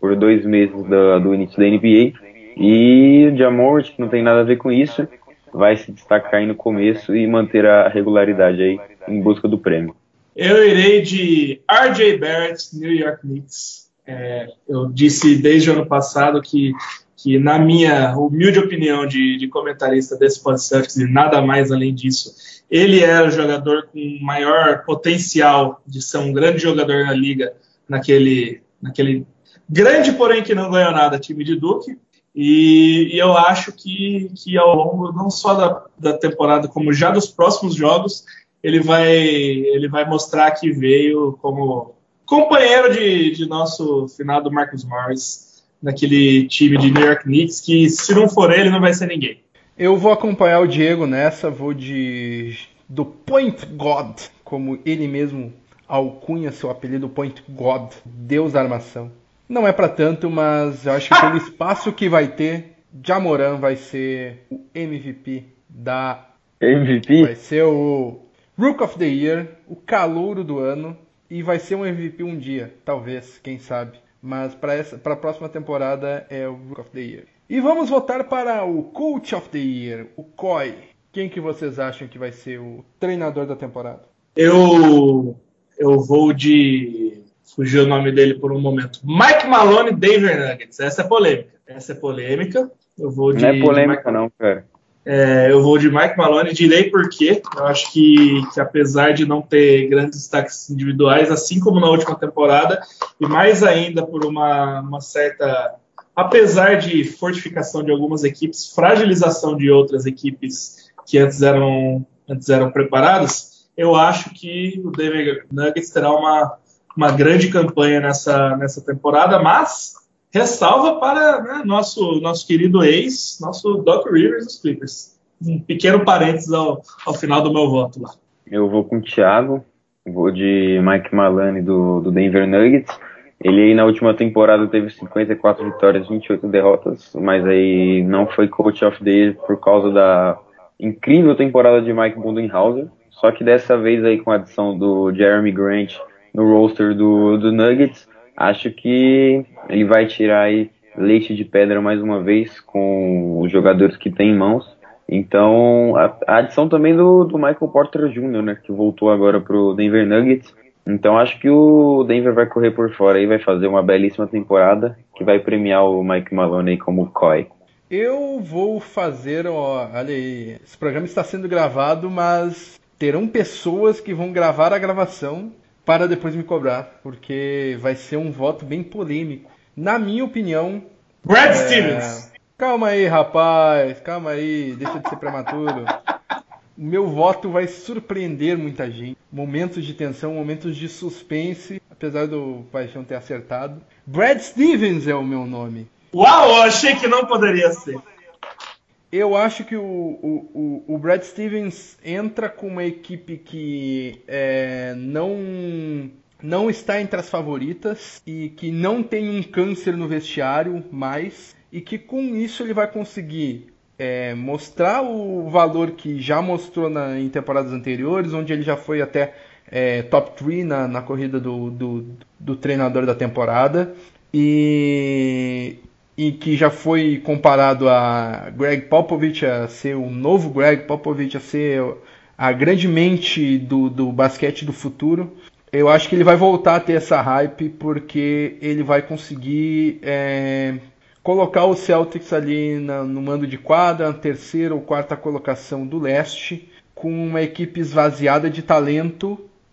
por 0.00 0.16
dois 0.16 0.44
meses 0.44 0.74
do, 0.74 1.20
do 1.20 1.34
início 1.34 1.58
da 1.58 1.66
NBA. 1.66 2.12
E 2.56 3.30
o 3.30 3.36
Jamorant, 3.36 3.84
que 3.84 4.00
não 4.00 4.08
tem 4.08 4.22
nada 4.22 4.40
a 4.40 4.44
ver 4.44 4.56
com 4.56 4.72
isso, 4.72 5.06
vai 5.52 5.76
se 5.76 5.92
destacar 5.92 6.40
aí 6.40 6.46
no 6.46 6.54
começo 6.54 7.14
e 7.14 7.26
manter 7.26 7.66
a 7.66 7.88
regularidade 7.88 8.62
aí 8.62 8.80
em 9.08 9.20
busca 9.20 9.46
do 9.46 9.58
prêmio. 9.58 9.94
Eu 10.34 10.66
irei 10.66 11.00
de 11.02 11.60
RJ 11.70 12.18
Barrett, 12.18 12.76
New 12.78 12.92
York 12.92 13.20
Knicks. 13.22 13.90
É, 14.06 14.48
eu 14.68 14.86
disse 14.88 15.36
desde 15.36 15.70
o 15.70 15.72
ano 15.72 15.86
passado 15.86 16.40
que, 16.40 16.72
que 17.16 17.38
na 17.38 17.58
minha 17.58 18.16
humilde 18.16 18.58
opinião 18.58 19.06
de, 19.06 19.38
de 19.38 19.48
comentarista 19.48 20.16
desse 20.16 20.42
podcast, 20.42 21.00
e 21.00 21.10
nada 21.10 21.40
mais 21.40 21.72
além 21.72 21.94
disso, 21.94 22.34
ele 22.70 23.00
era 23.00 23.26
o 23.26 23.30
jogador 23.30 23.88
com 23.92 24.18
maior 24.20 24.84
potencial 24.84 25.80
de 25.86 26.02
ser 26.02 26.18
um 26.18 26.32
grande 26.32 26.58
jogador 26.58 27.06
na 27.06 27.14
liga, 27.14 27.54
naquele, 27.88 28.60
naquele 28.82 29.26
grande, 29.68 30.12
porém 30.12 30.42
que 30.42 30.54
não 30.54 30.70
ganhou 30.70 30.92
nada, 30.92 31.18
time 31.18 31.42
de 31.42 31.56
Duke. 31.56 31.98
E, 32.34 33.14
e, 33.14 33.18
eu 33.18 33.32
acho 33.32 33.72
que, 33.72 34.30
que 34.34 34.58
ao 34.58 34.74
longo 34.74 35.10
não 35.10 35.30
só 35.30 35.54
da, 35.54 35.84
da 35.98 36.18
temporada, 36.18 36.68
como 36.68 36.92
já 36.92 37.10
dos 37.10 37.28
próximos 37.28 37.74
jogos, 37.74 38.26
ele 38.62 38.80
vai, 38.80 39.10
ele 39.10 39.88
vai 39.88 40.06
mostrar 40.06 40.50
que 40.50 40.70
veio 40.70 41.38
como 41.40 41.94
companheiro 42.26 42.92
de, 42.92 43.30
de 43.30 43.48
nosso 43.48 44.06
finado 44.08 44.50
Marcus 44.50 44.84
Morris 44.84 45.45
naquele 45.82 46.46
time 46.48 46.76
de 46.78 46.90
New 46.90 47.04
York 47.04 47.24
Knicks, 47.24 47.60
que 47.60 47.88
se 47.88 48.14
não 48.14 48.28
for 48.28 48.52
ele, 48.52 48.70
não 48.70 48.80
vai 48.80 48.94
ser 48.94 49.06
ninguém. 49.06 49.40
Eu 49.78 49.96
vou 49.96 50.12
acompanhar 50.12 50.60
o 50.60 50.66
Diego 50.66 51.06
nessa, 51.06 51.50
vou 51.50 51.74
de 51.74 52.56
do 52.88 53.04
Point 53.04 53.66
God, 53.66 54.20
como 54.44 54.78
ele 54.86 55.06
mesmo 55.08 55.52
alcunha 55.86 56.52
seu 56.52 56.70
apelido 56.70 57.08
Point 57.08 57.42
God, 57.48 57.92
Deus 58.04 58.52
da 58.52 58.60
armação. 58.62 59.10
Não 59.48 59.66
é 59.66 59.72
para 59.72 59.88
tanto, 59.88 60.30
mas 60.30 60.86
eu 60.86 60.92
acho 60.92 61.08
que 61.08 61.20
pelo 61.20 61.36
espaço 61.38 61.92
que 61.92 62.08
vai 62.08 62.28
ter, 62.28 62.76
Jamoran 63.04 63.56
vai 63.56 63.76
ser 63.76 64.46
o 64.50 64.60
MVP 64.74 65.44
da 65.68 66.26
MVP 66.60 67.22
vai 67.22 67.34
ser 67.34 67.64
o 67.64 68.20
Rook 68.58 68.82
of 68.82 68.98
the 68.98 69.06
Year, 69.06 69.46
o 69.68 69.76
calouro 69.76 70.42
do 70.42 70.58
ano 70.58 70.96
e 71.28 71.42
vai 71.42 71.58
ser 71.58 71.74
um 71.74 71.84
MVP 71.84 72.22
um 72.22 72.38
dia, 72.38 72.72
talvez, 72.84 73.38
quem 73.42 73.58
sabe. 73.58 73.98
Mas 74.26 74.56
para 74.56 74.74
essa 74.74 74.98
para 74.98 75.14
a 75.14 75.16
próxima 75.16 75.48
temporada 75.48 76.26
é 76.28 76.48
o 76.48 76.54
Rook 76.54 76.80
of 76.80 76.90
the 76.90 77.00
Year. 77.00 77.24
E 77.48 77.60
vamos 77.60 77.88
votar 77.88 78.24
para 78.24 78.64
o 78.64 78.82
Coach 78.82 79.36
of 79.36 79.48
the 79.50 79.58
Year, 79.58 80.08
o 80.16 80.24
COI. 80.24 80.74
Quem 81.12 81.28
que 81.28 81.40
vocês 81.40 81.78
acham 81.78 82.08
que 82.08 82.18
vai 82.18 82.32
ser 82.32 82.58
o 82.58 82.84
treinador 82.98 83.46
da 83.46 83.54
temporada? 83.54 84.02
Eu 84.34 85.36
eu 85.78 86.00
vou 86.00 86.32
de 86.32 87.22
fugiu 87.54 87.84
o 87.84 87.86
nome 87.86 88.10
dele 88.10 88.34
por 88.34 88.50
um 88.50 88.60
momento. 88.60 88.98
Mike 89.04 89.46
Malone, 89.46 89.92
Denver 89.92 90.50
Nuggets. 90.50 90.80
Essa 90.80 91.02
é 91.02 91.04
polêmica. 91.04 91.52
Essa 91.64 91.92
é 91.92 91.94
polêmica. 91.94 92.68
Eu 92.98 93.12
vou 93.12 93.32
de. 93.32 93.42
Não 93.42 93.48
é 93.50 93.60
polêmica, 93.60 94.10
não, 94.10 94.28
cara. 94.36 94.66
É, 95.08 95.52
eu 95.52 95.62
vou 95.62 95.78
de 95.78 95.88
Mike 95.88 96.18
Malone, 96.18 96.52
direi 96.52 96.90
porque 96.90 97.40
eu 97.56 97.64
acho 97.64 97.92
que, 97.92 98.42
que, 98.52 98.60
apesar 98.60 99.12
de 99.14 99.24
não 99.24 99.40
ter 99.40 99.86
grandes 99.86 100.18
destaques 100.18 100.68
individuais, 100.68 101.30
assim 101.30 101.60
como 101.60 101.78
na 101.78 101.88
última 101.88 102.16
temporada, 102.16 102.80
e 103.20 103.24
mais 103.24 103.62
ainda 103.62 104.04
por 104.04 104.24
uma, 104.24 104.80
uma 104.80 105.00
certa, 105.00 105.76
apesar 106.14 106.78
de 106.78 107.04
fortificação 107.04 107.84
de 107.84 107.92
algumas 107.92 108.24
equipes, 108.24 108.72
fragilização 108.74 109.56
de 109.56 109.70
outras 109.70 110.06
equipes 110.06 110.90
que 111.06 111.18
antes 111.18 111.40
eram, 111.40 112.04
antes 112.28 112.48
eram 112.48 112.72
preparadas, 112.72 113.68
eu 113.76 113.94
acho 113.94 114.30
que 114.34 114.82
o 114.84 114.90
Denver 114.90 115.46
Nuggets 115.52 115.90
terá 115.90 116.10
uma, 116.10 116.58
uma 116.96 117.12
grande 117.12 117.48
campanha 117.48 118.00
nessa, 118.00 118.56
nessa 118.56 118.80
temporada, 118.80 119.38
mas 119.40 119.94
ressalva 120.32 121.00
para 121.00 121.42
né, 121.42 121.62
nosso, 121.64 122.20
nosso 122.20 122.46
querido 122.46 122.84
ex, 122.84 123.38
nosso 123.40 123.74
Doc 123.78 124.06
Rivers 124.10 124.44
dos 124.44 124.60
Clippers. 124.60 125.16
Um 125.44 125.60
pequeno 125.60 126.04
parênteses 126.04 126.52
ao, 126.52 126.82
ao 127.04 127.14
final 127.14 127.42
do 127.42 127.52
meu 127.52 127.68
voto 127.68 128.00
lá. 128.00 128.10
Eu 128.50 128.68
vou 128.68 128.84
com 128.84 128.98
o 128.98 129.02
Thiago, 129.02 129.64
vou 130.06 130.30
de 130.30 130.80
Mike 130.82 131.14
Malani 131.14 131.60
do, 131.60 132.00
do 132.00 132.10
Denver 132.10 132.46
Nuggets. 132.46 132.98
Ele 133.42 133.62
aí 133.62 133.74
na 133.74 133.84
última 133.84 134.14
temporada 134.14 134.66
teve 134.66 134.88
54 134.88 135.64
vitórias, 135.64 136.08
28 136.08 136.48
derrotas, 136.48 137.14
mas 137.14 137.44
aí 137.44 138.02
não 138.02 138.26
foi 138.26 138.48
coach 138.48 138.82
of 138.84 139.02
the 139.04 139.10
year 139.10 139.34
por 139.34 139.60
causa 139.60 139.90
da 139.90 140.38
incrível 140.80 141.34
temporada 141.34 141.82
de 141.82 141.92
Mike 141.92 142.18
Budenhauser. 142.18 142.88
Só 143.10 143.30
que 143.30 143.44
dessa 143.44 143.76
vez 143.76 144.04
aí 144.04 144.18
com 144.18 144.30
a 144.30 144.36
adição 144.36 144.76
do 144.76 145.12
Jeremy 145.12 145.52
Grant 145.52 145.94
no 146.32 146.50
roster 146.50 146.94
do, 146.94 147.36
do 147.36 147.52
Nuggets, 147.52 148.08
acho 148.36 148.70
que 148.70 149.44
ele 149.68 149.84
vai 149.84 150.06
tirar 150.06 150.42
aí 150.42 150.70
leite 150.96 151.34
de 151.34 151.44
pedra 151.44 151.80
mais 151.80 152.00
uma 152.00 152.22
vez 152.22 152.60
com 152.60 153.40
os 153.40 153.50
jogadores 153.50 153.96
que 153.96 154.10
tem 154.10 154.30
em 154.30 154.36
mãos. 154.36 154.76
Então, 155.08 155.94
a, 155.96 156.16
a 156.26 156.36
adição 156.38 156.68
também 156.68 156.96
do, 156.96 157.24
do 157.24 157.36
Michael 157.36 157.68
Porter 157.68 158.08
Jr., 158.08 158.42
né, 158.42 158.58
que 158.62 158.72
voltou 158.72 159.10
agora 159.10 159.40
pro 159.40 159.74
Denver 159.74 160.06
Nuggets. 160.06 160.52
Então, 160.86 161.18
acho 161.18 161.38
que 161.40 161.48
o 161.48 162.04
Denver 162.04 162.32
vai 162.32 162.46
correr 162.46 162.70
por 162.70 162.92
fora 162.92 163.20
e 163.20 163.26
vai 163.26 163.38
fazer 163.38 163.66
uma 163.66 163.82
belíssima 163.82 164.26
temporada 164.26 164.98
que 165.16 165.24
vai 165.24 165.38
premiar 165.38 165.84
o 165.84 166.02
Mike 166.02 166.34
Malone 166.34 166.72
aí 166.72 166.78
como 166.78 167.10
COI. 167.10 167.48
Eu 167.90 168.40
vou 168.40 168.80
fazer, 168.80 169.46
ó, 169.46 169.88
olha 169.92 170.14
aí, 170.14 170.56
esse 170.64 170.76
programa 170.76 171.06
está 171.06 171.22
sendo 171.22 171.48
gravado, 171.48 172.10
mas 172.10 172.80
terão 172.98 173.28
pessoas 173.28 174.00
que 174.00 174.14
vão 174.14 174.32
gravar 174.32 174.72
a 174.72 174.78
gravação 174.78 175.52
para 175.84 176.08
depois 176.08 176.34
me 176.34 176.42
cobrar, 176.42 176.98
porque 177.02 177.76
vai 177.80 177.94
ser 177.94 178.16
um 178.16 178.32
voto 178.32 178.64
bem 178.64 178.82
polêmico. 178.82 179.50
Na 179.76 179.98
minha 179.98 180.24
opinião. 180.24 180.82
Brad 181.22 181.50
é... 181.50 181.54
Stevens! 181.54 182.32
Calma 182.56 182.88
aí, 182.88 183.06
rapaz, 183.06 184.00
calma 184.00 184.30
aí, 184.30 184.74
deixa 184.78 184.98
de 184.98 185.10
ser 185.10 185.16
prematuro. 185.16 185.84
Meu 186.74 187.06
voto 187.06 187.50
vai 187.50 187.68
surpreender 187.68 188.56
muita 188.56 188.90
gente. 188.90 189.18
Momentos 189.30 189.84
de 189.84 189.92
tensão, 189.92 190.32
momentos 190.32 190.74
de 190.74 190.88
suspense, 190.88 191.82
apesar 191.90 192.26
do 192.26 192.64
Paixão 192.72 193.04
ter 193.04 193.16
acertado. 193.16 193.82
Brad 194.06 194.38
Stevens 194.38 195.06
é 195.06 195.14
o 195.14 195.22
meu 195.22 195.44
nome. 195.44 195.86
Uau, 196.14 196.48
eu 196.48 196.62
achei 196.62 196.94
que 196.94 197.06
não 197.06 197.26
poderia 197.26 197.70
ser 197.72 198.00
eu 199.12 199.36
acho 199.36 199.64
que 199.64 199.76
o, 199.76 199.82
o, 199.82 200.84
o, 200.86 200.98
Brad 200.98 201.22
Stevens 201.22 201.96
entra 202.04 202.48
com 202.48 202.66
uma 202.66 202.84
equipe 202.84 203.38
que 203.38 204.22
é, 204.26 204.94
não, 204.96 206.10
não 206.46 206.70
está 206.70 207.00
entre 207.00 207.18
as 207.18 207.28
favoritas 207.28 208.22
e 208.26 208.50
que 208.50 208.70
não 208.70 209.02
tem 209.02 209.28
um 209.28 209.42
câncer 209.42 209.96
no 209.96 210.06
vestiário 210.06 210.84
mais 210.92 211.54
e 211.72 211.80
que 211.80 211.98
com 211.98 212.20
isso 212.36 212.62
ele 212.62 212.72
vai 212.72 212.90
conseguir 212.90 213.66
é, 213.98 214.34
mostrar 214.34 215.02
o 215.02 215.50
valor 215.50 215.92
que 215.92 216.20
já 216.20 216.40
mostrou 216.40 216.88
na, 216.88 217.18
em 217.18 217.28
temporadas 217.28 217.72
anteriores, 217.72 218.32
onde 218.32 218.52
ele 218.52 218.62
já 218.62 218.76
foi 218.76 219.02
até 219.02 219.34
é, 219.68 220.02
top 220.02 220.36
3 220.36 220.64
na, 220.64 220.86
na 220.86 221.02
corrida 221.02 221.40
do, 221.40 221.70
do, 221.70 222.06
do 222.38 222.54
treinador 222.54 223.04
da 223.04 223.14
temporada. 223.14 223.94
E, 224.32 225.76
e 226.16 226.30
que 226.32 226.56
já 226.56 226.70
foi 226.70 227.20
comparado 227.24 227.88
a 227.88 228.50
Greg 228.56 228.82
Popovich 228.82 229.44
a 229.44 229.66
ser 229.66 229.96
o 229.96 230.10
novo 230.10 230.50
Greg 230.50 230.84
Popovich 230.84 231.36
a 231.36 231.40
ser 231.40 231.82
a 232.36 232.52
grande 232.52 232.86
mente 232.86 233.58
do, 233.58 233.88
do 233.88 234.12
basquete 234.12 234.64
do 234.64 234.72
futuro. 234.72 235.32
Eu 235.78 235.90
acho 235.90 236.08
que 236.08 236.14
ele 236.14 236.24
vai 236.24 236.36
voltar 236.36 236.76
a 236.76 236.80
ter 236.80 236.94
essa 236.94 237.20
hype 237.20 237.68
porque 237.68 238.56
ele 238.62 238.82
vai 238.82 239.02
conseguir 239.02 239.98
é, 240.00 240.78
colocar 241.22 241.66
o 241.66 241.76
Celtics 241.76 242.32
ali 242.32 242.78
na, 242.78 243.04
no 243.04 243.20
mando 243.20 243.46
de 243.46 243.58
quadra, 243.58 244.10
terceira 244.10 244.74
ou 244.74 244.80
quarta 244.80 245.14
colocação 245.18 245.86
do 245.86 245.98
leste, 245.98 246.72
com 246.94 247.12
uma 247.12 247.42
equipe 247.42 247.78
esvaziada 247.78 248.48
de 248.48 248.62
talento, 248.62 249.32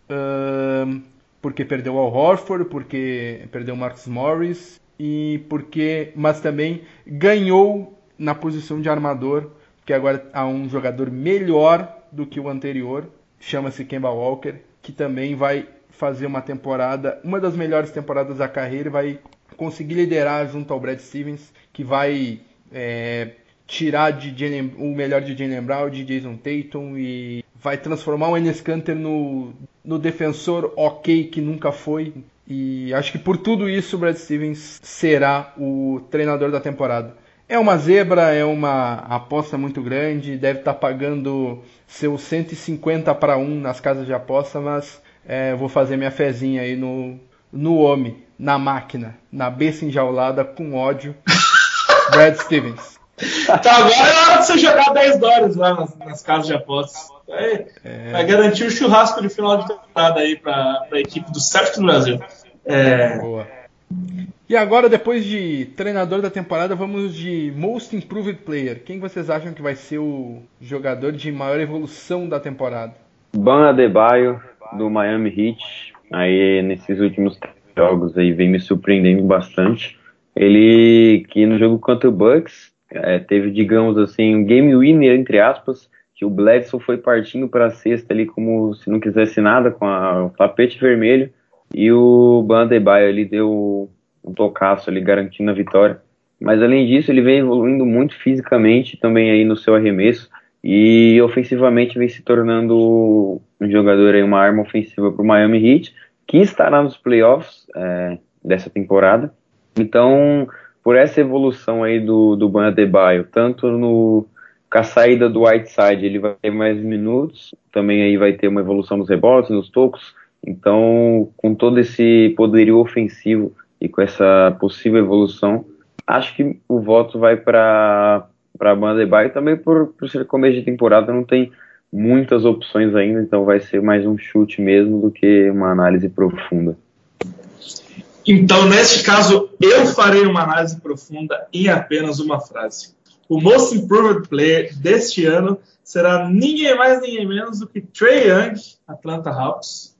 uh, 0.10 1.02
porque 1.42 1.64
perdeu 1.64 1.98
ao 1.98 2.14
Horford, 2.14 2.66
porque 2.66 3.48
perdeu 3.50 3.74
o 3.74 3.78
Marcus 3.78 4.06
Morris 4.06 4.82
e 5.00 5.46
porque, 5.48 6.12
mas 6.18 6.42
também 6.42 6.82
ganhou 7.08 7.98
na 8.20 8.36
posição 8.36 8.82
de 8.82 8.90
armador, 8.90 9.52
que 9.86 9.94
agora 9.94 10.30
há 10.34 10.46
um 10.46 10.68
jogador 10.68 11.10
melhor 11.10 11.98
do 12.12 12.26
que 12.26 12.42
o 12.42 12.50
anterior, 12.50 13.08
chama-se 13.40 13.86
Kemba 13.86 14.10
Walker, 14.10 14.56
que 14.82 14.92
também 14.92 15.34
vai 15.34 15.66
fazer 15.98 16.26
uma 16.26 16.42
temporada, 16.42 17.20
uma 17.24 17.40
das 17.40 17.56
melhores 17.56 17.92
temporadas 17.92 18.38
da 18.38 18.48
carreira, 18.48 18.90
e 18.90 18.92
vai 18.92 19.20
conseguir 19.56 19.96
liderar 19.96 20.48
junto 20.48 20.74
ao 20.74 20.80
Brad 20.80 21.00
Stevens, 21.00 21.54
que 21.72 21.84
vai 21.84 22.42
é, 22.72 23.32
tirar 23.68 24.12
de 24.12 24.38
Jalen, 24.38 24.74
o 24.78 24.94
melhor 24.94 25.22
de 25.22 25.38
Jalen 25.38 25.62
Brown, 25.62 25.90
de 25.90 26.04
Jason 26.04 26.36
Tatum 26.36 26.98
e 26.98 27.44
vai 27.56 27.78
transformar 27.78 28.30
o 28.30 28.38
Enes 28.38 28.60
Kanter 28.60 28.96
no, 28.96 29.54
no 29.84 29.98
defensor 29.98 30.74
ok 30.76 31.26
que 31.26 31.40
nunca 31.40 31.72
foi. 31.72 32.14
E 32.48 32.94
acho 32.94 33.12
que 33.12 33.18
por 33.18 33.38
tudo 33.38 33.70
isso 33.70 33.96
o 33.96 34.00
Brad 34.00 34.18
Stevens 34.18 34.80
será 34.84 35.54
o 35.58 36.02
treinador 36.12 36.52
da 36.52 36.60
temporada. 36.60 37.16
É 37.48 37.58
uma 37.58 37.78
zebra, 37.78 38.34
é 38.34 38.44
uma 38.44 38.96
aposta 38.96 39.58
muito 39.58 39.82
grande, 39.82 40.38
deve 40.38 40.60
estar 40.60 40.74
tá 40.74 40.80
pagando 40.80 41.62
seus 41.88 42.22
150 42.24 43.14
para 43.16 43.38
1 43.38 43.60
nas 43.60 43.80
casas 43.80 44.06
de 44.06 44.14
aposta, 44.14 44.60
mas 44.60 45.02
é, 45.26 45.54
vou 45.56 45.70
fazer 45.70 45.98
minha 45.98 46.12
fezinha 46.12 46.62
aí 46.62 46.76
no, 46.76 47.20
no 47.52 47.78
homem, 47.78 48.24
na 48.38 48.58
máquina, 48.58 49.16
na 49.32 49.50
besta 49.50 49.86
enjaulada 49.86 50.44
com 50.44 50.76
ódio. 50.76 51.16
Brad 52.12 52.36
Stevens. 52.36 53.00
Então 53.22 53.72
agora 53.72 53.94
é 53.96 54.26
hora 54.26 54.40
de 54.40 54.46
você 54.46 54.58
jogar 54.58 54.94
10 54.94 55.20
dólares 55.20 55.56
lá 55.56 55.74
nas, 55.74 55.98
nas 55.98 56.22
casas 56.22 56.48
de 56.48 56.54
apostas. 56.54 57.10
Vai, 57.28 57.66
é... 57.84 58.12
vai 58.12 58.26
garantir 58.26 58.66
o 58.66 58.72
churrasco 58.72 59.22
de 59.22 59.30
final 59.30 59.58
de 59.58 59.68
temporada 59.68 60.20
aí 60.20 60.36
para 60.36 60.88
a 60.92 61.00
equipe 61.00 61.32
do 61.32 61.40
Celtic 61.40 61.76
do 61.76 61.86
Brasil. 61.86 62.20
É... 62.66 63.18
Boa. 63.20 63.48
E 64.50 64.56
agora, 64.56 64.90
depois 64.90 65.24
de 65.24 65.66
treinador 65.78 66.22
da 66.22 66.30
temporada, 66.30 66.76
vamos 66.76 67.14
de 67.16 67.54
Most 67.56 67.96
Improved 67.96 68.40
Player. 68.42 68.84
Quem 68.84 69.00
vocês 69.00 69.30
acham 69.30 69.54
que 69.54 69.62
vai 69.62 69.76
ser 69.76 70.00
o 70.00 70.42
jogador 70.62 71.12
de 71.12 71.32
maior 71.32 71.60
evolução 71.60 72.28
da 72.28 72.40
temporada? 72.40 72.94
Ban 73.36 73.70
Adebayo, 73.70 74.42
do 74.78 74.90
Miami 74.90 75.30
Heat. 75.30 75.94
Aí, 76.12 76.62
nesses 76.62 77.00
últimos 77.00 77.40
jogos 77.76 78.18
aí, 78.18 78.32
vem 78.32 78.50
me 78.50 78.60
surpreendendo 78.60 79.24
bastante. 79.24 79.98
Ele, 80.36 81.26
que 81.30 81.46
no 81.46 81.58
jogo 81.58 81.80
contra 81.80 82.10
o 82.10 82.12
Bucks, 82.12 82.72
é, 82.92 83.20
teve, 83.20 83.52
digamos 83.52 83.98
assim, 83.98 84.36
um 84.36 84.46
game 84.46 84.76
winner, 84.76 85.18
entre 85.18 85.40
aspas, 85.40 85.90
que 86.16 86.26
o 86.26 86.30
Bledsoe 86.30 86.80
foi 86.80 86.98
partindo 86.98 87.48
para 87.48 87.68
a 87.68 87.72
cesta 87.72 88.14
ali 88.14 88.26
como 88.26 88.74
se 88.76 88.90
não 88.90 89.00
quisesse 89.00 89.42
nada, 89.42 89.72
com 89.72 89.86
a, 89.86 90.26
o 90.26 90.30
tapete 90.30 90.80
vermelho, 90.80 91.32
e 91.74 91.92
o 91.92 92.44
Bandebaio 92.44 93.10
ali 93.10 93.26
deu 93.26 93.90
um 94.24 94.34
tocaço 94.34 94.90
ali, 94.90 95.02
garantindo 95.02 95.50
a 95.50 95.56
vitória. 95.56 96.00
Mas 96.40 96.62
além 96.62 96.86
disso, 96.86 97.12
ele 97.12 97.22
vem 97.22 97.40
evoluindo 97.40 97.86
muito 97.86 98.16
fisicamente 98.16 98.98
também 98.98 99.32
aí 99.32 99.44
no 99.44 99.56
seu 99.56 99.76
arremesso, 99.76 100.30
e 100.64 101.22
ofensivamente 101.22 102.00
vem 102.00 102.08
se 102.08 102.22
tornando 102.22 103.42
um 103.60 103.70
jogador 103.70 104.16
aí, 104.16 104.24
uma 104.24 104.40
arma 104.40 104.62
ofensiva 104.62 105.12
para 105.12 105.22
o 105.22 105.26
Miami 105.26 105.58
Heat, 105.58 105.94
que 106.26 106.38
estará 106.38 106.82
nos 106.82 106.96
playoffs 106.96 107.68
é, 107.76 108.18
dessa 108.44 108.70
temporada. 108.70 109.34
Então, 109.78 110.48
por 110.84 110.96
essa 110.96 111.20
evolução 111.20 111.84
aí 111.84 112.00
do, 112.00 112.36
do 112.36 112.48
Ban 112.48 112.68
Adebayo, 112.68 113.28
tanto 113.30 113.68
no, 113.70 114.26
com 114.72 114.78
a 114.78 114.84
saída 114.84 115.30
do 115.30 115.44
Whiteside, 115.44 116.06
ele 116.06 116.20
vai 116.20 116.36
ter 116.42 116.52
mais 116.52 116.78
minutos, 116.78 117.54
também 117.72 118.02
aí 118.02 118.18
vai 118.18 118.34
ter 118.34 118.48
uma 118.48 118.62
evolução 118.62 118.98
nos 118.98 119.10
rebotes, 119.10 119.52
nos 119.52 119.70
tocos, 119.70 120.16
então 120.46 121.30
com 121.38 121.54
todo 121.54 121.80
esse 121.80 122.34
poderio 122.38 122.78
ofensivo 122.80 123.54
e 123.82 123.90
com 123.90 124.02
essa 124.02 124.56
possível 124.60 125.00
evolução, 125.00 125.66
acho 126.08 126.36
que 126.36 126.58
o 126.68 126.80
voto 126.80 127.20
vai 127.20 127.36
para 127.36 128.28
para 128.58 128.76
Ban 128.76 128.92
Adebayo, 128.92 129.34
também 129.34 129.58
por, 129.58 129.88
por 129.88 130.10
ser 130.10 130.26
começo 130.26 130.58
de 130.58 130.64
temporada, 130.64 131.12
não 131.12 131.24
tem 131.24 131.52
muitas 131.92 132.44
opções 132.46 132.96
ainda, 132.96 133.22
então 133.22 133.46
vai 133.46 133.60
ser 133.60 133.82
mais 133.82 134.06
um 134.06 134.18
chute 134.18 134.62
mesmo 134.62 135.00
do 135.00 135.12
que 135.12 135.50
uma 135.50 135.72
análise 135.72 136.10
profunda. 136.10 136.78
Então, 138.26 138.68
neste 138.68 139.04
caso, 139.04 139.50
eu 139.62 139.86
farei 139.88 140.26
uma 140.26 140.44
análise 140.44 140.80
profunda 140.80 141.48
em 141.54 141.68
apenas 141.68 142.20
uma 142.20 142.40
frase. 142.40 142.96
O 143.28 143.40
Most 143.40 143.76
Improved 143.76 144.28
Player 144.28 144.76
deste 144.78 145.26
ano 145.26 145.60
será 145.84 146.30
ninguém 146.30 146.76
mais, 146.78 147.02
ninguém 147.02 147.28
menos 147.28 147.60
do 147.60 147.68
que 147.68 147.82
Trey 147.82 148.30
Young, 148.30 148.54
Atlanta 148.88 149.30
Hawks. 149.30 149.96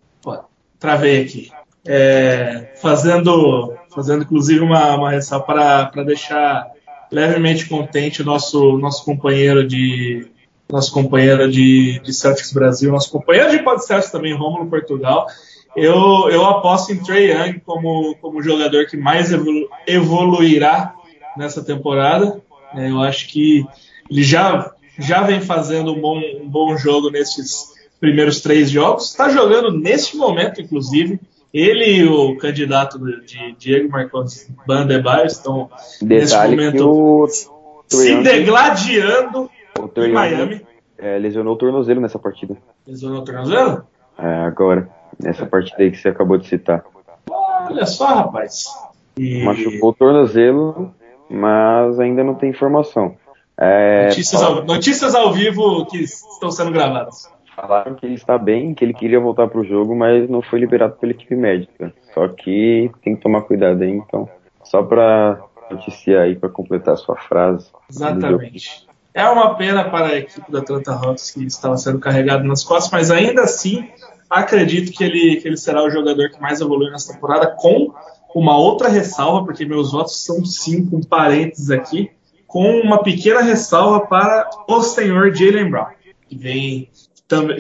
Travei 0.80 1.22
aqui. 1.22 1.52
É, 1.86 2.74
fazendo, 2.82 3.74
fazendo 3.94 4.24
inclusive 4.24 4.62
uma, 4.62 4.96
uma 4.96 5.12
ressalva 5.12 5.46
para 5.92 6.04
deixar 6.04 6.73
levemente 7.14 7.70
contente 7.70 8.24
nosso, 8.24 8.78
nosso 8.80 9.06
companheiro 9.06 9.66
de 9.68 10.28
nosso 10.70 10.92
companheiro 10.92 11.52
de, 11.52 12.00
de 12.00 12.12
Celtics 12.12 12.52
Brasil, 12.52 12.92
nosso 12.92 13.12
companheiro 13.12 13.52
de 13.52 13.60
podcast 13.60 14.12
também, 14.12 14.34
Romulo 14.34 14.66
Portugal, 14.66 15.28
eu, 15.76 16.30
eu 16.32 16.44
aposto 16.46 16.92
em 16.92 16.98
Trey 16.98 17.32
Young 17.32 17.60
como, 17.60 18.16
como 18.16 18.42
jogador 18.42 18.88
que 18.88 18.98
mais 18.98 19.32
evolu 19.32 19.68
evoluirá 19.88 20.96
nessa 21.38 21.64
temporada. 21.64 22.42
É, 22.74 22.90
eu 22.90 23.02
acho 23.02 23.28
que 23.28 23.64
ele 24.10 24.24
já, 24.24 24.72
já 24.98 25.22
vem 25.22 25.42
fazendo 25.42 25.94
um 25.94 26.02
bom, 26.02 26.20
um 26.42 26.50
bom 26.50 26.76
jogo 26.76 27.12
nesses 27.12 27.74
primeiros 28.00 28.42
três 28.42 28.70
jogos. 28.70 29.12
Está 29.12 29.30
jogando 29.30 29.72
neste 29.72 30.18
momento, 30.18 30.60
inclusive. 30.62 31.20
Ele 31.54 31.98
e 31.98 32.08
o 32.08 32.36
candidato 32.38 32.98
de 32.98 33.56
Diego 33.60 33.92
Marcos 33.92 34.50
Bandebaio 34.66 35.28
estão 35.28 35.70
nesse 36.02 36.36
momento 36.36 37.28
se 37.88 38.24
degladiando 38.24 39.52
em 39.98 40.12
Miami. 40.12 40.66
É, 40.98 41.20
lesionou 41.20 41.54
o 41.54 41.58
tornozelo 41.58 42.02
nessa 42.02 42.18
partida. 42.18 42.58
Lesionou 42.88 43.22
o 43.22 43.24
tornozelo? 43.24 43.86
É, 44.18 44.46
agora. 44.46 44.90
Nessa 45.22 45.46
partida 45.46 45.84
aí 45.84 45.92
que 45.92 45.98
você 45.98 46.10
acabou 46.10 46.38
de 46.40 46.48
citar. 46.48 46.84
Olha 47.30 47.86
só, 47.86 48.08
rapaz. 48.08 48.66
E... 49.16 49.44
Machucou 49.44 49.90
o 49.90 49.94
tornozelo, 49.94 50.92
mas 51.30 52.00
ainda 52.00 52.24
não 52.24 52.34
tem 52.34 52.50
informação. 52.50 53.16
É... 53.56 54.08
Notícias, 54.08 54.42
ao... 54.42 54.66
Notícias 54.66 55.14
ao 55.14 55.32
vivo 55.32 55.86
que 55.86 56.00
estão 56.00 56.50
sendo 56.50 56.72
gravadas. 56.72 57.30
Falaram 57.56 57.96
que 57.96 58.06
ele 58.06 58.16
está 58.16 58.38
bem, 58.38 58.74
que 58.74 58.84
ele 58.84 58.94
queria 58.94 59.20
voltar 59.20 59.48
para 59.48 59.60
o 59.60 59.66
jogo, 59.66 59.96
mas 59.96 60.30
não 60.30 60.42
foi 60.42 60.60
liberado 60.60 60.96
pela 60.96 61.12
equipe 61.12 61.36
médica. 61.36 61.94
Só 62.14 62.28
que 62.28 62.90
tem 63.02 63.16
que 63.16 63.22
tomar 63.22 63.42
cuidado 63.42 63.82
aí, 63.84 63.92
então. 63.92 64.28
Só 64.64 64.82
para 64.82 65.40
noticiar 65.70 66.24
aí, 66.24 66.36
para 66.36 66.50
completar 66.50 66.94
a 66.94 66.98
sua 66.98 67.16
frase. 67.16 67.70
Exatamente. 67.90 68.88
É 69.14 69.30
uma 69.30 69.56
pena 69.56 69.90
para 69.90 70.08
a 70.08 70.18
equipe 70.18 70.52
da 70.52 70.60
Atlanta 70.60 70.92
Hawks 70.92 71.32
que 71.32 71.46
estava 71.46 71.78
sendo 71.78 72.00
carregado 72.00 72.44
nas 72.44 72.64
costas, 72.64 72.92
mas 72.92 73.12
ainda 73.12 73.44
assim 73.44 73.88
Acredito 74.34 74.92
que 74.92 75.04
ele, 75.04 75.36
que 75.36 75.48
ele 75.48 75.58
será 75.58 75.84
o 75.84 75.92
jogador 75.92 76.32
que 76.32 76.42
mais 76.42 76.60
evolui 76.60 76.90
nessa 76.90 77.14
temporada, 77.14 77.56
com 77.56 77.94
uma 78.34 78.58
outra 78.58 78.90
ressalva, 78.90 79.46
porque 79.46 79.64
meus 79.64 79.92
votos 79.92 80.26
são 80.26 80.44
cinco, 80.44 80.98
um 80.98 81.02
parênteses 81.02 81.70
aqui, 81.70 82.10
com 82.48 82.80
uma 82.80 83.04
pequena 83.04 83.42
ressalva 83.42 84.08
para 84.08 84.50
o 84.68 84.82
senhor 84.82 85.36
Jalen 85.36 85.70
Brown, 85.70 85.86
que 86.28 86.36
vem 86.36 86.90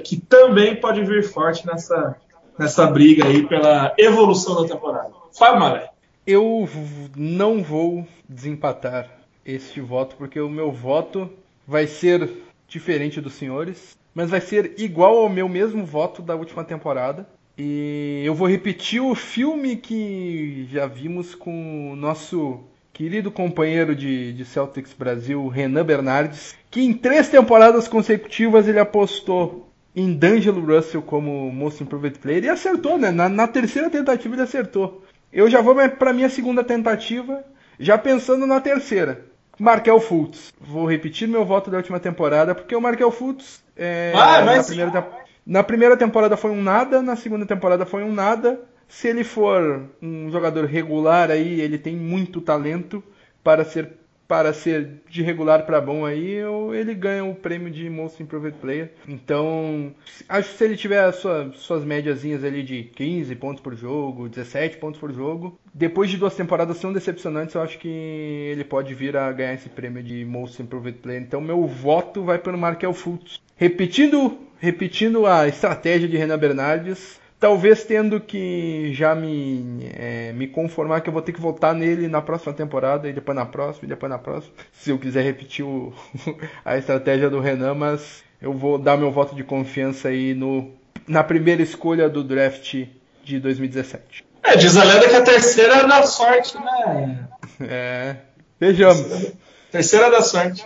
que 0.03 0.17
também 0.17 0.75
pode 0.75 1.03
vir 1.03 1.23
forte 1.23 1.65
nessa, 1.65 2.15
nessa 2.57 2.87
briga 2.87 3.25
aí 3.25 3.47
pela 3.47 3.93
evolução 3.97 4.61
da 4.61 4.67
temporada. 4.67 5.11
Fábio 5.31 5.59
Maré. 5.59 5.89
Eu 6.25 6.67
não 7.15 7.61
vou 7.61 8.07
desempatar 8.27 9.09
este 9.45 9.81
voto, 9.81 10.15
porque 10.15 10.39
o 10.39 10.49
meu 10.49 10.71
voto 10.71 11.29
vai 11.67 11.85
ser 11.85 12.29
diferente 12.67 13.19
dos 13.19 13.33
senhores 13.33 13.97
mas 14.13 14.29
vai 14.29 14.41
ser 14.41 14.75
igual 14.77 15.17
ao 15.17 15.29
meu 15.29 15.49
mesmo 15.49 15.85
voto 15.85 16.21
da 16.21 16.35
última 16.35 16.63
temporada. 16.63 17.27
E 17.57 18.21
eu 18.25 18.33
vou 18.33 18.47
repetir 18.47 19.01
o 19.01 19.15
filme 19.15 19.75
que 19.75 20.67
já 20.71 20.87
vimos 20.87 21.35
com 21.35 21.91
o 21.91 21.95
nosso 21.95 22.61
querido 22.93 23.31
companheiro 23.31 23.95
de, 23.95 24.31
de 24.33 24.45
Celtics 24.45 24.93
Brasil, 24.93 25.47
Renan 25.47 25.83
Bernardes, 25.83 26.55
que 26.69 26.79
em 26.79 26.93
três 26.93 27.27
temporadas 27.27 27.87
consecutivas 27.87 28.67
ele 28.67 28.79
apostou 28.79 29.67
em 29.95 30.13
D'Angelo 30.13 30.63
Russell 30.63 31.01
como 31.01 31.51
Most 31.51 31.83
Improved 31.83 32.19
Player 32.19 32.43
e 32.45 32.49
acertou, 32.49 32.97
né? 32.97 33.11
Na, 33.11 33.27
na 33.27 33.47
terceira 33.47 33.89
tentativa 33.89 34.35
ele 34.35 34.43
acertou. 34.43 35.03
Eu 35.31 35.49
já 35.49 35.59
vou 35.59 35.75
para 35.89 36.13
minha 36.13 36.29
segunda 36.29 36.63
tentativa, 36.63 37.43
já 37.79 37.97
pensando 37.97 38.45
na 38.45 38.61
terceira. 38.61 39.25
Markel 39.59 39.99
Fultz. 39.99 40.53
Vou 40.59 40.85
repetir 40.85 41.27
meu 41.27 41.45
voto 41.45 41.71
da 41.71 41.77
última 41.77 41.99
temporada, 41.99 42.53
porque 42.53 42.75
o 42.75 42.81
Markel 42.81 43.11
Fultz 43.11 43.63
é, 43.75 44.13
ah, 44.15 44.41
na, 44.41 44.63
primeira, 44.63 45.07
Na 45.45 45.63
primeira 45.63 45.97
temporada 45.97 46.37
foi 46.37 46.51
um 46.51 46.61
nada, 46.61 47.01
na 47.01 47.15
segunda 47.15 47.45
temporada 47.45 47.85
foi 47.85 48.03
um 48.03 48.11
nada. 48.11 48.59
Se 48.87 49.07
ele 49.07 49.23
for 49.23 49.89
um 50.01 50.29
jogador 50.31 50.65
regular 50.65 51.31
aí, 51.31 51.61
ele 51.61 51.77
tem 51.77 51.95
muito 51.95 52.41
talento 52.41 53.03
para 53.43 53.65
ser 53.65 54.03
para 54.27 54.53
ser 54.53 55.01
de 55.09 55.21
regular 55.21 55.65
para 55.65 55.81
bom 55.81 56.05
aí, 56.05 56.39
ele 56.73 56.95
ganha 56.95 57.23
o 57.23 57.35
prêmio 57.35 57.69
de 57.69 57.89
Most 57.89 58.23
Improved 58.23 58.57
Player. 58.57 58.91
Então, 59.07 59.93
acho 60.27 60.49
que 60.49 60.57
se 60.57 60.63
ele 60.63 60.77
tiver 60.77 61.11
sua, 61.11 61.51
suas 61.53 61.83
médiazinhas 61.83 62.43
ali 62.43 62.63
de 62.63 62.83
15 62.83 63.35
pontos 63.35 63.61
por 63.61 63.75
jogo, 63.75 64.29
17 64.29 64.77
pontos 64.77 64.99
por 64.99 65.13
jogo, 65.13 65.59
depois 65.73 66.09
de 66.09 66.17
duas 66.17 66.35
temporadas 66.35 66.79
tão 66.79 66.91
decepcionantes, 66.91 67.53
eu 67.53 67.61
acho 67.61 67.77
que 67.77 67.87
ele 67.87 68.63
pode 68.63 68.93
vir 68.95 69.15
a 69.15 69.31
ganhar 69.31 69.53
esse 69.53 69.69
prêmio 69.69 70.01
de 70.01 70.25
Most 70.25 70.59
Improved 70.61 70.97
Player. 70.99 71.21
Então, 71.21 71.41
meu 71.41 71.67
voto 71.67 72.23
vai 72.23 72.39
para 72.39 72.55
o 72.55 72.59
Markel 72.59 72.93
Fultz. 72.93 73.39
Repetindo, 73.55 74.39
repetindo 74.57 75.27
a 75.27 75.47
estratégia 75.47 76.07
de 76.07 76.17
Renan 76.17 76.39
Bernardes, 76.39 77.21
talvez 77.43 77.83
tendo 77.83 78.21
que 78.21 78.93
já 78.93 79.13
me, 79.13 79.91
é, 79.97 80.31
me 80.31 80.47
conformar 80.47 81.01
que 81.01 81.09
eu 81.09 81.13
vou 81.13 81.21
ter 81.21 81.33
que 81.33 81.41
voltar 81.41 81.73
nele 81.75 82.07
na 82.07 82.21
próxima 82.21 82.53
temporada, 82.53 83.09
e 83.09 83.11
depois 83.11 83.35
na 83.35 83.45
próxima, 83.45 83.83
e 83.83 83.89
depois 83.89 84.09
na 84.09 84.17
próxima, 84.17 84.53
se 84.71 84.91
eu 84.91 84.97
quiser 84.97 85.25
repetir 85.25 85.65
o, 85.65 85.93
a 86.63 86.77
estratégia 86.77 87.29
do 87.29 87.41
Renan, 87.41 87.73
mas 87.73 88.23
eu 88.41 88.53
vou 88.53 88.77
dar 88.77 88.95
meu 88.95 89.11
voto 89.11 89.35
de 89.35 89.43
confiança 89.43 90.07
aí 90.07 90.33
no, 90.33 90.71
na 91.05 91.21
primeira 91.21 91.61
escolha 91.61 92.07
do 92.07 92.23
draft 92.23 92.85
de 93.25 93.39
2017. 93.41 94.23
É, 94.41 94.55
diz 94.55 94.77
a 94.77 94.83
lenda 94.85 95.09
que 95.09 95.15
a 95.15 95.23
terceira 95.23 95.79
é 95.79 95.85
da 95.85 96.03
sorte, 96.03 96.55
né? 96.57 97.27
É, 97.59 98.15
vejamos. 98.57 99.33
Terceira 99.69 100.09
da 100.09 100.21
sorte. 100.21 100.65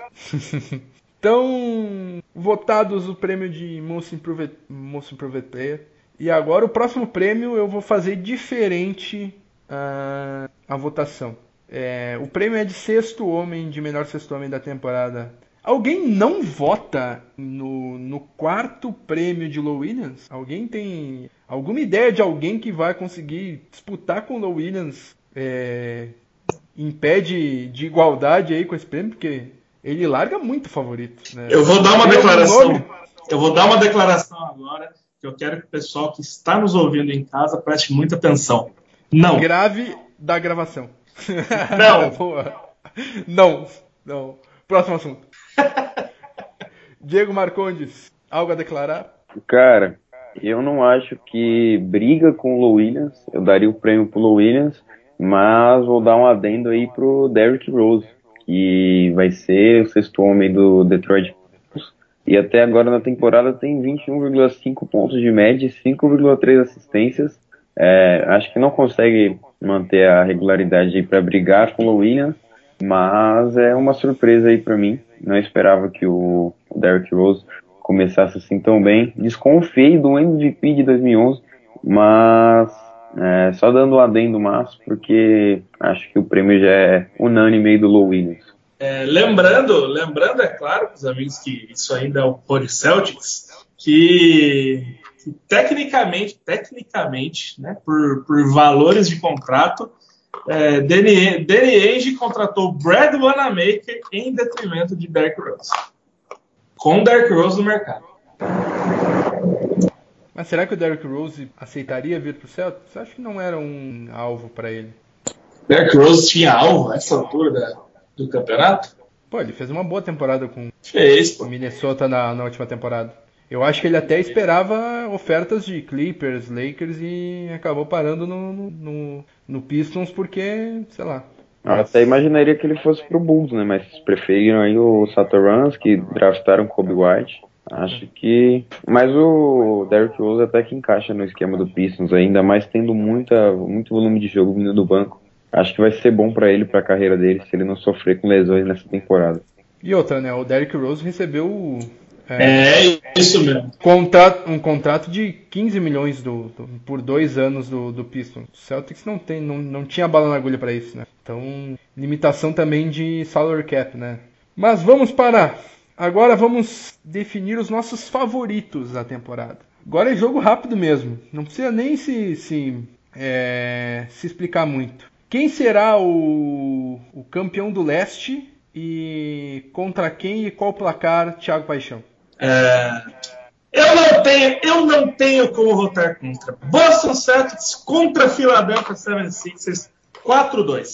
então, 1.17 2.21
votados 2.35 3.09
o 3.09 3.15
prêmio 3.15 3.49
de 3.49 3.81
Most 3.81 4.13
Improved, 4.13 4.53
Most 4.69 5.15
Improved 5.15 5.47
Player. 5.49 5.96
E 6.19 6.31
agora 6.31 6.65
o 6.65 6.69
próximo 6.69 7.05
prêmio 7.05 7.55
eu 7.55 7.67
vou 7.67 7.81
fazer 7.81 8.15
diferente 8.15 9.33
uh, 9.69 10.49
a 10.67 10.75
votação. 10.75 11.37
É, 11.69 12.17
o 12.21 12.27
prêmio 12.27 12.57
é 12.57 12.65
de 12.65 12.73
sexto 12.73 13.27
homem, 13.27 13.69
de 13.69 13.81
melhor 13.81 14.05
sexto 14.05 14.33
homem 14.33 14.49
da 14.49 14.59
temporada. 14.59 15.33
Alguém 15.63 16.07
não 16.07 16.41
vota 16.41 17.21
no, 17.35 17.97
no 17.99 18.21
quarto 18.21 18.91
prêmio 18.91 19.49
de 19.49 19.59
Low 19.59 19.79
Williams? 19.79 20.25
Alguém 20.29 20.65
tem 20.65 21.29
alguma 21.47 21.81
ideia 21.81 22.11
de 22.11 22.21
alguém 22.21 22.57
que 22.57 22.71
vai 22.71 22.93
conseguir 22.93 23.67
disputar 23.69 24.25
com 24.25 24.35
o 24.35 24.39
Low 24.39 24.55
Williams 24.55 25.15
é, 25.35 26.07
em 26.75 26.89
pé 26.89 27.19
de, 27.19 27.67
de 27.67 27.85
igualdade 27.85 28.53
aí 28.53 28.63
com 28.63 28.75
esse 28.75 28.85
prêmio? 28.85 29.11
Porque 29.11 29.47
ele 29.83 30.07
larga 30.07 30.39
muito 30.39 30.69
favorito. 30.69 31.35
Né? 31.35 31.49
Eu 31.51 31.65
vou 31.65 31.83
dar 31.83 31.95
uma 31.95 32.07
declaração. 32.07 32.83
Eu 33.29 33.39
vou 33.39 33.53
dar 33.53 33.65
uma 33.65 33.77
declaração 33.77 34.45
agora 34.45 34.93
eu 35.27 35.35
quero 35.35 35.57
que 35.57 35.65
o 35.65 35.69
pessoal 35.69 36.11
que 36.13 36.21
está 36.21 36.59
nos 36.59 36.73
ouvindo 36.73 37.11
em 37.11 37.23
casa 37.23 37.61
preste 37.61 37.93
muita 37.93 38.15
atenção. 38.15 38.71
Não. 39.11 39.39
Grave 39.39 39.95
da 40.17 40.39
gravação. 40.39 40.89
Não. 41.77 42.47
não. 43.27 43.65
Não. 44.05 44.35
Próximo 44.67 44.95
assunto. 44.95 45.27
Diego 47.01 47.33
Marcondes, 47.33 48.11
algo 48.29 48.51
a 48.51 48.55
declarar? 48.55 49.13
Cara, 49.47 49.99
eu 50.41 50.61
não 50.61 50.83
acho 50.83 51.17
que 51.25 51.77
briga 51.77 52.33
com 52.33 52.59
o 52.59 52.73
Williams. 52.73 53.17
Eu 53.31 53.41
daria 53.41 53.69
o 53.69 53.73
prêmio 53.73 54.07
pro 54.07 54.19
Low 54.19 54.35
Williams, 54.35 54.83
mas 55.17 55.85
vou 55.85 56.01
dar 56.01 56.17
um 56.17 56.25
adendo 56.25 56.69
aí 56.69 56.87
pro 56.87 57.29
Derrick 57.29 57.69
Rose, 57.71 58.07
que 58.45 59.11
vai 59.15 59.31
ser 59.31 59.83
o 59.83 59.89
sexto 59.89 60.21
homem 60.21 60.51
do 60.51 60.83
Detroit 60.83 61.33
e 62.27 62.37
até 62.37 62.61
agora 62.61 62.91
na 62.91 62.99
temporada 62.99 63.53
tem 63.53 63.81
21,5 63.81 64.87
pontos 64.89 65.19
de 65.19 65.31
média, 65.31 65.69
5,3 65.69 66.61
assistências. 66.61 67.39
É, 67.79 68.25
acho 68.27 68.51
que 68.51 68.59
não 68.59 68.69
consegue 68.69 69.39
manter 69.61 70.09
a 70.09 70.23
regularidade 70.23 71.01
para 71.03 71.21
brigar 71.21 71.73
com 71.75 71.85
o 71.85 71.97
Williams, 71.97 72.35
mas 72.83 73.55
é 73.55 73.73
uma 73.73 73.93
surpresa 73.93 74.49
aí 74.49 74.57
para 74.57 74.75
mim. 74.75 74.99
Não 75.21 75.37
esperava 75.37 75.89
que 75.89 76.05
o 76.05 76.53
Derrick 76.75 77.15
Rose 77.15 77.45
começasse 77.81 78.37
assim 78.37 78.59
tão 78.59 78.83
bem. 78.83 79.13
Desconfiei 79.15 79.97
do 79.97 80.19
MVP 80.19 80.73
de 80.73 80.83
2011, 80.83 81.41
mas 81.81 82.75
é, 83.17 83.53
só 83.53 83.71
dando 83.71 83.95
o 83.95 83.99
adendo 83.99 84.37
mais, 84.37 84.75
porque 84.83 85.61
acho 85.79 86.11
que 86.11 86.19
o 86.19 86.23
prêmio 86.23 86.59
já 86.59 86.71
é 86.71 87.07
unânime 87.17 87.69
aí 87.69 87.77
do 87.77 87.87
Low 87.87 88.09
Williams. 88.09 88.56
É, 88.79 89.05
lembrando, 89.05 89.87
lembrando, 89.87 90.41
é 90.41 90.47
claro, 90.47 90.87
para 90.87 90.95
os 90.95 91.05
amigos 91.05 91.39
que 91.39 91.67
isso 91.71 91.93
ainda 91.95 92.19
é 92.19 92.23
o 92.23 92.35
Pony 92.35 92.69
Celtics, 92.69 93.47
que, 93.75 94.99
que, 95.23 95.31
tecnicamente, 95.47 96.39
tecnicamente, 96.45 97.59
né, 97.59 97.75
por, 97.83 98.23
por 98.25 98.47
valores 98.51 99.09
de 99.09 99.19
contrato, 99.19 99.91
é, 100.47 100.79
Danny, 100.81 101.43
Danny 101.43 101.75
Ainge 101.75 102.15
contratou 102.15 102.71
Brad 102.71 103.15
Wanamaker 103.15 104.01
em 104.11 104.33
detrimento 104.33 104.95
de 104.95 105.07
Derrick 105.07 105.41
Rose. 105.41 105.71
Com 106.77 107.03
Derrick 107.03 107.33
Rose 107.33 107.57
no 107.57 107.63
mercado. 107.63 108.05
Mas 110.35 110.47
será 110.47 110.67
que 110.67 110.75
o 110.75 110.77
Derrick 110.77 111.05
Rose 111.07 111.49
aceitaria 111.57 112.19
vir 112.19 112.35
para 112.35 112.45
o 112.45 112.49
Celtics? 112.49 112.95
Acho 112.95 113.15
que 113.15 113.21
não 113.21 113.41
era 113.41 113.57
um 113.57 114.07
alvo 114.13 114.49
para 114.49 114.71
ele. 114.71 114.93
Derrick 115.67 115.97
Rose 115.97 116.29
tinha 116.29 116.53
alvo 116.53 116.89
nessa 116.89 117.15
altura 117.15 117.51
da, 117.51 117.86
do 118.17 118.27
campeonato? 118.27 118.95
Pô, 119.29 119.39
ele 119.39 119.53
fez 119.53 119.69
uma 119.69 119.83
boa 119.83 120.01
temporada 120.01 120.47
com 120.47 120.69
fez, 120.81 121.39
o 121.39 121.45
Minnesota 121.45 122.07
na, 122.07 122.33
na 122.33 122.43
última 122.45 122.65
temporada. 122.65 123.13
Eu 123.49 123.63
acho 123.63 123.79
que 123.79 123.87
ele 123.87 123.95
até 123.95 124.19
esperava 124.19 125.07
ofertas 125.09 125.65
de 125.65 125.81
Clippers, 125.81 126.49
Lakers 126.49 126.97
e 126.99 127.49
acabou 127.53 127.85
parando 127.85 128.27
no, 128.27 128.51
no, 128.53 129.25
no 129.47 129.61
Pistons 129.61 130.11
porque, 130.11 130.81
sei 130.89 131.05
lá. 131.05 131.23
Eu 131.63 131.73
até 131.73 132.01
imaginaria 132.01 132.55
que 132.55 132.65
ele 132.65 132.77
fosse 132.77 133.03
pro 133.03 133.19
Bulls, 133.19 133.51
né? 133.51 133.63
Mas 133.63 133.83
preferiram 133.99 134.61
aí 134.61 134.77
o 134.77 135.05
Satorans, 135.07 135.77
que 135.77 135.97
draftaram 135.97 136.67
Kobe 136.67 136.93
White. 136.93 137.41
Acho 137.69 138.07
que. 138.07 138.65
Mas 138.85 139.11
o 139.13 139.85
Derrick 139.89 140.17
Rose 140.17 140.43
até 140.43 140.63
que 140.63 140.75
encaixa 140.75 141.13
no 141.13 141.25
esquema 141.25 141.57
do 141.57 141.67
Pistons, 141.67 142.13
ainda 142.13 142.41
mais 142.41 142.65
tendo 142.65 142.93
muita, 142.93 143.51
muito 143.51 143.93
volume 143.93 144.19
de 144.19 144.27
jogo 144.27 144.53
vindo 144.53 144.73
do 144.73 144.85
banco 144.85 145.21
acho 145.59 145.73
que 145.73 145.81
vai 145.81 145.91
ser 145.91 146.11
bom 146.11 146.31
para 146.31 146.51
ele, 146.51 146.65
para 146.65 146.79
a 146.79 146.83
carreira 146.83 147.17
dele, 147.17 147.41
se 147.49 147.55
ele 147.55 147.63
não 147.63 147.75
sofrer 147.75 148.19
com 148.19 148.27
lesões 148.27 148.65
nessa 148.65 148.87
temporada. 148.87 149.41
E 149.83 149.93
outra, 149.93 150.19
né? 150.19 150.33
O 150.33 150.43
Derrick 150.43 150.75
Rose 150.75 151.03
recebeu. 151.03 151.79
É, 152.29 152.97
é 152.97 152.99
isso 153.17 153.41
mesmo. 153.43 153.71
Contrato, 153.79 154.49
um 154.51 154.59
contrato 154.59 155.09
de 155.09 155.31
15 155.49 155.79
milhões 155.79 156.21
do, 156.21 156.49
do, 156.49 156.67
por 156.85 157.01
dois 157.01 157.37
anos 157.37 157.69
do, 157.69 157.91
do 157.91 158.03
Pistons. 158.03 158.47
O 158.53 158.57
Celtics 158.57 159.05
não, 159.05 159.17
tem, 159.17 159.41
não, 159.41 159.59
não 159.59 159.85
tinha 159.85 160.07
bala 160.07 160.29
na 160.29 160.35
agulha 160.35 160.57
para 160.57 160.73
isso, 160.73 160.97
né? 160.97 161.05
Então, 161.23 161.77
limitação 161.95 162.51
também 162.51 162.89
de 162.89 163.23
salary 163.25 163.63
cap, 163.63 163.95
né? 163.95 164.19
Mas 164.55 164.81
vamos 164.81 165.11
para. 165.11 165.55
Agora 165.95 166.35
vamos 166.35 166.97
definir 167.03 167.57
os 167.57 167.69
nossos 167.69 168.09
favoritos 168.09 168.91
da 168.91 169.03
temporada. 169.03 169.59
Agora 169.85 170.11
é 170.11 170.15
jogo 170.15 170.39
rápido 170.39 170.75
mesmo. 170.75 171.17
Não 171.31 171.45
precisa 171.45 171.71
nem 171.71 171.95
se, 171.95 172.35
se, 172.35 172.77
é, 173.15 174.05
se 174.09 174.27
explicar 174.27 174.65
muito. 174.65 175.09
Quem 175.29 175.49
será 175.49 175.99
o, 175.99 177.01
o 177.13 177.23
campeão 177.29 177.71
do 177.71 177.83
leste 177.83 178.47
e 178.73 179.65
contra 179.73 180.09
quem 180.09 180.45
e 180.45 180.51
qual 180.51 180.71
placar, 180.71 181.37
Thiago 181.37 181.65
Paixão? 181.65 182.03
É, 182.39 182.89
eu 183.73 183.95
não 183.95 184.23
tenho, 184.23 184.59
eu 184.63 184.85
não 184.85 185.11
tenho 185.11 185.51
como 185.51 185.75
votar 185.75 186.15
contra. 186.15 186.55
Boston 186.63 187.13
Celtics 187.13 187.75
contra 187.75 188.29
Philadelphia 188.29 188.95
76ers 188.95 189.89
4-2. 190.23 190.91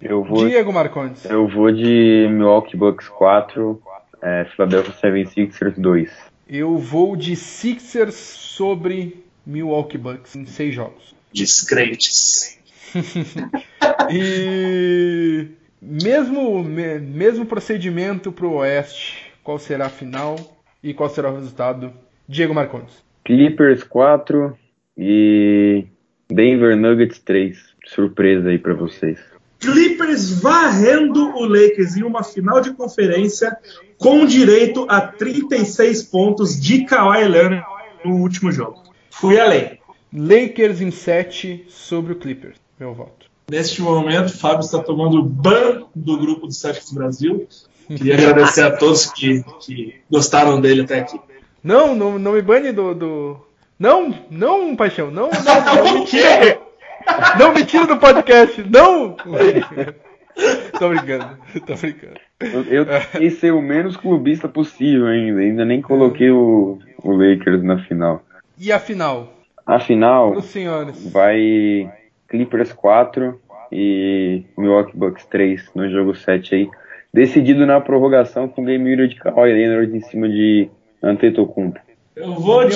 Eu 0.00 0.22
vou, 0.22 0.48
Diego 0.48 0.72
Marcondes. 0.72 1.24
Eu 1.24 1.48
vou 1.48 1.72
de 1.72 2.28
Milwaukee 2.30 2.76
Bucks 2.76 3.08
4, 3.08 3.82
é, 4.20 4.44
Philadelphia 4.54 4.94
76ers 5.02 5.74
2. 5.76 6.10
Eu 6.48 6.76
vou 6.78 7.16
de 7.16 7.34
Sixers 7.34 8.14
sobre 8.14 9.24
Milwaukee 9.44 9.98
Bucks 9.98 10.36
em 10.36 10.46
seis 10.46 10.74
jogos. 10.74 11.14
Descrentes. 11.32 12.58
e 14.10 15.48
mesmo, 15.80 16.62
mesmo 16.62 17.46
procedimento 17.46 18.30
para 18.30 18.46
o 18.46 18.54
Oeste, 18.54 19.32
qual 19.42 19.58
será 19.58 19.86
a 19.86 19.90
final 19.90 20.36
e 20.82 20.94
qual 20.94 21.08
será 21.08 21.30
o 21.30 21.34
resultado? 21.34 21.92
Diego 22.28 22.54
Marcondes. 22.54 23.02
Clippers 23.24 23.82
4 23.84 24.56
e 24.96 25.84
Denver 26.30 26.76
Nuggets 26.76 27.18
3. 27.18 27.58
Surpresa 27.86 28.48
aí 28.48 28.58
para 28.58 28.74
vocês. 28.74 29.18
Clippers 29.58 30.40
varrendo 30.40 31.36
o 31.36 31.44
Lakers 31.44 31.96
em 31.96 32.02
uma 32.02 32.22
final 32.22 32.60
de 32.60 32.72
conferência 32.72 33.56
com 33.98 34.24
direito 34.24 34.86
a 34.88 35.00
36 35.00 36.02
pontos 36.04 36.60
de 36.60 36.84
Kawhi 36.84 37.26
Leonard 37.28 37.64
no 38.04 38.16
último 38.16 38.50
jogo. 38.50 38.82
Fui 39.10 39.38
além. 39.38 39.78
Lakers 40.12 40.80
em 40.80 40.90
7 40.90 41.64
sobre 41.68 42.12
o 42.12 42.16
Clippers 42.16 42.61
meu 42.82 42.92
voto. 42.92 43.30
Neste 43.48 43.80
momento, 43.80 44.26
o 44.26 44.38
Fábio 44.38 44.60
está 44.60 44.82
tomando 44.82 45.22
ban 45.22 45.84
do 45.94 46.18
grupo 46.18 46.46
do 46.46 46.52
Celtics 46.52 46.92
Brasil. 46.92 47.46
Queria 47.86 48.14
agradecer 48.14 48.62
a 48.62 48.76
todos 48.76 49.06
que, 49.06 49.44
que 49.60 50.00
gostaram 50.10 50.60
dele 50.60 50.82
até 50.82 51.00
aqui. 51.00 51.20
Não, 51.62 51.94
não, 51.94 52.18
não 52.18 52.32
me 52.32 52.42
bane 52.42 52.72
do, 52.72 52.94
do. 52.94 53.36
Não, 53.78 54.14
não, 54.30 54.74
paixão, 54.74 55.10
não, 55.10 55.30
não, 55.30 55.84
não 55.84 55.94
me 55.94 56.06
tira. 56.06 56.60
Não 57.36 57.52
me 57.52 57.64
tira 57.64 57.84
do 57.84 57.96
podcast, 57.96 58.62
não! 58.70 59.16
tô 60.78 60.88
brincando, 60.88 61.36
tô 61.66 61.74
brincando. 61.74 62.14
Eu, 62.70 62.86
tentei 62.86 63.28
ser 63.30 63.52
o 63.52 63.60
menos 63.60 63.96
clubista 63.96 64.48
possível 64.48 65.08
ainda, 65.08 65.40
ainda 65.40 65.64
nem 65.64 65.82
coloquei 65.82 66.30
o, 66.30 66.78
o 67.02 67.10
Lakers 67.10 67.64
na 67.64 67.82
final. 67.86 68.22
E 68.56 68.70
a 68.70 68.78
final? 68.78 69.34
A 69.66 69.80
final 69.80 70.36
vai 71.10 71.90
Clippers 72.32 72.72
4 72.72 73.38
e 73.70 74.42
Milwaukee 74.56 74.96
Bucks 74.96 75.26
3 75.26 75.62
no 75.74 75.88
jogo 75.90 76.14
7 76.14 76.54
aí. 76.54 76.68
Decidido 77.12 77.66
na 77.66 77.78
prorrogação 77.78 78.48
com 78.48 78.62
o 78.62 78.64
game 78.64 78.90
winner 78.90 79.06
de 79.06 79.16
Kawhi 79.16 79.52
Leonard 79.52 79.94
em 79.94 80.00
cima 80.00 80.26
de 80.28 80.68
Antetokounmpo. 81.02 81.78
Eu 82.16 82.34
vou 82.34 82.66
de 82.66 82.74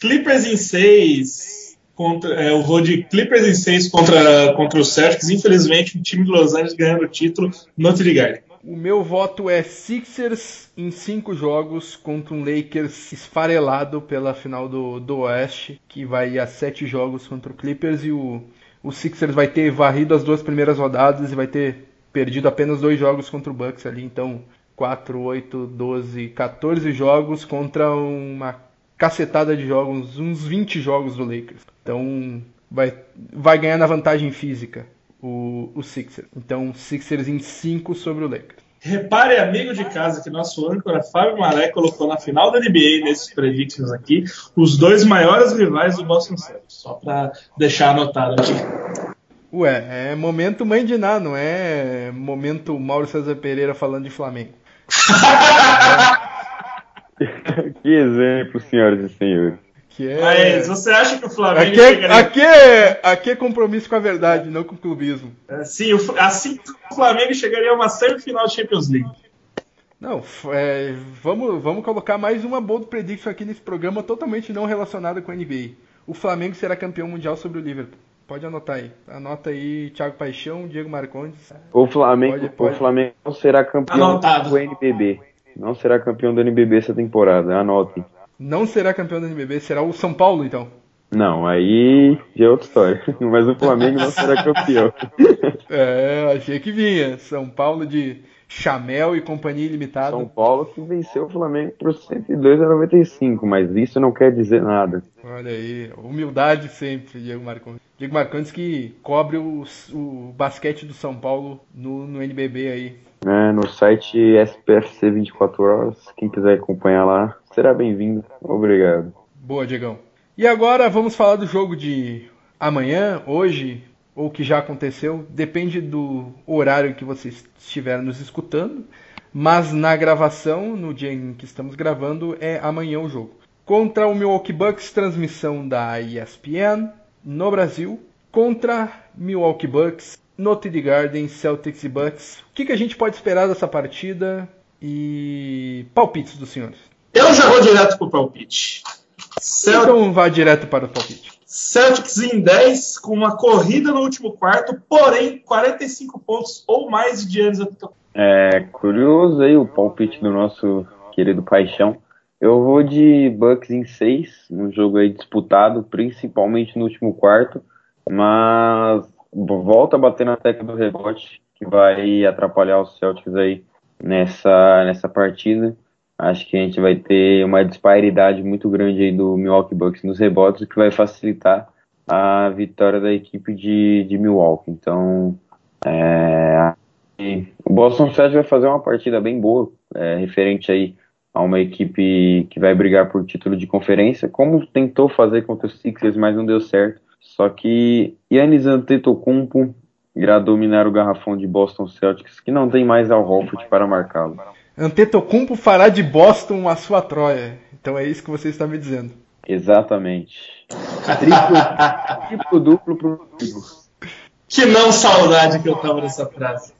Clippers 0.00 0.46
em 0.46 0.56
6 0.56 1.76
contra 1.96 2.34
é, 2.40 2.50
eu 2.50 2.62
vou 2.62 2.80
de 2.80 3.02
Clippers 3.02 3.46
em 3.46 3.54
6 3.54 3.88
contra 3.88 4.52
contra 4.54 4.78
o 4.78 4.84
Celtics. 4.84 5.30
Infelizmente, 5.30 5.98
o 5.98 6.02
time 6.02 6.24
de 6.24 6.30
Los 6.30 6.54
Angeles 6.54 6.74
ganhando 6.74 7.02
o 7.02 7.08
título 7.08 7.50
no 7.76 7.92
Trigarden. 7.92 8.42
O 8.66 8.76
meu 8.76 9.04
voto 9.04 9.50
é 9.50 9.62
Sixers 9.62 10.70
em 10.74 10.90
5 10.90 11.34
jogos 11.34 11.96
contra 11.96 12.32
um 12.32 12.42
Lakers 12.42 13.12
esfarelado 13.12 14.00
pela 14.00 14.32
final 14.32 14.70
do, 14.70 14.98
do 14.98 15.18
Oeste, 15.18 15.78
que 15.86 16.06
vai 16.06 16.38
a 16.38 16.46
7 16.46 16.86
jogos 16.86 17.28
contra 17.28 17.52
o 17.52 17.54
Clippers 17.54 18.02
e 18.06 18.10
o, 18.10 18.42
o 18.82 18.90
Sixers 18.90 19.34
vai 19.34 19.48
ter 19.48 19.70
varrido 19.70 20.14
as 20.14 20.24
duas 20.24 20.42
primeiras 20.42 20.78
rodadas 20.78 21.30
e 21.30 21.34
vai 21.34 21.46
ter 21.46 21.88
perdido 22.10 22.48
apenas 22.48 22.80
dois 22.80 22.98
jogos 22.98 23.28
contra 23.28 23.50
o 23.50 23.54
Bucks 23.54 23.84
ali, 23.84 24.02
então 24.02 24.40
4, 24.76 25.20
8, 25.20 25.66
12, 25.66 26.28
14 26.28 26.90
jogos 26.92 27.44
contra 27.44 27.90
uma 27.94 28.62
cacetada 28.96 29.54
de 29.54 29.66
jogos, 29.66 30.18
uns 30.18 30.42
20 30.42 30.80
jogos 30.80 31.16
do 31.16 31.24
Lakers. 31.24 31.66
Então 31.82 32.42
vai, 32.70 32.94
vai 33.30 33.58
ganhar 33.58 33.76
na 33.76 33.86
vantagem 33.86 34.30
física 34.30 34.86
o, 35.24 35.72
o 35.74 35.82
Sixers. 35.82 36.28
Então 36.36 36.74
Sixers 36.74 37.26
em 37.26 37.38
5 37.38 37.94
sobre 37.94 38.24
o 38.24 38.28
Lakers. 38.28 38.62
Repare, 38.78 39.38
amigo 39.38 39.72
de 39.72 39.86
casa, 39.86 40.22
que 40.22 40.28
nosso 40.28 40.70
âncora 40.70 41.02
Fábio 41.02 41.38
Maré 41.38 41.68
colocou 41.68 42.06
na 42.06 42.18
final 42.18 42.52
da 42.52 42.60
NBA, 42.60 43.00
nesses 43.02 43.32
predictions 43.32 43.90
aqui, 43.90 44.24
os 44.54 44.76
dois 44.76 45.04
maiores 45.04 45.56
rivais 45.56 45.96
do 45.96 46.04
Boston 46.04 46.36
Celtics. 46.36 46.74
Só 46.74 46.92
para 46.92 47.32
deixar 47.56 47.92
anotado 47.92 48.34
aqui. 48.34 48.52
Ué, 49.50 50.10
é 50.10 50.14
momento 50.14 50.66
mãe 50.66 50.84
de 50.84 50.98
Ná, 50.98 51.18
não 51.18 51.34
é 51.34 52.10
momento 52.12 52.78
Mauro 52.78 53.06
César 53.06 53.36
Pereira 53.36 53.72
falando 53.72 54.04
de 54.04 54.10
Flamengo. 54.10 54.52
que 57.82 57.88
exemplo, 57.88 58.60
senhoras 58.60 59.00
e 59.00 59.08
senhores. 59.14 59.63
Que 59.96 60.08
é... 60.08 60.20
Mas 60.20 60.66
você 60.66 60.90
acha 60.90 61.18
que 61.18 61.26
o 61.26 61.30
Flamengo 61.30 61.70
aqui 61.70 61.80
é, 61.80 61.88
chegaria... 61.88 62.16
aqui, 62.16 62.40
é, 62.40 63.00
aqui 63.02 63.30
é 63.30 63.36
compromisso 63.36 63.88
com 63.88 63.94
a 63.94 64.00
verdade, 64.00 64.50
não 64.50 64.64
com 64.64 64.74
o 64.74 64.78
clubismo. 64.78 65.32
É, 65.48 65.64
sim, 65.64 65.92
assim 66.18 66.58
o 66.90 66.94
Flamengo 66.94 67.32
chegaria 67.32 67.70
a 67.70 67.74
uma 67.74 67.88
semifinal 67.88 68.46
de 68.46 68.54
Champions 68.54 68.90
League. 68.90 69.10
Não, 70.00 70.22
é, 70.52 70.92
vamos, 71.22 71.62
vamos 71.62 71.84
colocar 71.84 72.18
mais 72.18 72.44
uma 72.44 72.60
bold 72.60 72.86
prediction 72.86 73.30
aqui 73.30 73.44
nesse 73.44 73.60
programa 73.60 74.02
totalmente 74.02 74.52
não 74.52 74.66
relacionada 74.66 75.22
com 75.22 75.30
a 75.30 75.34
NBA. 75.34 75.70
O 76.06 76.12
Flamengo 76.12 76.54
será 76.56 76.74
campeão 76.74 77.08
mundial 77.08 77.36
sobre 77.36 77.58
o 77.58 77.62
Liverpool. 77.62 77.98
Pode 78.26 78.44
anotar 78.44 78.76
aí. 78.76 78.90
Anota 79.06 79.50
aí 79.50 79.90
Thiago 79.90 80.16
Paixão, 80.16 80.66
Diego 80.66 80.90
Marcondes. 80.90 81.52
O 81.72 81.86
Flamengo, 81.86 82.38
pode, 82.38 82.48
pode. 82.50 82.74
O 82.74 82.78
Flamengo 82.78 83.14
será 83.40 83.64
campeão 83.64 84.10
Anotado. 84.10 84.50
do 84.50 84.58
NBB. 84.58 85.20
Não 85.56 85.74
será 85.74 86.00
campeão 86.00 86.34
do 86.34 86.40
NBB 86.40 86.78
essa 86.78 86.92
temporada. 86.92 87.54
Anotem. 87.54 88.04
Não 88.44 88.66
será 88.66 88.92
campeão 88.92 89.22
do 89.22 89.26
NBB, 89.26 89.58
será 89.58 89.80
o 89.80 89.90
São 89.90 90.12
Paulo 90.12 90.44
então. 90.44 90.68
Não, 91.10 91.46
aí 91.46 92.18
já 92.36 92.44
é 92.44 92.48
outra 92.50 92.66
história. 92.66 93.02
Mas 93.18 93.48
o 93.48 93.54
Flamengo 93.54 93.98
não 93.98 94.10
será 94.10 94.44
campeão. 94.44 94.92
é, 95.70 96.34
achei 96.36 96.60
que 96.60 96.70
vinha. 96.70 97.16
São 97.16 97.48
Paulo 97.48 97.86
de 97.86 98.18
Chamel 98.46 99.16
e 99.16 99.22
Companhia 99.22 99.64
Ilimitada. 99.64 100.10
São 100.10 100.28
Paulo 100.28 100.66
que 100.66 100.80
venceu 100.82 101.24
o 101.24 101.30
Flamengo 101.30 101.72
por 101.78 101.94
102 101.94 102.60
a 102.60 102.68
95, 102.68 103.46
mas 103.46 103.74
isso 103.74 103.98
não 103.98 104.12
quer 104.12 104.30
dizer 104.30 104.60
nada. 104.60 105.02
Olha 105.24 105.50
aí, 105.50 105.90
humildade 105.96 106.68
sempre, 106.68 107.20
Diego 107.20 107.42
Marcondes. 107.42 107.80
Diego 107.96 108.12
Marcondes 108.12 108.52
que 108.52 108.94
cobre 109.02 109.38
o, 109.38 109.64
o 109.94 110.34
basquete 110.36 110.84
do 110.84 110.92
São 110.92 111.14
Paulo 111.14 111.60
no, 111.74 112.06
no 112.06 112.22
NBB 112.22 112.68
aí. 112.68 112.96
É, 113.26 113.52
no 113.52 113.66
site 113.66 114.18
SPFC 114.18 115.10
24 115.10 115.62
horas, 115.62 115.96
quem 116.14 116.28
quiser 116.28 116.58
acompanhar 116.58 117.06
lá, 117.06 117.34
será 117.54 117.72
bem-vindo. 117.72 118.24
Obrigado. 118.42 119.14
Boa, 119.34 119.66
Diegão. 119.66 119.98
E 120.36 120.46
agora 120.46 120.90
vamos 120.90 121.14
falar 121.14 121.36
do 121.36 121.46
jogo 121.46 121.76
de 121.76 122.28
amanhã, 122.58 123.22
hoje, 123.26 123.84
ou 124.14 124.30
que 124.30 124.42
já 124.42 124.58
aconteceu, 124.58 125.24
depende 125.30 125.80
do 125.80 126.32
horário 126.46 126.94
que 126.94 127.04
você 127.04 127.32
estiver 127.58 128.02
nos 128.02 128.20
escutando, 128.20 128.84
mas 129.32 129.72
na 129.72 129.94
gravação, 129.96 130.76
no 130.76 130.92
dia 130.92 131.12
em 131.12 131.32
que 131.34 131.44
estamos 131.44 131.76
gravando, 131.76 132.36
é 132.40 132.58
amanhã 132.60 133.00
o 133.00 133.08
jogo. 133.08 133.36
Contra 133.64 134.06
o 134.06 134.14
Milwaukee 134.14 134.52
Bucks, 134.52 134.92
transmissão 134.92 135.66
da 135.66 136.00
ESPN 136.00 136.90
no 137.24 137.50
Brasil, 137.50 138.00
contra 138.30 138.90
Milwaukee 139.14 139.66
Bucks 139.66 140.18
no 140.36 140.56
TD 140.56 140.80
Garden, 140.82 141.28
Celtics 141.28 141.84
e 141.84 141.88
Bucks. 141.88 142.40
O 142.50 142.54
que, 142.54 142.66
que 142.66 142.72
a 142.72 142.76
gente 142.76 142.96
pode 142.96 143.14
esperar 143.14 143.46
dessa 143.46 143.68
partida 143.68 144.48
e 144.82 145.86
palpites 145.94 146.36
dos 146.36 146.50
senhores? 146.50 146.93
Eu 147.14 147.32
já 147.32 147.48
vou 147.48 147.60
direto 147.60 147.96
para 147.96 148.06
o 148.06 148.10
palpite. 148.10 148.82
Celt... 149.40 149.84
Então 149.84 150.12
vá 150.12 150.28
direto 150.28 150.66
para 150.66 150.86
o 150.86 150.88
palpite. 150.88 151.32
Celtics 151.46 152.18
em 152.18 152.40
10, 152.40 152.98
com 152.98 153.14
uma 153.14 153.36
corrida 153.36 153.92
no 153.92 154.00
último 154.00 154.32
quarto, 154.32 154.76
porém 154.88 155.38
45 155.38 156.18
pontos 156.18 156.64
ou 156.66 156.90
mais 156.90 157.24
de 157.24 157.40
anos. 157.42 157.60
É 158.12 158.66
curioso 158.72 159.40
aí 159.40 159.56
o 159.56 159.64
palpite 159.64 160.20
do 160.20 160.32
nosso 160.32 160.84
querido 161.12 161.44
Paixão. 161.44 161.98
Eu 162.40 162.62
vou 162.64 162.82
de 162.82 163.30
Bucks 163.30 163.70
em 163.70 163.86
6, 163.86 164.48
um 164.50 164.72
jogo 164.72 164.98
aí 164.98 165.10
disputado, 165.10 165.84
principalmente 165.84 166.76
no 166.76 166.86
último 166.86 167.14
quarto, 167.14 167.62
mas 168.10 169.08
volta 169.32 169.94
a 169.94 169.98
bater 169.98 170.26
na 170.26 170.36
tecla 170.36 170.64
do 170.64 170.74
rebote, 170.74 171.40
que 171.54 171.64
vai 171.64 172.26
atrapalhar 172.26 172.80
os 172.80 172.98
Celtics 172.98 173.34
aí 173.36 173.64
nessa, 174.02 174.84
nessa 174.84 175.08
partida. 175.08 175.76
Acho 176.18 176.48
que 176.48 176.56
a 176.56 176.60
gente 176.60 176.80
vai 176.80 176.94
ter 176.94 177.44
uma 177.44 177.64
disparidade 177.64 178.42
muito 178.42 178.70
grande 178.70 179.02
aí 179.02 179.12
do 179.12 179.36
Milwaukee 179.36 179.74
Bucks 179.74 180.02
nos 180.04 180.18
rebotes, 180.18 180.62
o 180.62 180.66
que 180.66 180.76
vai 180.76 180.90
facilitar 180.90 181.68
a 182.06 182.50
vitória 182.50 183.00
da 183.00 183.12
equipe 183.12 183.52
de, 183.52 184.04
de 184.04 184.16
Milwaukee. 184.16 184.70
Então, 184.70 185.36
é, 185.84 186.74
o 187.64 187.72
Boston 187.72 188.12
Celtics 188.12 188.34
vai 188.34 188.44
fazer 188.44 188.66
uma 188.66 188.80
partida 188.80 189.20
bem 189.20 189.40
boa, 189.40 189.72
é, 189.94 190.16
referente 190.16 190.70
aí 190.70 190.94
a 191.32 191.42
uma 191.42 191.58
equipe 191.58 192.46
que 192.48 192.60
vai 192.60 192.74
brigar 192.74 193.10
por 193.10 193.24
título 193.24 193.56
de 193.56 193.66
conferência, 193.66 194.28
como 194.28 194.64
tentou 194.66 195.08
fazer 195.08 195.42
contra 195.42 195.66
os 195.66 195.80
Sixers, 195.80 196.16
mas 196.16 196.36
não 196.36 196.46
deu 196.46 196.60
certo. 196.60 197.02
Só 197.20 197.48
que 197.48 198.16
Yannis 198.32 198.66
Antetokounmpo 198.66 199.74
irá 200.14 200.38
dominar 200.38 200.86
o 200.86 200.92
garrafão 200.92 201.36
de 201.36 201.46
Boston 201.46 201.88
Celtics, 201.88 202.38
que 202.38 202.52
não 202.52 202.70
tem 202.70 202.84
mais 202.84 203.10
Al 203.10 203.28
Horford 203.28 203.66
para 203.68 203.86
marcá-lo. 203.86 204.36
Antetokounmpo 204.76 205.54
fará 205.54 205.88
de 205.88 206.02
Boston 206.02 206.68
a 206.68 206.76
sua 206.76 207.00
Troia. 207.00 207.58
Então 207.80 207.96
é 207.96 208.04
isso 208.04 208.22
que 208.22 208.30
você 208.30 208.48
está 208.48 208.66
me 208.66 208.78
dizendo. 208.78 209.12
Exatamente. 209.46 210.66
Triplo, 211.18 211.56
triplo 212.28 212.60
duplo 212.60 212.96
pro 212.96 213.28
Que 214.48 214.64
não 214.66 214.90
saudade 214.90 215.60
que 215.60 215.68
eu 215.68 215.76
tava 215.76 216.00
nessa 216.00 216.26
frase. 216.26 216.72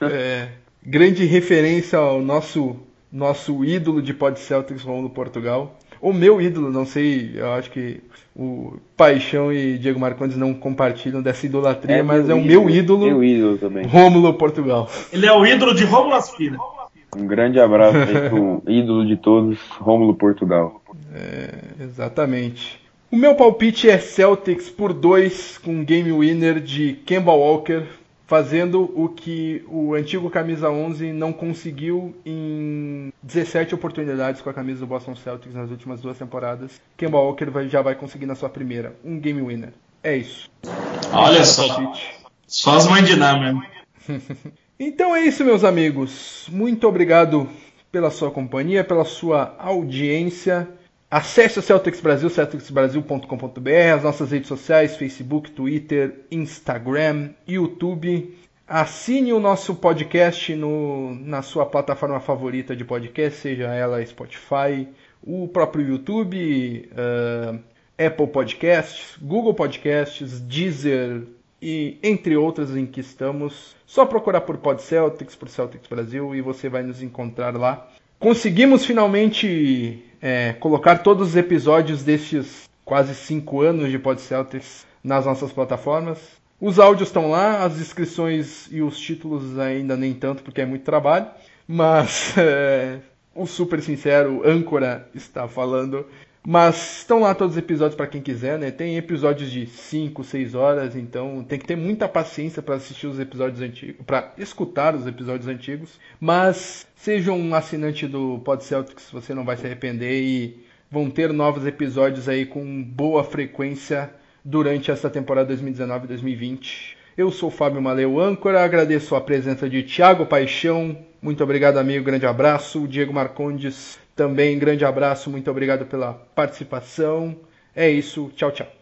É, 0.00 0.48
grande 0.82 1.24
referência 1.24 1.98
ao 1.98 2.20
nosso 2.20 2.76
nosso 3.10 3.64
ídolo 3.64 4.02
de 4.02 4.12
Pod 4.12 4.38
Celtics 4.38 4.82
Romulo 4.82 5.10
Portugal. 5.10 5.78
O 6.00 6.12
meu 6.12 6.40
ídolo, 6.40 6.70
não 6.70 6.84
sei, 6.84 7.32
eu 7.34 7.52
acho 7.54 7.70
que 7.70 8.02
o 8.34 8.74
Paixão 8.96 9.50
e 9.50 9.78
Diego 9.78 9.98
Marcondes 9.98 10.36
não 10.36 10.52
compartilham 10.52 11.22
dessa 11.22 11.46
idolatria, 11.46 11.96
é 11.96 12.02
mas 12.02 12.28
é 12.28 12.34
o 12.34 12.42
meu 12.42 12.68
ídolo, 12.68 13.06
meu 13.06 13.24
ídolo 13.24 13.56
também. 13.56 13.86
Rômulo 13.86 14.34
Portugal. 14.34 14.90
Ele 15.10 15.26
é 15.26 15.32
o 15.32 15.46
ídolo 15.46 15.74
de 15.74 15.84
Rômulo 15.84 16.14
Aspira. 16.14 16.58
Um 17.14 17.26
grande 17.26 17.60
abraço 17.60 17.96
aí 17.96 18.28
pro 18.28 18.62
ídolo 18.68 19.06
de 19.06 19.16
todos, 19.16 19.58
Rômulo 19.78 20.14
Portugal. 20.14 20.82
É, 21.14 21.84
exatamente. 21.84 22.80
O 23.10 23.16
meu 23.16 23.34
palpite 23.34 23.88
é 23.88 23.98
Celtics 23.98 24.68
por 24.68 24.92
2 24.92 25.58
com 25.58 25.84
game 25.84 26.12
winner 26.12 26.60
de 26.60 26.94
Kemba 27.06 27.32
Walker, 27.32 27.84
fazendo 28.26 28.92
o 28.94 29.08
que 29.08 29.64
o 29.68 29.94
antigo 29.94 30.28
camisa 30.28 30.68
11 30.68 31.12
não 31.12 31.32
conseguiu 31.32 32.14
em 32.26 33.12
17 33.22 33.74
oportunidades 33.74 34.42
com 34.42 34.50
a 34.50 34.52
camisa 34.52 34.80
do 34.80 34.86
Boston 34.86 35.14
Celtics 35.14 35.54
nas 35.54 35.70
últimas 35.70 36.00
duas 36.00 36.18
temporadas. 36.18 36.80
Kemba 36.96 37.18
Walker 37.18 37.46
vai, 37.46 37.68
já 37.68 37.80
vai 37.80 37.94
conseguir 37.94 38.26
na 38.26 38.34
sua 38.34 38.48
primeira, 38.48 38.96
um 39.04 39.18
game 39.20 39.40
winner. 39.40 39.72
É 40.02 40.16
isso. 40.16 40.50
Olha 41.12 41.44
só. 41.44 41.68
Palpite. 41.68 42.16
Só 42.46 42.76
as 42.76 42.86
mães 42.88 43.06
de 43.06 43.16
mesmo. 43.16 43.62
então 44.78 45.14
é 45.14 45.22
isso, 45.22 45.44
meus 45.44 45.64
amigos. 45.64 46.46
Muito 46.50 46.86
obrigado 46.86 47.48
pela 47.90 48.10
sua 48.10 48.30
companhia, 48.30 48.84
pela 48.84 49.04
sua 49.04 49.54
audiência. 49.58 50.68
Acesse 51.10 51.58
o 51.58 51.62
Celtics 51.62 52.00
Brasil, 52.00 52.28
celticsbrasil.com.br, 52.28 53.94
as 53.94 54.02
nossas 54.02 54.32
redes 54.32 54.48
sociais, 54.48 54.96
Facebook, 54.96 55.50
Twitter, 55.52 56.26
Instagram, 56.30 57.30
YouTube. 57.46 58.36
Assine 58.66 59.32
o 59.32 59.38
nosso 59.38 59.76
podcast 59.76 60.54
no, 60.56 61.14
na 61.14 61.40
sua 61.40 61.64
plataforma 61.64 62.18
favorita 62.18 62.74
de 62.74 62.84
podcast, 62.84 63.38
seja 63.38 63.72
ela 63.72 64.04
Spotify, 64.04 64.88
o 65.22 65.46
próprio 65.46 65.86
YouTube, 65.86 66.90
uh, 66.90 67.58
Apple 67.96 68.26
Podcasts, 68.26 69.16
Google 69.22 69.54
Podcasts, 69.54 70.40
Deezer 70.40 71.22
e 71.60 71.98
entre 72.02 72.36
outras 72.36 72.76
em 72.76 72.86
que 72.86 73.00
estamos. 73.00 73.74
Só 73.86 74.04
procurar 74.04 74.42
por 74.42 74.58
Pod 74.58 74.82
Celtics, 74.82 75.34
por 75.34 75.48
Celtics 75.48 75.88
Brasil 75.88 76.34
e 76.34 76.40
você 76.40 76.68
vai 76.68 76.82
nos 76.82 77.02
encontrar 77.02 77.56
lá. 77.56 77.88
Conseguimos 78.18 78.84
finalmente 78.84 80.04
é, 80.20 80.54
colocar 80.54 80.98
todos 80.98 81.28
os 81.28 81.36
episódios 81.36 82.02
destes 82.02 82.68
quase 82.84 83.14
cinco 83.14 83.60
anos 83.60 83.90
de 83.90 83.98
Pod 83.98 84.20
Celtics 84.20 84.86
nas 85.02 85.26
nossas 85.26 85.52
plataformas. 85.52 86.18
Os 86.60 86.78
áudios 86.78 87.10
estão 87.10 87.30
lá, 87.30 87.64
as 87.64 87.76
descrições 87.76 88.68
e 88.70 88.80
os 88.80 88.98
títulos 88.98 89.58
ainda 89.58 89.96
nem 89.96 90.14
tanto, 90.14 90.42
porque 90.42 90.62
é 90.62 90.66
muito 90.66 90.84
trabalho. 90.84 91.26
Mas 91.68 92.36
é, 92.38 93.00
o 93.34 93.46
super 93.46 93.82
sincero 93.82 94.42
âncora 94.44 95.08
está 95.14 95.46
falando. 95.46 96.06
Mas 96.48 96.98
estão 96.98 97.18
lá 97.18 97.34
todos 97.34 97.56
os 97.56 97.58
episódios 97.58 97.96
para 97.96 98.06
quem 98.06 98.22
quiser, 98.22 98.56
né? 98.56 98.70
Tem 98.70 98.96
episódios 98.96 99.50
de 99.50 99.66
5, 99.66 100.22
6 100.22 100.54
horas, 100.54 100.94
então 100.94 101.42
tem 101.42 101.58
que 101.58 101.66
ter 101.66 101.74
muita 101.74 102.08
paciência 102.08 102.62
para 102.62 102.76
assistir 102.76 103.08
os 103.08 103.18
episódios 103.18 103.60
antigos, 103.60 104.06
para 104.06 104.32
escutar 104.38 104.94
os 104.94 105.08
episódios 105.08 105.48
antigos. 105.48 105.98
Mas 106.20 106.86
seja 106.94 107.32
um 107.32 107.52
assinante 107.52 108.06
do 108.06 108.38
Pod 108.44 108.62
Celtics, 108.62 109.10
você 109.10 109.34
não 109.34 109.44
vai 109.44 109.56
se 109.56 109.66
arrepender 109.66 110.22
e 110.22 110.64
vão 110.88 111.10
ter 111.10 111.32
novos 111.32 111.66
episódios 111.66 112.28
aí 112.28 112.46
com 112.46 112.80
boa 112.80 113.24
frequência 113.24 114.08
durante 114.44 114.88
essa 114.88 115.10
temporada 115.10 115.52
2019-2020. 115.52 116.94
Eu 117.18 117.32
sou 117.32 117.48
o 117.48 117.52
Fábio 117.52 117.82
Maleu 117.82 118.20
Âncora, 118.20 118.62
agradeço 118.62 119.16
a 119.16 119.20
presença 119.20 119.68
de 119.68 119.82
Thiago 119.82 120.24
Paixão. 120.24 120.96
Muito 121.20 121.42
obrigado, 121.42 121.78
amigo. 121.78 122.04
Grande 122.04 122.24
abraço. 122.24 122.86
Diego 122.86 123.12
Marcondes, 123.12 123.98
também 124.16 124.58
grande 124.58 124.84
abraço. 124.84 125.30
Muito 125.30 125.50
obrigado 125.50 125.86
pela 125.86 126.14
participação. 126.14 127.36
É 127.74 127.88
isso. 127.88 128.30
Tchau, 128.34 128.50
tchau. 128.50 128.76